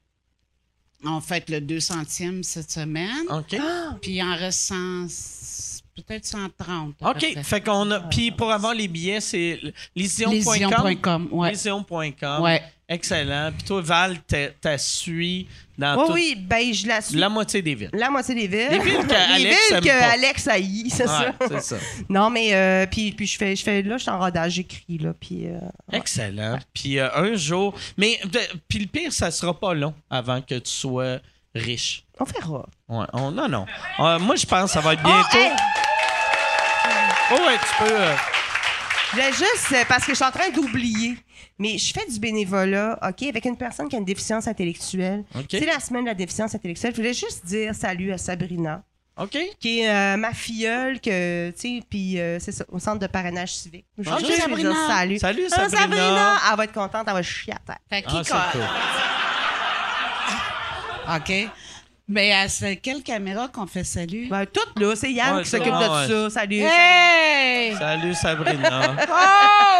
[1.04, 3.26] On fête le 200e cette semaine.
[3.30, 3.56] OK.
[4.00, 6.94] Puis il en reste 100, peut-être 130.
[7.00, 7.32] à peu OK.
[7.32, 7.42] près.
[7.42, 8.00] Fait qu'on a.
[8.00, 9.60] Puis pour avoir les billets, c'est
[9.94, 10.32] lision.com.
[10.34, 11.50] Lision.com, ouais.
[11.50, 12.42] Lision.com.
[12.42, 12.62] Ouais.
[12.88, 13.50] Excellent.
[13.56, 14.18] Puis toi, Val,
[14.60, 15.46] t'as suivi
[15.78, 17.16] dans Oui, toute- oui, ben, je la suis.
[17.16, 17.90] la moitié des villes.
[17.94, 18.68] La moitié des villes.
[18.70, 19.08] Les villes que
[19.38, 20.12] Les Alex villes que.
[20.12, 21.32] Alex haït, c'est Ouais, ça.
[21.48, 21.76] c'est ça.
[22.10, 24.98] Non, mais euh, puis, puis je fais, je fais là, je suis en rodage, j'écris
[24.98, 25.58] là, puis euh,
[25.92, 26.58] Excellent.
[26.74, 27.74] Puis euh, un jour.
[27.96, 28.20] Mais
[28.68, 31.18] puis le pire, ça sera pas long avant que tu sois
[31.54, 32.04] riche.
[32.20, 32.66] on verra.
[32.88, 33.64] Ouais, on- non, non.
[34.00, 35.26] Euh, moi, je pense que ça va être bientôt.
[35.32, 35.52] Oh, hey!
[37.30, 38.04] Oh, ouais, tu peux.
[39.12, 41.16] voulais juste, parce que je suis en train d'oublier,
[41.58, 45.24] mais je fais du bénévolat, OK, avec une personne qui a une déficience intellectuelle.
[45.34, 45.46] OK.
[45.50, 46.92] C'est la semaine de la déficience intellectuelle.
[46.92, 48.82] Je voulais juste dire salut à Sabrina,
[49.16, 49.36] OK.
[49.60, 53.06] qui est euh, ma filleule, que, tu sais, puis euh, c'est ça, au centre de
[53.06, 53.86] parrainage civique.
[53.98, 54.70] Je veux OK, juste Sabrina.
[54.70, 55.18] dire salut.
[55.18, 56.36] Salut, Ah, Sabrina.
[56.50, 57.78] Elle va être contente, elle va chier à terre.
[57.88, 58.60] Fait qui Ah, c'est co- cool.
[61.16, 61.50] OK.
[62.06, 64.28] Mais à ce- quelle caméra qu'on fait salut?
[64.28, 65.80] Ben, tout là, c'est Yann Ouais, qui s'occupe de
[66.28, 66.30] ça.
[66.30, 66.60] Salut.
[66.62, 67.74] Hey!
[67.76, 68.94] Salut, Sabrina.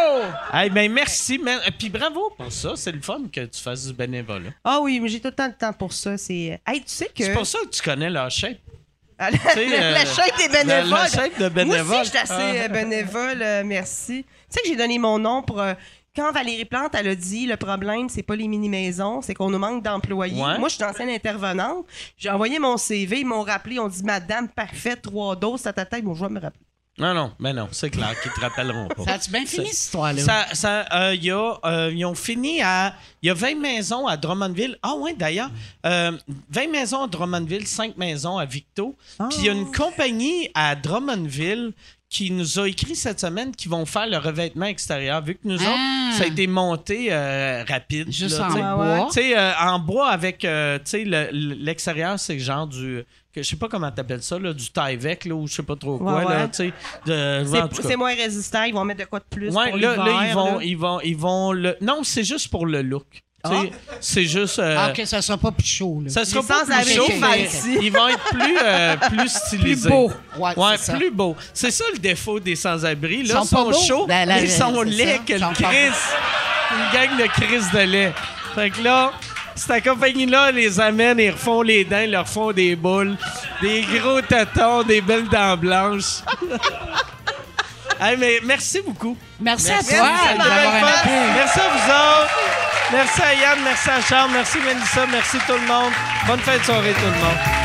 [0.07, 0.21] Oh!
[0.55, 1.39] hey, ben merci.
[1.43, 2.73] mais- Puis bravo pour ça.
[2.77, 4.51] C'est le fun que tu fasses du bénévolat.
[4.63, 6.17] Ah oui, mais j'ai tout le temps de temps pour ça.
[6.17, 6.61] C'est.
[6.67, 7.25] Hey, tu sais que.
[7.25, 8.59] C'est pour ça que tu connais shape.
[9.19, 10.91] la, la- euh, la shape des bénévoles.
[10.91, 11.85] la- la shape de bénévole.
[11.87, 12.65] Moi aussi, je suis assez Ah.
[12.65, 14.25] euh, bénévole, euh, merci.
[14.25, 15.61] Tu sais que j'ai donné mon nom pour.
[15.61, 15.75] euh,
[16.15, 19.59] quand Valérie Plante, elle a dit le problème, c'est pas les mini-maisons, c'est qu'on nous
[19.59, 20.43] manque d'employés.
[20.43, 20.59] Ouais.
[20.59, 21.87] Moi, je suis ancienne intervenante.
[22.17, 25.73] J'ai envoyé mon CV, ils m'ont rappelé, ils ont dit Madame, parfait, trois doses, ta
[25.73, 26.61] ta tête, bon, je vais me rappeler.
[26.97, 29.03] Non, non, mais non, c'est clair qu'ils te rappelleront pas.
[29.03, 30.23] Ça a-tu bien fini, cette histoire-là?
[30.23, 32.95] Ça, ça, euh, y a, euh, ils ont fini à.
[33.21, 34.79] Il y a 20 maisons à Drummondville.
[34.81, 35.51] Ah, ouais, d'ailleurs.
[35.87, 36.13] euh,
[36.51, 38.95] 20 maisons à Drummondville, 5 maisons à Victo.
[39.29, 41.73] Puis il y a une compagnie à Drummondville
[42.15, 45.21] qui nous a écrit cette semaine qu'ils vont faire le revêtement extérieur.
[45.21, 45.71] Vu que nous Ah.
[45.71, 48.13] autres, ça a été monté euh, rapide.
[48.13, 48.61] Juste là, en tu sais.
[48.63, 49.07] bois.
[49.09, 53.03] Tu sais, euh, en bois avec, euh, le- l'extérieur, c'est genre du.
[53.37, 55.99] Je sais pas comment t'appelles ça, là, du taille-vec, là, ou je sais pas trop
[55.99, 56.73] quoi, Ouais, ouais.
[57.83, 60.61] C'est moins résistant, ils vont mettre de quoi de plus Ouais, pour là, ils vont,
[60.61, 61.77] ils vont, ils vont le.
[61.81, 63.23] Non, c'est juste pour le look.
[63.47, 64.59] Sais, C'est juste.
[64.59, 66.11] euh, Ah, OK, ça sera pas plus chaud, là.
[66.11, 67.49] Ça sera pas sans plus abri chaud, mais
[67.83, 69.89] ils vont être plus, euh, plus Plus stylisés.
[69.91, 70.13] beau.
[70.39, 70.95] Ouais, Ouais, c'est ça.
[70.95, 71.37] plus beau.
[71.53, 73.23] C'est ça le défaut des sans-abri.
[73.25, 75.95] Là, Ils sont chauds, Ben, ils sont c'est laids que le Chris.
[76.73, 78.13] Une gang de Chris de lait.
[78.55, 79.13] Fait que là,
[79.55, 83.17] cette compagnie-là les amène, ils refont les dents, ils leur font des boules,
[83.61, 86.23] des gros tâtons, des belles dents blanches.
[88.01, 89.17] Hey, mais merci beaucoup.
[89.41, 90.51] Merci, à Merci, toi bien fun.
[90.51, 91.11] invité.
[91.37, 92.64] Merci à vous autres.
[92.95, 95.93] Merci à Yann, merci à Charles, merci Mélissa, merci tout le monde.
[96.29, 97.64] Bonne fin de soirée tout le monde.